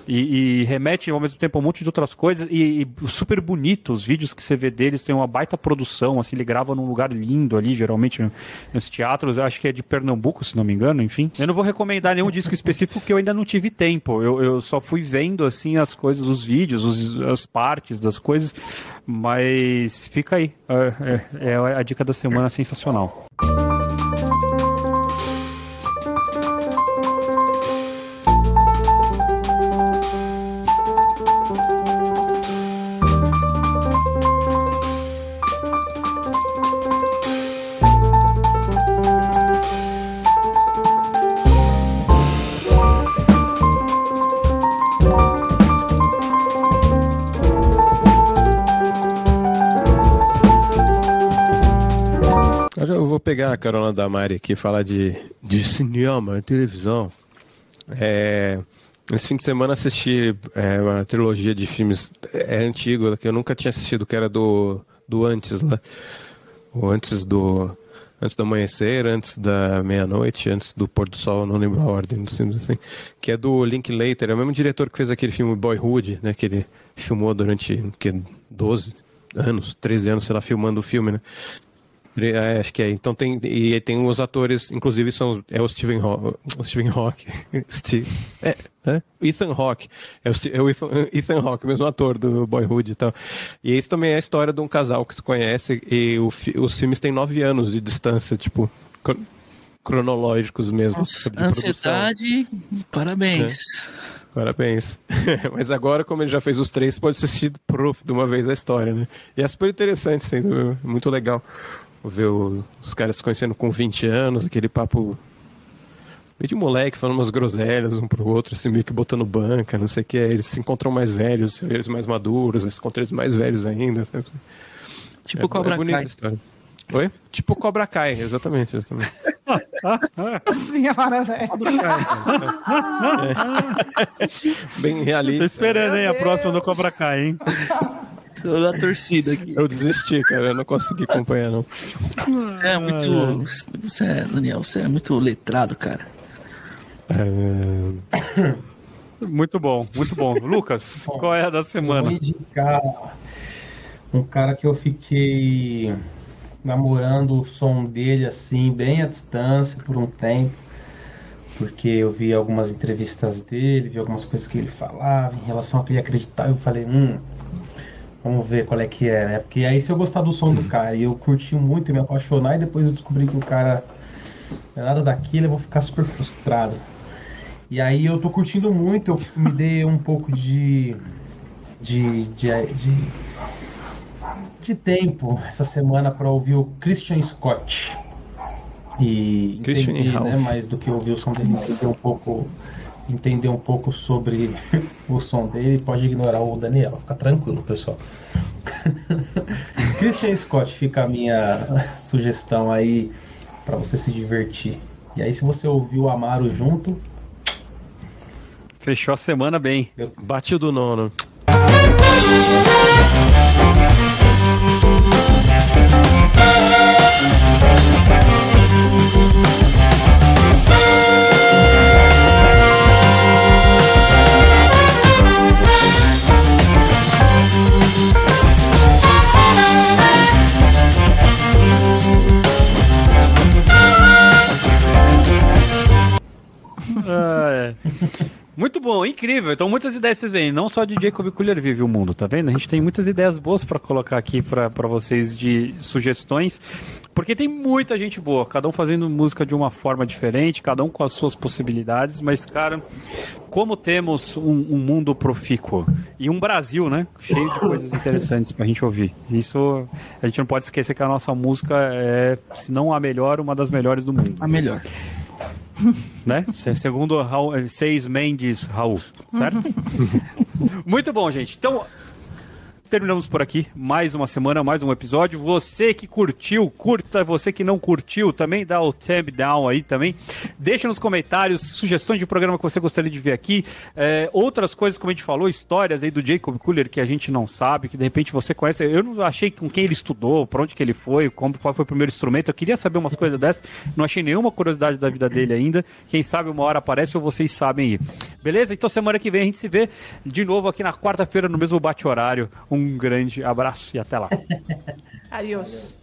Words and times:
E, 0.07 0.61
e 0.61 0.63
remete 0.63 1.11
ao 1.11 1.19
mesmo 1.19 1.37
tempo 1.37 1.57
a 1.57 1.61
um 1.61 1.63
monte 1.63 1.83
de 1.83 1.87
outras 1.89 2.13
coisas. 2.13 2.47
E, 2.49 2.87
e 3.03 3.07
super 3.07 3.39
bonito. 3.41 3.91
Os 3.93 4.05
vídeos 4.05 4.33
que 4.33 4.43
você 4.43 4.55
vê 4.55 4.71
deles 4.71 5.03
tem 5.03 5.13
uma 5.13 5.27
baita 5.27 5.57
produção, 5.57 6.19
assim, 6.19 6.35
ele 6.35 6.43
grava 6.45 6.73
num 6.73 6.87
lugar 6.87 7.11
lindo 7.11 7.55
ali, 7.57 7.75
geralmente 7.75 8.25
nos 8.73 8.89
teatros. 8.89 9.37
Acho 9.37 9.59
que 9.61 9.67
é 9.67 9.71
de 9.71 9.83
Pernambuco, 9.83 10.43
se 10.43 10.55
não 10.57 10.63
me 10.63 10.73
engano, 10.73 11.03
enfim. 11.03 11.29
Eu 11.37 11.45
não 11.47 11.53
vou 11.53 11.63
recomendar 11.63 12.15
nenhum 12.15 12.31
disco 12.31 12.53
específico 12.53 12.99
porque 12.99 13.13
eu 13.13 13.17
ainda 13.17 13.33
não 13.33 13.45
tive 13.45 13.69
tempo. 13.69 14.23
Eu, 14.23 14.41
eu 14.41 14.61
só 14.61 14.79
fui 14.81 15.01
vendo, 15.01 15.43
assim, 15.45 15.77
as 15.77 15.93
coisas, 15.93 16.27
os 16.27 16.43
vídeos, 16.45 16.83
os- 16.83 17.21
as 17.21 17.45
partes 17.45 17.99
das 17.99 18.17
coisas. 18.17 18.55
Mas 19.05 20.07
fica 20.07 20.37
aí. 20.37 20.51
É, 20.67 20.93
é- 21.01 21.49
é 21.51 21.55
a 21.55 21.83
dica 21.83 22.03
da 22.03 22.13
semana 22.13 22.49
sensacional. 22.49 23.25
Vou 53.15 53.19
pegar 53.21 53.53
a 53.53 53.57
carona 53.57 53.93
da 53.93 54.09
Mari 54.09 54.35
aqui 54.35 54.55
falar 54.55 54.83
de, 54.83 55.15
de 55.41 55.63
cinema, 55.63 56.41
televisão. 56.41 57.09
É, 57.89 58.59
esse 59.09 59.29
fim 59.29 59.37
de 59.37 59.43
semana 59.43 59.71
assisti 59.71 60.35
é, 60.53 60.81
uma 60.81 61.05
trilogia 61.05 61.55
de 61.55 61.65
filmes 61.65 62.11
é, 62.33 62.57
antigo 62.57 63.15
que 63.15 63.25
eu 63.25 63.31
nunca 63.31 63.55
tinha 63.55 63.69
assistido, 63.69 64.05
que 64.05 64.17
era 64.17 64.27
do, 64.27 64.81
do 65.07 65.23
antes 65.25 65.61
lá. 65.61 65.79
O 66.73 66.89
antes 66.89 67.23
do. 67.23 67.71
Antes 68.21 68.35
do 68.35 68.43
amanhecer, 68.43 69.05
antes 69.05 69.37
da 69.37 69.83
meia-noite, 69.83 70.49
antes 70.49 70.73
do 70.73 70.87
pôr 70.87 71.07
do 71.07 71.17
sol, 71.17 71.45
não 71.45 71.57
lembro 71.57 71.81
a 71.81 71.85
ordem 71.85 72.21
dos 72.21 72.35
filmes 72.35 72.57
assim. 72.57 72.77
Que 73.21 73.31
é 73.31 73.37
do 73.37 73.63
Linklater, 73.63 74.29
é 74.29 74.33
o 74.33 74.37
mesmo 74.37 74.51
diretor 74.51 74.89
que 74.89 74.97
fez 74.97 75.09
aquele 75.09 75.31
filme 75.31 75.55
Boyhood, 75.55 76.19
né? 76.21 76.33
Que 76.33 76.47
ele 76.47 76.65
filmou 76.95 77.33
durante 77.33 77.81
que, 77.99 78.13
12 78.49 78.95
anos, 79.35 79.75
13 79.75 80.09
anos, 80.09 80.25
sei 80.25 80.33
lá, 80.33 80.41
filmando 80.41 80.79
o 80.79 80.83
filme, 80.83 81.11
né? 81.13 81.21
É, 82.17 82.59
acho 82.59 82.73
que 82.73 82.81
é. 82.81 82.89
Então 82.89 83.13
tem 83.13 83.39
e 83.43 83.73
aí 83.73 83.81
tem 83.81 84.01
os 84.05 84.19
atores, 84.19 84.71
inclusive 84.71 85.11
são 85.11 85.43
é 85.51 85.61
o 85.61 85.67
Steven 85.67 85.99
Hawk, 85.99 86.37
o 86.57 86.63
Steven 86.63 86.89
Hawk, 86.89 87.27
Steve, 87.69 88.09
é, 88.41 88.55
é? 88.85 89.01
Ethan 89.21 89.51
Hawke, 89.51 89.89
é 90.23 90.29
o, 90.29 90.33
é 90.53 90.61
o 90.61 90.69
Ethan, 90.69 90.87
Ethan 91.11 91.39
Hawke, 91.41 91.67
mesmo 91.67 91.85
ator 91.85 92.17
do 92.17 92.47
Boyhood 92.47 92.91
e 92.91 92.95
tal. 92.95 93.13
E 93.61 93.77
isso 93.77 93.89
também 93.89 94.11
é 94.11 94.15
a 94.15 94.19
história 94.19 94.53
de 94.53 94.61
um 94.61 94.67
casal 94.67 95.05
que 95.05 95.15
se 95.15 95.21
conhece 95.21 95.81
e 95.91 96.17
o 96.19 96.31
os 96.61 96.79
filmes 96.79 96.99
têm 96.99 97.11
nove 97.11 97.41
anos 97.41 97.73
de 97.73 97.81
distância, 97.81 98.37
tipo 98.37 98.71
cro- 99.03 99.19
cronológicos 99.83 100.71
mesmo. 100.71 100.99
Nossa, 100.99 101.29
produção. 101.29 101.69
ansiedade, 101.69 102.47
parabéns. 102.91 103.57
Parabéns. 104.33 104.99
Mas 105.53 105.71
agora, 105.71 106.03
como 106.03 106.21
ele 106.21 106.29
já 106.29 106.41
fez 106.41 106.59
os 106.59 106.69
três, 106.69 106.99
pode 106.99 107.15
assistir 107.15 107.53
proof 107.65 108.03
de 108.03 108.11
uma 108.11 108.27
vez 108.27 108.49
a 108.49 108.53
história, 108.53 108.93
né? 108.93 109.07
E 109.37 109.41
é 109.41 109.47
super 109.47 109.69
interessante, 109.69 110.25
assim, 110.25 110.41
muito 110.83 111.09
legal 111.09 111.41
ver 112.09 112.27
os 112.27 112.93
caras 112.93 113.17
se 113.17 113.23
conhecendo 113.23 113.55
com 113.55 113.69
20 113.71 114.07
anos, 114.07 114.45
aquele 114.45 114.69
papo 114.69 115.17
meio 116.39 116.47
de 116.47 116.55
moleque, 116.55 116.97
falando 116.97 117.17
umas 117.17 117.29
groselhas 117.29 117.93
um 117.93 118.07
pro 118.07 118.27
outro, 118.27 118.55
assim, 118.55 118.69
meio 118.69 118.83
que 118.83 118.93
botando 118.93 119.25
banca, 119.25 119.77
não 119.77 119.87
sei 119.87 120.01
o 120.01 120.05
que. 120.05 120.17
Eles 120.17 120.47
se 120.47 120.59
encontram 120.59 120.91
mais 120.91 121.11
velhos, 121.11 121.61
eles 121.63 121.87
mais 121.87 122.05
maduros, 122.05 122.63
eles 122.63 122.75
se 122.75 122.79
encontram 122.79 123.01
eles 123.01 123.11
mais 123.11 123.33
velhos 123.33 123.65
ainda. 123.65 124.05
sabe? 124.05 124.25
Tipo 125.25 125.45
é, 125.45 125.49
Cobra 125.49 125.73
é 125.73 125.77
bonita 125.77 125.97
Kai. 125.97 126.03
a 126.03 126.07
história. 126.07 126.39
Oi? 126.93 127.11
Tipo 127.31 127.55
Cobra 127.55 127.87
Kai, 127.87 128.19
exatamente. 128.19 128.75
exatamente. 128.75 129.11
Senhora, 130.53 131.23
velho. 131.23 131.47
Cobra 131.47 131.77
Kai, 131.77 132.05
cara. 132.05 132.55
É. 134.19 134.27
Bem 134.81 135.03
realista. 135.03 135.39
Tô 135.39 135.45
esperando, 135.45 135.95
hein, 135.95 136.07
a 136.07 136.13
próxima 136.13 136.51
do 136.51 136.61
Cobra 136.61 136.91
Kai, 136.91 137.27
hein? 137.27 137.37
Tô 138.41 138.59
na 138.59 138.73
torcida 138.77 139.33
aqui. 139.33 139.53
Eu 139.55 139.67
desisti, 139.67 140.21
cara, 140.21 140.47
eu 140.47 140.55
não 140.55 140.65
consegui 140.65 141.03
acompanhar, 141.03 141.51
não. 141.51 141.65
Você 142.27 142.67
é 142.67 142.77
muito. 142.77 143.43
Você 143.81 144.03
é, 144.05 144.23
Daniel, 144.25 144.63
você 144.63 144.81
é 144.81 144.87
muito 144.87 145.17
letrado, 145.19 145.75
cara. 145.75 146.07
É, 147.09 148.55
Muito 149.21 149.59
bom, 149.59 149.87
muito 149.95 150.15
bom. 150.15 150.33
Lucas, 150.41 151.03
qual 151.05 151.33
é 151.35 151.43
a 151.45 151.49
da 151.49 151.59
Eu 151.59 151.63
vou 151.63 151.63
semana? 151.63 152.11
indicar 152.11 152.81
um 154.13 154.23
cara 154.23 154.55
que 154.55 154.65
eu 154.65 154.73
fiquei 154.73 155.93
namorando 156.63 157.39
o 157.39 157.45
som 157.45 157.85
dele 157.85 158.25
assim, 158.25 158.71
bem 158.71 159.01
à 159.01 159.07
distância 159.07 159.77
por 159.83 159.97
um 159.97 160.07
tempo. 160.07 160.51
Porque 161.57 161.87
eu 161.87 162.11
vi 162.11 162.33
algumas 162.33 162.69
entrevistas 162.69 163.39
dele, 163.41 163.87
vi 163.87 163.97
algumas 163.99 164.25
coisas 164.25 164.45
que 164.47 164.57
ele 164.57 164.67
falava 164.67 165.33
em 165.35 165.45
relação 165.45 165.79
ao 165.79 165.85
que 165.85 165.93
ele 165.93 165.99
acreditava. 165.99 166.49
Eu 166.49 166.57
falei, 166.57 166.83
hum, 166.83 167.17
vamos 168.25 168.47
ver 168.47 168.65
qual 168.65 168.79
é 168.79 168.87
que 168.87 169.07
é, 169.07 169.27
né? 169.27 169.39
Porque 169.39 169.63
aí 169.63 169.79
se 169.79 169.91
eu 169.91 169.95
gostar 169.95 170.21
do 170.21 170.31
som 170.31 170.51
do 170.51 170.63
cara 170.63 170.95
e 170.95 171.03
eu 171.03 171.13
curti 171.13 171.55
muito 171.55 171.91
e 171.91 171.93
me 171.93 171.99
apaixonar, 171.99 172.55
e 172.55 172.57
depois 172.57 172.87
eu 172.87 172.91
descobri 172.91 173.27
que 173.27 173.37
o 173.37 173.39
cara 173.39 173.83
não 174.75 174.81
é 174.81 174.85
nada 174.87 175.03
daquilo, 175.03 175.45
eu 175.45 175.49
vou 175.51 175.59
ficar 175.59 175.79
super 175.81 176.03
frustrado. 176.03 176.75
E 177.69 177.79
aí 177.79 178.03
eu 178.03 178.19
tô 178.19 178.31
curtindo 178.31 178.73
muito, 178.73 179.11
eu 179.11 179.19
me 179.35 179.51
dei 179.51 179.85
um 179.85 179.99
pouco 179.99 180.31
de. 180.31 180.95
de. 181.79 182.25
de. 182.29 182.47
de, 182.73 182.97
de 184.59 184.75
tempo 184.75 185.39
essa 185.45 185.63
semana 185.63 186.09
para 186.09 186.27
ouvir 186.27 186.55
o 186.55 186.65
Christian 186.79 187.21
Scott. 187.21 187.95
E 188.99 189.59
Christian 189.63 189.91
entender 189.91 190.19
né, 190.19 190.37
mais 190.37 190.65
do 190.65 190.77
que 190.77 190.89
ouvir 190.89 191.11
o 191.11 191.15
som 191.15 191.31
dele, 191.31 191.53
entender 191.53 191.85
um 191.85 191.93
pouco. 191.93 192.47
Entender 193.07 193.47
um 193.47 193.57
pouco 193.57 193.91
sobre 193.91 194.49
o 195.07 195.19
som 195.19 195.47
dele, 195.47 195.81
pode 195.83 196.05
ignorar 196.05 196.41
o 196.41 196.57
Daniel, 196.57 196.97
fica 196.99 197.15
tranquilo, 197.15 197.61
pessoal. 197.61 197.97
Christian 199.99 200.35
Scott 200.35 200.73
fica 200.73 201.03
a 201.03 201.07
minha 201.07 201.87
sugestão 201.99 202.71
aí 202.71 203.11
para 203.65 203.77
você 203.77 203.97
se 203.97 204.11
divertir. 204.11 204.79
E 205.15 205.21
aí, 205.21 205.33
se 205.33 205.43
você 205.43 205.67
ouvir 205.67 205.99
o 205.99 206.09
Amaro 206.09 206.49
junto, 206.49 206.97
Fechou 208.85 209.15
a 209.15 209.17
semana 209.17 209.57
bem. 209.57 209.89
Bate 210.15 210.53
o 210.53 210.59
do 210.59 210.71
nono. 210.71 211.11
Muito 238.55 238.79
bom, 238.79 239.05
incrível. 239.05 239.51
Então, 239.51 239.69
muitas 239.69 239.95
ideias 239.95 240.17
vocês 240.17 240.31
veem. 240.31 240.51
Não 240.51 240.69
só 240.69 240.85
de 240.85 240.95
Jacob 241.01 241.29
Collier 241.31 241.59
vive 241.61 241.81
o 241.81 241.87
mundo, 241.87 242.13
tá 242.13 242.25
vendo? 242.25 242.49
A 242.49 242.51
gente 242.53 242.69
tem 242.69 242.81
muitas 242.81 243.07
ideias 243.07 243.37
boas 243.37 243.65
pra 243.65 243.77
colocar 243.77 244.17
aqui 244.17 244.41
pra 244.41 244.69
pra 244.69 244.87
vocês 244.87 245.35
de 245.35 245.73
sugestões. 245.79 246.59
Porque 247.13 247.33
tem 247.33 247.47
muita 247.47 247.97
gente 247.97 248.19
boa, 248.19 248.45
cada 248.45 248.67
um 248.67 248.73
fazendo 248.73 249.09
música 249.09 249.45
de 249.45 249.55
uma 249.55 249.71
forma 249.71 250.05
diferente, 250.05 250.61
cada 250.61 250.83
um 250.83 250.89
com 250.89 251.01
as 251.01 251.13
suas 251.13 251.33
possibilidades. 251.33 252.19
Mas, 252.19 252.45
cara, 252.45 252.83
como 253.49 253.77
temos 253.77 254.35
um, 254.35 254.65
um 254.69 254.77
mundo 254.77 255.15
profícuo 255.15 255.85
e 256.19 256.29
um 256.29 256.39
Brasil, 256.39 256.89
né? 256.89 257.07
Cheio 257.19 257.53
de 257.53 257.59
coisas 257.59 257.93
interessantes 257.95 258.51
pra 258.51 258.65
gente 258.65 258.83
ouvir. 258.83 259.13
Isso 259.31 259.87
a 260.21 260.27
gente 260.27 260.39
não 260.39 260.45
pode 260.45 260.65
esquecer 260.65 260.93
que 260.93 261.03
a 261.03 261.07
nossa 261.07 261.33
música 261.33 261.73
é, 261.93 262.37
se 262.53 262.71
não 262.71 262.93
a 262.93 262.99
melhor, 262.99 263.39
uma 263.39 263.55
das 263.55 263.71
melhores 263.71 264.03
do 264.03 264.11
mundo 264.11 264.35
A 264.39 264.47
melhor. 264.47 264.81
né? 266.25 266.45
Se- 266.51 266.75
Segundo 266.75 267.21
Raul, 267.21 267.55
eh, 267.55 267.67
Seis 267.67 268.07
Mendes 268.07 268.63
Raul, 268.65 268.99
certo? 269.27 269.59
Muito 270.85 271.11
bom, 271.13 271.29
gente. 271.31 271.55
Então, 271.57 271.83
terminamos 272.89 273.27
por 273.27 273.41
aqui. 273.41 273.67
Mais 273.75 274.15
uma 274.15 274.27
semana, 274.27 274.63
mais 274.63 274.83
um 274.83 274.91
episódio. 274.91 275.39
Você 275.39 275.93
que 275.93 276.07
curtiu, 276.07 276.69
curta. 276.69 277.23
Você 277.23 277.51
que 277.51 277.63
não 277.63 277.79
curtiu, 277.79 278.31
também 278.31 278.65
dá 278.65 278.81
o 278.81 278.93
tab 278.93 279.29
down 279.31 279.67
aí 279.67 279.81
também. 279.81 280.15
Deixa 280.57 280.87
nos 280.87 280.99
comentários 280.99 281.61
sugestões 281.61 282.19
de 282.19 282.25
programa 282.25 282.57
que 282.57 282.63
você 282.63 282.79
gostaria 282.79 283.09
de 283.09 283.19
ver 283.19 283.33
aqui. 283.33 283.65
É, 283.95 284.29
outras 284.31 284.73
coisas, 284.73 284.97
como 284.97 285.11
a 285.11 285.13
gente 285.13 285.23
falou, 285.23 285.49
histórias 285.49 286.03
aí 286.03 286.11
do 286.11 286.25
Jacob 286.25 286.57
Cooler 286.57 286.89
que 286.89 287.01
a 287.01 287.05
gente 287.05 287.31
não 287.31 287.47
sabe, 287.47 287.89
que 287.89 287.97
de 287.97 288.03
repente 288.03 288.31
você 288.31 288.53
conhece. 288.53 288.83
Eu 288.83 289.03
não 289.03 289.21
achei 289.21 289.49
com 289.49 289.69
quem 289.69 289.83
ele 289.83 289.93
estudou, 289.93 290.45
pra 290.45 290.61
onde 290.61 290.75
que 290.75 290.83
ele 290.83 290.93
foi, 290.93 291.29
como, 291.29 291.57
qual 291.57 291.73
foi 291.73 291.83
o 291.83 291.85
primeiro 291.85 292.09
instrumento. 292.09 292.49
Eu 292.49 292.53
queria 292.53 292.77
saber 292.77 292.97
umas 292.97 293.15
coisas 293.15 293.39
dessas. 293.39 293.63
Não 293.95 294.05
achei 294.05 294.21
nenhuma 294.21 294.51
curiosidade 294.51 294.97
da 294.97 295.09
vida 295.09 295.27
dele 295.27 295.53
ainda. 295.53 295.83
Quem 296.07 296.21
sabe 296.21 296.49
uma 296.49 296.63
hora 296.63 296.79
aparece 296.79 297.17
ou 297.17 297.23
vocês 297.23 297.51
sabem 297.51 297.91
aí. 297.91 297.99
Beleza? 298.43 298.73
Então 298.73 298.89
semana 298.89 299.17
que 299.17 299.31
vem 299.31 299.41
a 299.41 299.45
gente 299.45 299.57
se 299.57 299.67
vê 299.67 299.89
de 300.25 300.45
novo 300.45 300.67
aqui 300.67 300.83
na 300.83 300.93
quarta-feira 300.93 301.49
no 301.49 301.57
mesmo 301.57 301.79
bate-horário. 301.79 302.49
Grande 302.83 303.43
abraço 303.43 303.95
e 303.95 303.99
até 303.99 304.17
lá. 304.17 304.29
Adiós. 305.31 305.97